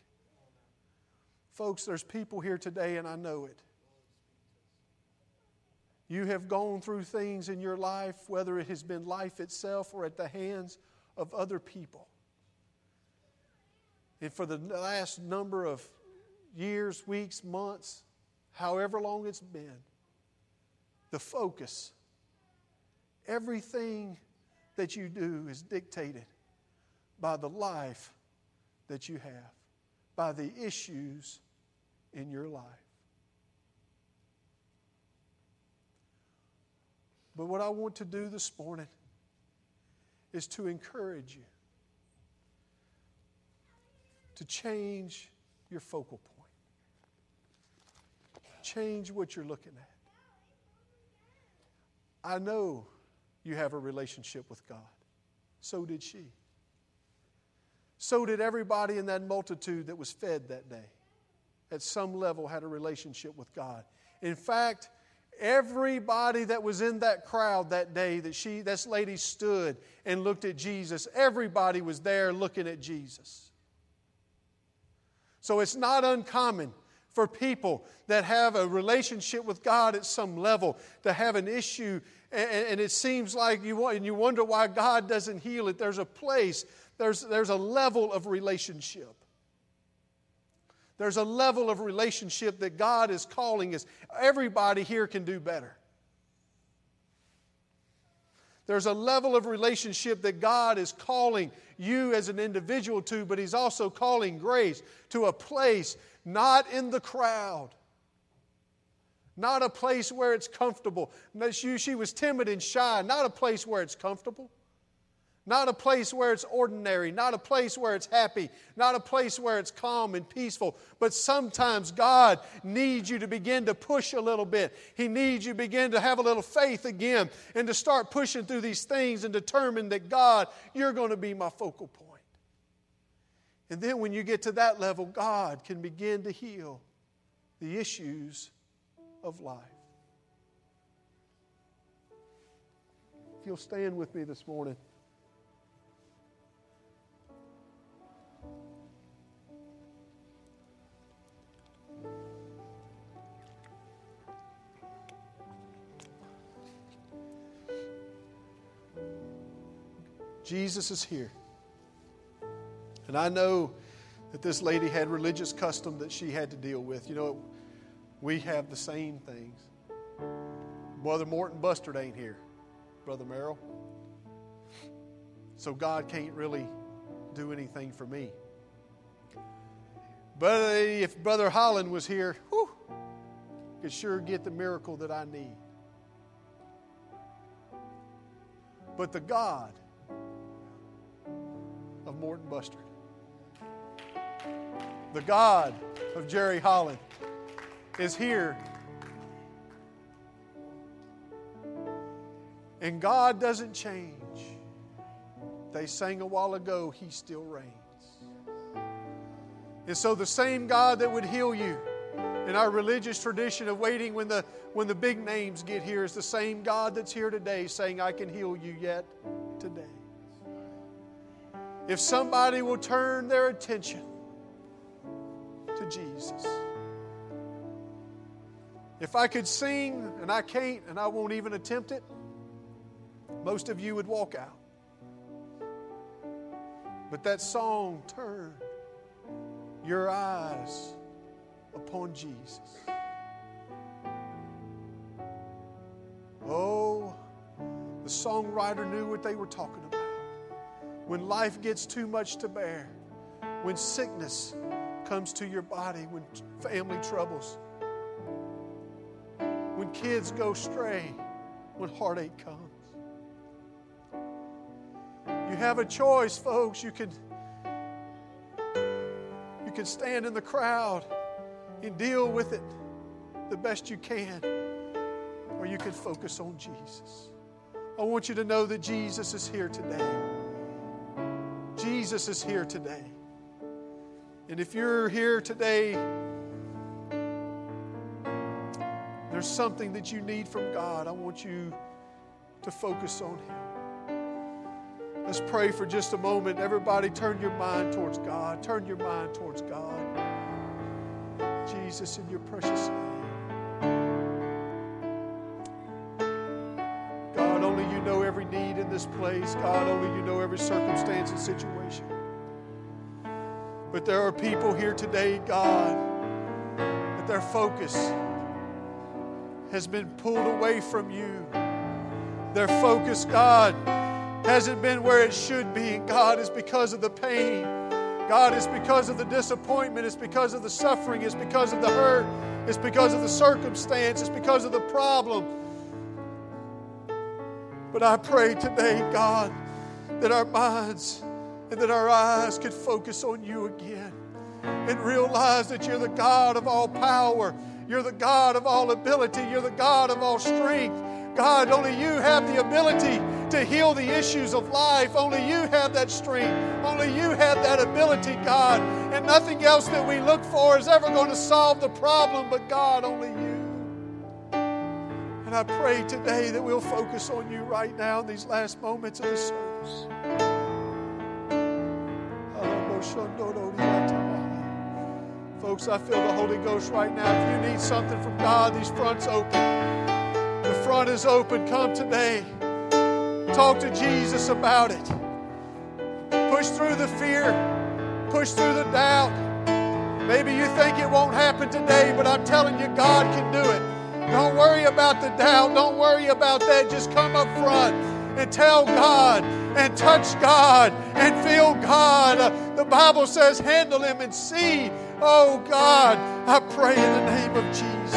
Folks, 1.54 1.86
there's 1.86 2.04
people 2.04 2.40
here 2.40 2.58
today, 2.58 2.98
and 2.98 3.08
I 3.08 3.16
know 3.16 3.46
it. 3.46 3.62
You 6.08 6.26
have 6.26 6.48
gone 6.48 6.82
through 6.82 7.04
things 7.04 7.48
in 7.48 7.62
your 7.62 7.78
life, 7.78 8.16
whether 8.28 8.60
it 8.60 8.68
has 8.68 8.84
been 8.84 9.06
life 9.06 9.40
itself 9.40 9.94
or 9.94 10.06
at 10.06 10.18
the 10.18 10.28
hands 10.28 10.80
of 11.16 11.34
other 11.34 11.60
people. 11.60 12.08
And 14.20 14.34
for 14.34 14.46
the 14.46 14.58
last 14.58 15.22
number 15.22 15.66
of 15.66 15.88
years, 16.56 17.08
weeks, 17.08 17.44
months, 17.44 18.04
however 18.52 19.00
long 19.00 19.28
it's 19.28 19.40
been, 19.40 19.78
the 21.12 21.20
focus, 21.20 21.92
everything 23.28 24.18
that 24.76 24.96
you 24.96 25.08
do 25.08 25.48
is 25.50 25.62
dictated 25.62 26.26
by 27.20 27.38
the 27.38 27.50
life 27.50 28.12
that 28.88 29.08
you 29.08 29.20
have, 29.20 29.52
by 30.16 30.32
the 30.32 30.52
issues 30.62 31.40
in 32.14 32.32
your 32.32 32.48
life. 32.48 32.64
But 37.36 37.48
what 37.48 37.62
I 37.62 37.70
want 37.70 37.96
to 37.96 38.06
do 38.06 38.30
this 38.30 38.52
morning 38.60 38.88
is 40.34 40.46
to 40.48 40.68
encourage 40.68 41.36
you 41.36 41.44
to 44.36 44.46
change 44.46 45.32
your 45.70 45.80
focal 45.80 46.20
point, 46.20 46.50
change 48.64 49.12
what 49.12 49.36
you're 49.36 49.46
looking 49.46 49.74
at. 49.76 49.90
I 52.24 52.40
know 52.40 52.88
you 53.44 53.56
have 53.56 53.74
a 53.74 53.80
relationship 53.80 54.50
with 54.50 54.66
God. 54.68 54.78
So 55.60 55.86
did 55.86 56.02
she. 56.02 56.26
So 58.04 58.26
did 58.26 58.42
everybody 58.42 58.98
in 58.98 59.06
that 59.06 59.22
multitude 59.22 59.88
that 59.88 59.98
was 59.98 60.12
fed 60.12 60.50
that 60.50 60.70
day. 60.70 60.90
At 61.72 61.82
some 61.82 62.14
level, 62.14 62.50
had 62.50 62.62
a 62.62 62.68
relationship 62.68 63.34
with 63.38 63.48
God. 63.54 63.86
In 64.22 64.36
fact, 64.36 64.90
everybody 65.40 66.44
that 66.44 66.62
was 66.62 66.82
in 66.82 67.00
that 67.00 67.26
crowd 67.26 67.70
that 67.70 67.94
day 67.94 68.20
that 68.20 68.36
she, 68.36 68.60
this 68.60 68.86
lady 68.86 69.16
stood 69.16 69.78
and 70.06 70.26
looked 70.26 70.44
at 70.44 70.58
Jesus, 70.58 71.08
everybody 71.16 71.82
was 71.82 72.02
there 72.02 72.34
looking 72.34 72.68
at 72.68 72.82
Jesus. 72.82 73.52
So 75.40 75.62
it's 75.62 75.78
not 75.78 76.04
uncommon 76.04 76.74
for 77.08 77.26
people 77.26 77.86
that 78.08 78.26
have 78.26 78.58
a 78.58 78.68
relationship 78.68 79.46
with 79.46 79.64
God 79.64 79.96
at 79.96 80.06
some 80.06 80.36
level 80.36 80.78
to 81.04 81.14
have 81.14 81.38
an 81.38 81.48
issue 81.48 82.02
and, 82.34 82.68
and 82.68 82.80
it 82.82 82.92
seems 82.92 83.36
like 83.36 83.64
you 83.64 83.76
want, 83.76 83.96
and 83.96 84.06
you 84.06 84.16
wonder 84.16 84.44
why 84.44 84.68
God 84.68 85.08
doesn't 85.08 85.40
heal 85.40 85.68
it. 85.68 85.78
There's 85.78 86.00
a 86.00 86.06
place, 86.06 86.66
there's, 87.04 87.20
there's 87.20 87.50
a 87.50 87.56
level 87.56 88.14
of 88.14 88.28
relationship. 88.28 89.14
There's 90.98 91.18
a 91.18 91.24
level 91.24 91.70
of 91.70 91.82
relationship 91.82 92.60
that 92.60 92.78
God 92.78 93.12
is 93.12 93.26
calling 93.26 93.76
us. 93.76 93.86
Everybody 94.18 94.84
here 94.84 95.06
can 95.06 95.26
do 95.26 95.42
better. 95.42 95.76
There's 98.68 98.86
a 98.86 98.94
level 98.94 99.36
of 99.36 99.48
relationship 99.48 100.22
that 100.22 100.40
God 100.40 100.78
is 100.78 100.94
calling 100.94 101.52
you 101.78 102.14
as 102.14 102.30
an 102.30 102.40
individual 102.40 103.02
to, 103.02 103.26
but 103.26 103.38
He's 103.38 103.54
also 103.54 103.90
calling 103.90 104.38
grace 104.38 104.82
to 105.10 105.26
a 105.26 105.34
place 105.34 105.98
not 106.24 106.72
in 106.72 106.90
the 106.90 107.02
crowd, 107.02 107.72
not 109.36 109.62
a 109.62 109.68
place 109.68 110.10
where 110.10 110.34
it's 110.34 110.48
comfortable. 110.48 111.12
She, 111.52 111.78
she 111.78 111.96
was 111.96 112.14
timid 112.14 112.48
and 112.48 112.64
shy, 112.64 113.02
not 113.02 113.26
a 113.26 113.30
place 113.30 113.68
where 113.68 113.82
it's 113.82 113.96
comfortable. 113.96 114.50
Not 115.46 115.68
a 115.68 115.74
place 115.74 116.14
where 116.14 116.32
it's 116.32 116.46
ordinary, 116.46 117.12
not 117.12 117.34
a 117.34 117.38
place 117.38 117.78
where 117.78 117.96
it's 117.96 118.06
happy, 118.06 118.50
not 118.78 118.96
a 118.96 119.00
place 119.00 119.38
where 119.38 119.60
it's 119.60 119.72
calm 119.72 120.16
and 120.16 120.28
peaceful. 120.28 120.78
But 121.00 121.14
sometimes 121.14 121.92
God 121.92 122.40
needs 122.64 123.10
you 123.10 123.20
to 123.20 123.28
begin 123.28 123.66
to 123.66 123.76
push 123.76 124.14
a 124.14 124.22
little 124.22 124.46
bit. 124.46 124.74
He 124.96 125.10
needs 125.10 125.46
you 125.46 125.52
to 125.52 125.58
begin 125.58 125.92
to 125.92 126.00
have 126.00 126.20
a 126.20 126.22
little 126.22 126.42
faith 126.42 126.86
again 126.86 127.30
and 127.56 127.68
to 127.68 127.74
start 127.74 128.10
pushing 128.10 128.46
through 128.46 128.62
these 128.62 128.86
things 128.86 129.26
and 129.26 129.34
determine 129.34 129.90
that 129.90 130.08
God, 130.08 130.48
you're 130.74 130.94
going 130.94 131.10
to 131.10 131.18
be 131.18 131.34
my 131.34 131.50
focal 131.50 131.88
point. 131.88 132.22
And 133.70 133.82
then 133.82 134.00
when 134.00 134.14
you 134.14 134.24
get 134.24 134.44
to 134.44 134.54
that 134.54 134.80
level, 134.80 135.06
God 135.06 135.66
can 135.66 135.82
begin 135.82 136.24
to 136.24 136.32
heal 136.32 136.80
the 137.60 137.78
issues 137.78 138.50
of 139.24 139.42
life. 139.42 139.58
If 143.42 143.48
you'll 143.48 143.58
stand 143.58 143.98
with 143.98 144.16
me 144.16 144.24
this 144.24 144.48
morning. 144.48 144.78
Jesus 160.54 160.92
is 160.92 161.04
here. 161.04 161.32
And 163.08 163.18
I 163.18 163.28
know 163.28 163.72
that 164.32 164.44
this 164.44 164.62
lady 164.62 164.88
had 164.88 165.08
religious 165.08 165.52
custom 165.52 165.98
that 165.98 166.12
she 166.12 166.30
had 166.30 166.52
to 166.52 166.56
deal 166.56 166.80
with. 166.80 167.10
You 167.10 167.16
know, 167.16 167.44
we 168.22 168.38
have 168.42 168.70
the 168.70 168.76
same 168.76 169.18
things. 169.18 169.60
Brother 171.02 171.26
Morton 171.26 171.60
Bustard 171.60 171.98
ain't 171.98 172.16
here, 172.16 172.38
Brother 173.04 173.26
Merrill. 173.26 173.58
So 175.58 175.74
God 175.74 176.08
can't 176.08 176.34
really 176.34 176.68
do 177.34 177.52
anything 177.52 177.92
for 177.92 178.06
me. 178.06 178.30
But 180.38 180.76
if 180.78 181.18
Brother 181.18 181.50
Holland 181.50 181.90
was 181.90 182.06
here, 182.06 182.38
whew, 182.52 182.70
could 183.82 183.92
sure 183.92 184.20
get 184.20 184.44
the 184.44 184.52
miracle 184.52 184.98
that 184.98 185.10
I 185.10 185.26
need. 185.26 185.58
But 188.96 189.12
the 189.12 189.20
God 189.20 189.74
Morton 192.24 192.48
Bustard, 192.50 192.80
the 195.14 195.22
God 195.24 195.74
of 196.16 196.26
Jerry 196.26 196.58
Holland, 196.58 196.98
is 198.00 198.16
here. 198.16 198.58
And 202.80 203.02
God 203.02 203.42
doesn't 203.42 203.74
change. 203.74 204.14
They 205.74 205.86
sang 205.86 206.22
a 206.22 206.26
while 206.26 206.54
ago, 206.54 206.92
He 206.92 207.10
still 207.10 207.44
reigns. 207.44 207.68
And 209.86 209.98
so, 209.98 210.16
the 210.16 210.26
same 210.26 210.66
God 210.66 211.00
that 211.00 211.12
would 211.12 211.26
heal 211.26 211.54
you 211.54 211.78
in 212.48 212.56
our 212.56 212.70
religious 212.70 213.22
tradition 213.22 213.68
of 213.68 213.80
waiting 213.80 214.14
when 214.14 214.30
the, 214.30 214.46
when 214.72 214.88
the 214.88 214.96
big 214.96 215.22
names 215.22 215.62
get 215.62 215.84
here 215.84 216.06
is 216.06 216.14
the 216.14 216.22
same 216.22 216.64
God 216.64 216.96
that's 216.96 217.12
here 217.12 217.30
today 217.30 217.68
saying, 217.68 218.00
I 218.00 218.14
can 218.14 218.34
heal 218.34 218.56
you 218.56 218.78
yet 218.80 219.04
today. 219.60 219.93
If 221.88 222.00
somebody 222.00 222.62
will 222.62 222.78
turn 222.78 223.28
their 223.28 223.50
attention 223.50 224.02
to 225.76 225.90
Jesus. 225.90 226.48
If 229.00 229.16
I 229.16 229.28
could 229.28 229.48
sing, 229.48 230.12
and 230.22 230.32
I 230.32 230.42
can't, 230.42 230.82
and 230.88 230.98
I 230.98 231.08
won't 231.08 231.34
even 231.34 231.54
attempt 231.54 231.92
it, 231.92 232.04
most 233.44 233.68
of 233.70 233.80
you 233.80 233.96
would 233.96 234.08
walk 234.08 234.36
out. 234.36 234.58
But 237.12 237.24
that 237.24 237.42
song, 237.42 238.02
Turn 238.16 238.54
Your 239.86 240.10
Eyes 240.10 240.94
upon 241.76 242.14
Jesus. 242.14 242.62
Oh, 246.48 247.16
the 248.04 248.10
songwriter 248.10 248.90
knew 248.90 249.06
what 249.06 249.22
they 249.22 249.36
were 249.36 249.46
talking 249.46 249.84
about. 249.86 249.93
When 251.08 251.28
life 251.28 251.62
gets 251.62 251.86
too 251.86 252.08
much 252.08 252.38
to 252.38 252.48
bear, 252.48 252.90
when 253.64 253.76
sickness 253.76 254.56
comes 255.06 255.34
to 255.34 255.48
your 255.48 255.62
body, 255.62 256.08
when 256.10 256.24
family 256.62 256.98
troubles, 257.02 257.58
when 259.76 259.92
kids 259.92 260.32
go 260.32 260.54
stray, 260.54 261.14
when 261.78 261.90
heartache 261.90 262.38
comes. 262.38 262.60
You 265.50 265.58
have 265.58 265.80
a 265.80 265.86
choice, 265.86 266.38
folks. 266.38 266.84
You 266.84 266.92
can, 266.92 267.12
you 269.66 269.72
can 269.72 269.86
stand 269.86 270.26
in 270.26 270.34
the 270.34 270.42
crowd 270.42 271.06
and 271.82 271.98
deal 271.98 272.30
with 272.30 272.54
it 272.54 272.64
the 273.50 273.58
best 273.58 273.90
you 273.90 273.98
can, 273.98 274.42
or 275.60 275.66
you 275.66 275.78
can 275.78 275.92
focus 275.92 276.40
on 276.40 276.58
Jesus. 276.58 277.30
I 278.00 278.04
want 278.04 278.30
you 278.30 278.36
to 278.36 278.44
know 278.44 278.66
that 278.66 278.82
Jesus 278.82 279.34
is 279.34 279.48
here 279.48 279.70
today. 279.70 280.33
Jesus 282.04 282.28
is 282.28 282.44
here 282.44 282.66
today. 282.66 283.06
And 284.50 284.60
if 284.60 284.76
you're 284.76 285.08
here 285.08 285.40
today 285.40 285.94
there's 289.32 289.48
something 289.48 289.94
that 289.94 290.12
you 290.12 290.20
need 290.20 290.46
from 290.46 290.74
God, 290.74 291.08
I 291.08 291.12
want 291.12 291.46
you 291.46 291.74
to 292.62 292.72
focus 292.72 293.22
on 293.22 293.38
Him. 293.48 295.24
Let's 295.26 295.42
pray 295.48 295.72
for 295.72 295.86
just 295.86 296.12
a 296.12 296.18
moment. 296.18 296.60
Everybody, 296.60 297.10
turn 297.10 297.40
your 297.40 297.58
mind 297.58 297.94
towards 297.94 298.18
God. 298.18 298.62
Turn 298.62 298.86
your 298.86 298.98
mind 298.98 299.34
towards 299.34 299.62
God. 299.62 299.98
Jesus, 301.66 302.18
in 302.18 302.30
your 302.30 302.42
precious 302.42 302.90
name. 302.90 303.03
Place. 309.24 309.56
God, 309.56 309.88
only 309.88 310.14
you 310.18 310.22
know 310.26 310.42
every 310.42 310.58
circumstance 310.58 311.30
and 311.30 311.40
situation. 311.40 312.04
But 313.94 314.06
there 314.06 314.22
are 314.22 314.34
people 314.34 314.74
here 314.74 314.94
today, 314.94 315.40
God, 315.48 315.98
that 316.78 317.26
their 317.26 317.40
focus 317.40 318.12
has 319.72 319.88
been 319.88 320.10
pulled 320.18 320.46
away 320.46 320.82
from 320.82 321.10
you. 321.10 321.48
Their 322.54 322.68
focus, 322.82 323.24
God, 323.24 323.74
hasn't 324.46 324.82
been 324.82 325.02
where 325.02 325.24
it 325.24 325.34
should 325.34 325.74
be. 325.74 326.00
God, 326.00 326.38
is 326.38 326.50
because 326.50 326.92
of 326.92 327.00
the 327.00 327.10
pain. 327.10 327.64
God, 328.28 328.54
it's 328.54 328.68
because 328.68 329.08
of 329.08 329.18
the 329.18 329.24
disappointment. 329.26 330.06
It's 330.06 330.18
because 330.18 330.54
of 330.54 330.64
the 330.64 330.70
suffering. 330.70 331.22
It's 331.22 331.34
because 331.34 331.72
of 331.72 331.82
the 331.82 331.88
hurt. 331.88 332.26
It's 332.68 332.78
because 332.78 333.14
of 333.14 333.22
the 333.22 333.30
circumstance. 333.30 334.20
It's 334.20 334.30
because 334.30 334.66
of 334.66 334.74
the 334.74 334.82
problem. 334.82 335.63
But 337.94 338.02
I 338.02 338.18
pray 338.18 338.56
today, 338.56 339.08
God, 339.14 339.54
that 340.20 340.32
our 340.32 340.46
minds 340.46 341.22
and 341.70 341.80
that 341.80 341.92
our 341.92 342.10
eyes 342.10 342.58
could 342.58 342.74
focus 342.74 343.24
on 343.24 343.44
you 343.44 343.68
again 343.68 344.12
and 344.64 345.00
realize 345.02 345.70
that 345.70 345.86
you're 345.86 346.00
the 346.00 346.08
God 346.10 346.58
of 346.58 346.68
all 346.68 346.88
power. 346.88 347.54
You're 347.88 348.02
the 348.02 348.12
God 348.12 348.56
of 348.56 348.66
all 348.66 348.90
ability. 348.90 349.42
You're 349.44 349.62
the 349.62 349.70
God 349.70 350.10
of 350.10 350.24
all 350.24 350.40
strength. 350.40 351.00
God, 351.36 351.70
only 351.70 351.92
you 351.92 352.08
have 352.08 352.48
the 352.48 352.60
ability 352.62 353.22
to 353.52 353.64
heal 353.64 353.94
the 353.94 354.10
issues 354.18 354.56
of 354.56 354.70
life. 354.70 355.16
Only 355.16 355.48
you 355.48 355.68
have 355.68 355.94
that 355.94 356.10
strength. 356.10 356.84
Only 356.84 357.08
you 357.08 357.30
have 357.30 357.58
that 357.58 357.80
ability, 357.80 358.34
God. 358.44 358.82
And 359.14 359.24
nothing 359.28 359.64
else 359.64 359.88
that 359.90 360.08
we 360.08 360.20
look 360.20 360.44
for 360.46 360.80
is 360.80 360.88
ever 360.88 361.10
going 361.10 361.30
to 361.30 361.36
solve 361.36 361.80
the 361.80 361.90
problem, 361.90 362.50
but 362.50 362.68
God, 362.68 363.04
only 363.04 363.30
you. 363.30 363.53
And 365.54 365.70
I 365.70 365.78
pray 365.82 366.02
today 366.08 366.50
that 366.50 366.64
we'll 366.64 366.82
focus 366.82 367.30
on 367.30 367.52
you 367.52 367.60
right 367.60 367.96
now 367.96 368.22
in 368.22 368.26
these 368.26 368.48
last 368.48 368.82
moments 368.82 369.20
of 369.20 369.30
the 369.30 369.38
service. 369.38 370.08
Folks, 375.62 375.88
I 375.88 376.00
feel 376.00 376.24
the 376.24 376.34
Holy 376.34 376.58
Ghost 376.58 376.92
right 376.92 377.16
now. 377.16 377.32
If 377.32 377.66
you 377.66 377.72
need 377.72 377.80
something 377.80 378.20
from 378.24 378.36
God, 378.40 378.74
these 378.74 378.90
fronts 378.90 379.28
open. 379.28 379.52
The 380.64 380.74
front 380.84 381.08
is 381.10 381.24
open. 381.24 381.68
Come 381.68 381.94
today. 381.94 382.44
Talk 383.54 383.78
to 383.82 383.94
Jesus 383.94 384.50
about 384.50 384.90
it. 384.90 385.06
Push 386.50 386.70
through 386.70 386.96
the 386.96 387.08
fear, 387.20 387.52
push 388.32 388.54
through 388.54 388.74
the 388.74 388.86
doubt. 388.86 389.32
Maybe 390.28 390.52
you 390.52 390.66
think 390.76 390.98
it 390.98 391.08
won't 391.08 391.36
happen 391.36 391.70
today, 391.70 392.12
but 392.18 392.26
I'm 392.26 392.44
telling 392.44 392.80
you, 392.80 392.88
God 392.96 393.32
can 393.36 393.54
do 393.54 393.70
it. 393.70 393.93
Don't 394.32 394.56
worry 394.56 394.84
about 394.84 395.22
the 395.22 395.30
doubt. 395.30 395.74
Don't 395.74 395.98
worry 395.98 396.28
about 396.28 396.62
that. 396.62 396.90
Just 396.90 397.12
come 397.12 397.36
up 397.36 397.48
front 397.58 397.96
and 398.38 398.52
tell 398.52 398.86
God 398.86 399.44
and 399.78 399.96
touch 399.96 400.40
God 400.40 400.92
and 401.16 401.36
feel 401.48 401.74
God. 401.76 402.40
Uh, 402.40 402.76
the 402.76 402.86
Bible 402.86 403.28
says, 403.28 403.60
handle 403.60 404.02
Him 404.02 404.22
and 404.22 404.34
see. 404.34 404.90
Oh 405.22 405.64
God, 405.70 406.18
I 406.48 406.60
pray 406.74 406.96
in 406.96 407.02
the 407.02 407.26
name 407.26 407.56
of 407.56 407.66
Jesus. 407.68 408.14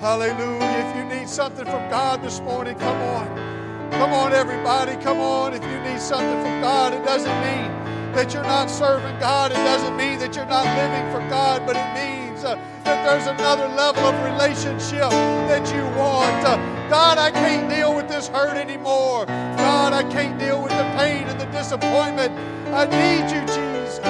Hallelujah. 0.00 0.60
If 0.60 0.96
you 0.96 1.04
need 1.04 1.28
something 1.28 1.64
from 1.64 1.88
God 1.90 2.22
this 2.22 2.40
morning, 2.40 2.76
come 2.78 3.00
on. 3.00 3.90
Come 3.92 4.12
on, 4.12 4.32
everybody. 4.32 4.96
Come 5.02 5.18
on. 5.18 5.54
If 5.54 5.62
you 5.62 5.80
need 5.80 6.00
something 6.00 6.42
from 6.42 6.60
God, 6.60 6.92
it 6.92 7.04
doesn't 7.04 7.40
mean 7.40 7.70
that 8.14 8.34
you're 8.34 8.42
not 8.42 8.70
serving 8.70 9.18
God. 9.18 9.50
It 9.50 9.54
doesn't 9.54 9.96
mean 9.96 10.18
that 10.18 10.36
you're 10.36 10.46
not 10.46 10.64
living 10.64 11.10
for 11.12 11.20
God, 11.30 11.66
but 11.66 11.76
it 11.76 11.94
means 11.94 12.23
uh, 12.44 12.56
that 12.84 13.04
there's 13.04 13.26
another 13.26 13.68
level 13.68 14.04
of 14.04 14.14
relationship 14.24 15.10
that 15.48 15.64
you 15.74 15.82
want. 15.98 16.44
Uh, 16.44 16.56
God, 16.88 17.18
I 17.18 17.30
can't 17.30 17.68
deal 17.70 17.94
with 17.94 18.08
this 18.08 18.28
hurt 18.28 18.56
anymore. 18.56 19.26
God, 19.26 19.92
I 19.92 20.02
can't 20.10 20.38
deal 20.38 20.62
with 20.62 20.72
the 20.72 20.84
pain 20.98 21.24
and 21.24 21.40
the 21.40 21.46
disappointment. 21.46 22.32
I 22.72 22.84
need 22.86 23.30
you, 23.34 23.40
Jesus. 23.46 24.00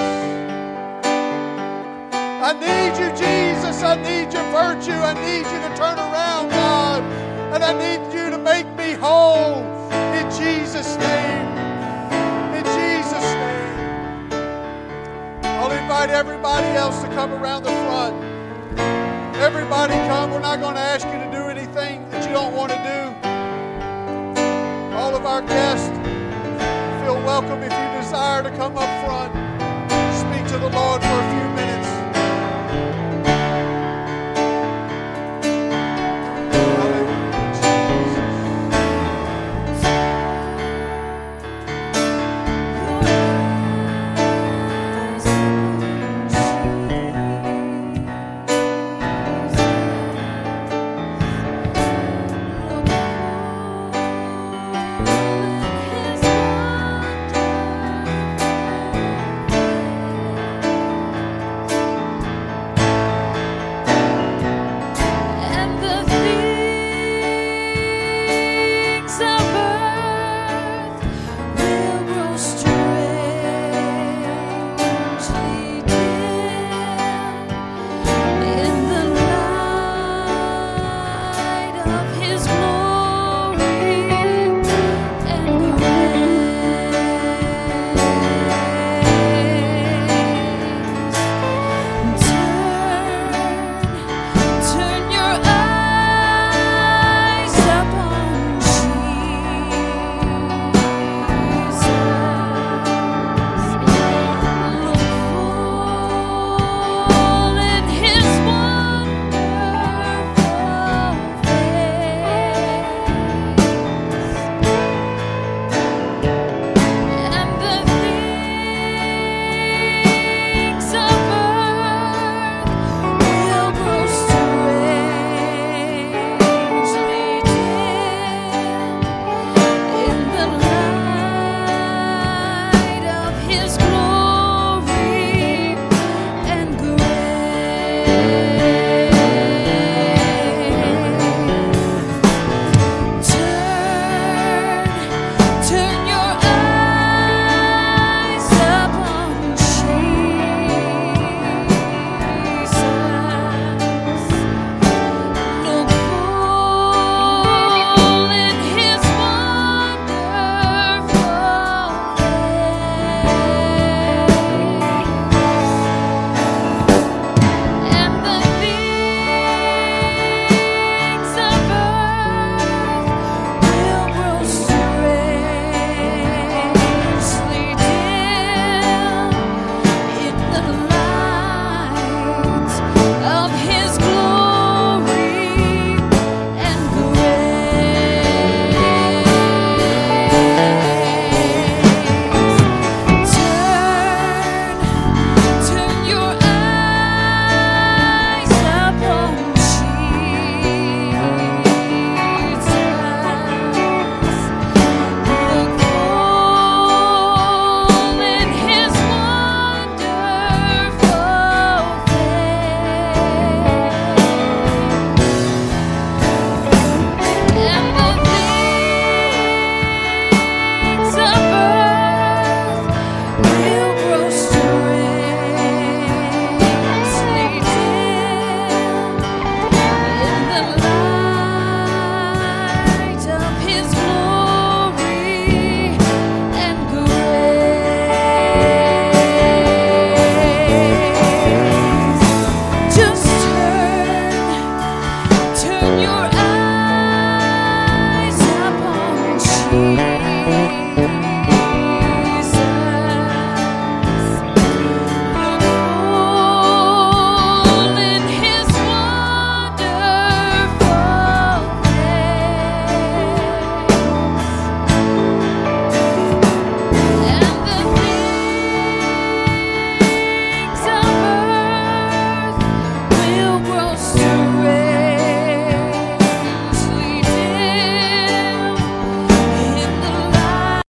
I 2.45 2.53
need 2.53 2.99
you, 2.99 3.09
Jesus. 3.11 3.81
I 3.81 3.95
need 3.95 4.31
your 4.33 4.43
virtue. 4.51 4.91
I 4.91 5.13
need 5.13 5.45
you 5.49 5.59
to 5.67 5.75
turn 5.75 5.97
around, 5.97 6.49
God. 6.49 7.01
And 7.53 7.63
I 7.63 7.73
need 7.73 8.13
you 8.13 8.29
to 8.29 8.37
make 8.37 8.67
me 8.75 8.93
whole 8.93 9.63
in 10.13 10.29
Jesus' 10.31 10.95
name. 10.97 11.54
I'll 15.65 15.71
invite 15.71 16.11
everybody 16.11 16.67
else 16.77 17.01
to 17.01 17.07
come 17.07 17.33
around 17.33 17.63
the 17.63 17.71
front. 17.71 18.23
Everybody 19.37 19.95
come. 20.07 20.29
We're 20.29 20.39
not 20.39 20.59
going 20.59 20.75
to 20.75 20.79
ask 20.79 21.07
you 21.07 21.13
to 21.13 21.31
do 21.31 21.49
anything 21.49 22.07
that 22.11 22.23
you 22.23 22.33
don't 22.33 22.53
want 22.53 22.71
to 22.71 22.77
do. 22.77 23.09
All 24.95 25.15
of 25.15 25.25
our 25.25 25.41
guests 25.41 25.89
feel 27.01 27.15
welcome 27.25 27.63
if 27.63 27.71
you 27.71 27.99
desire 27.99 28.43
to 28.43 28.51
come 28.51 28.77
up 28.77 28.91
front, 29.05 29.33
speak 30.13 30.45
to 30.53 30.59
the 30.59 30.69
Lord 30.69 31.01
for 31.01 31.17
a 31.17 31.29
few 31.33 31.49
minutes. 31.55 31.74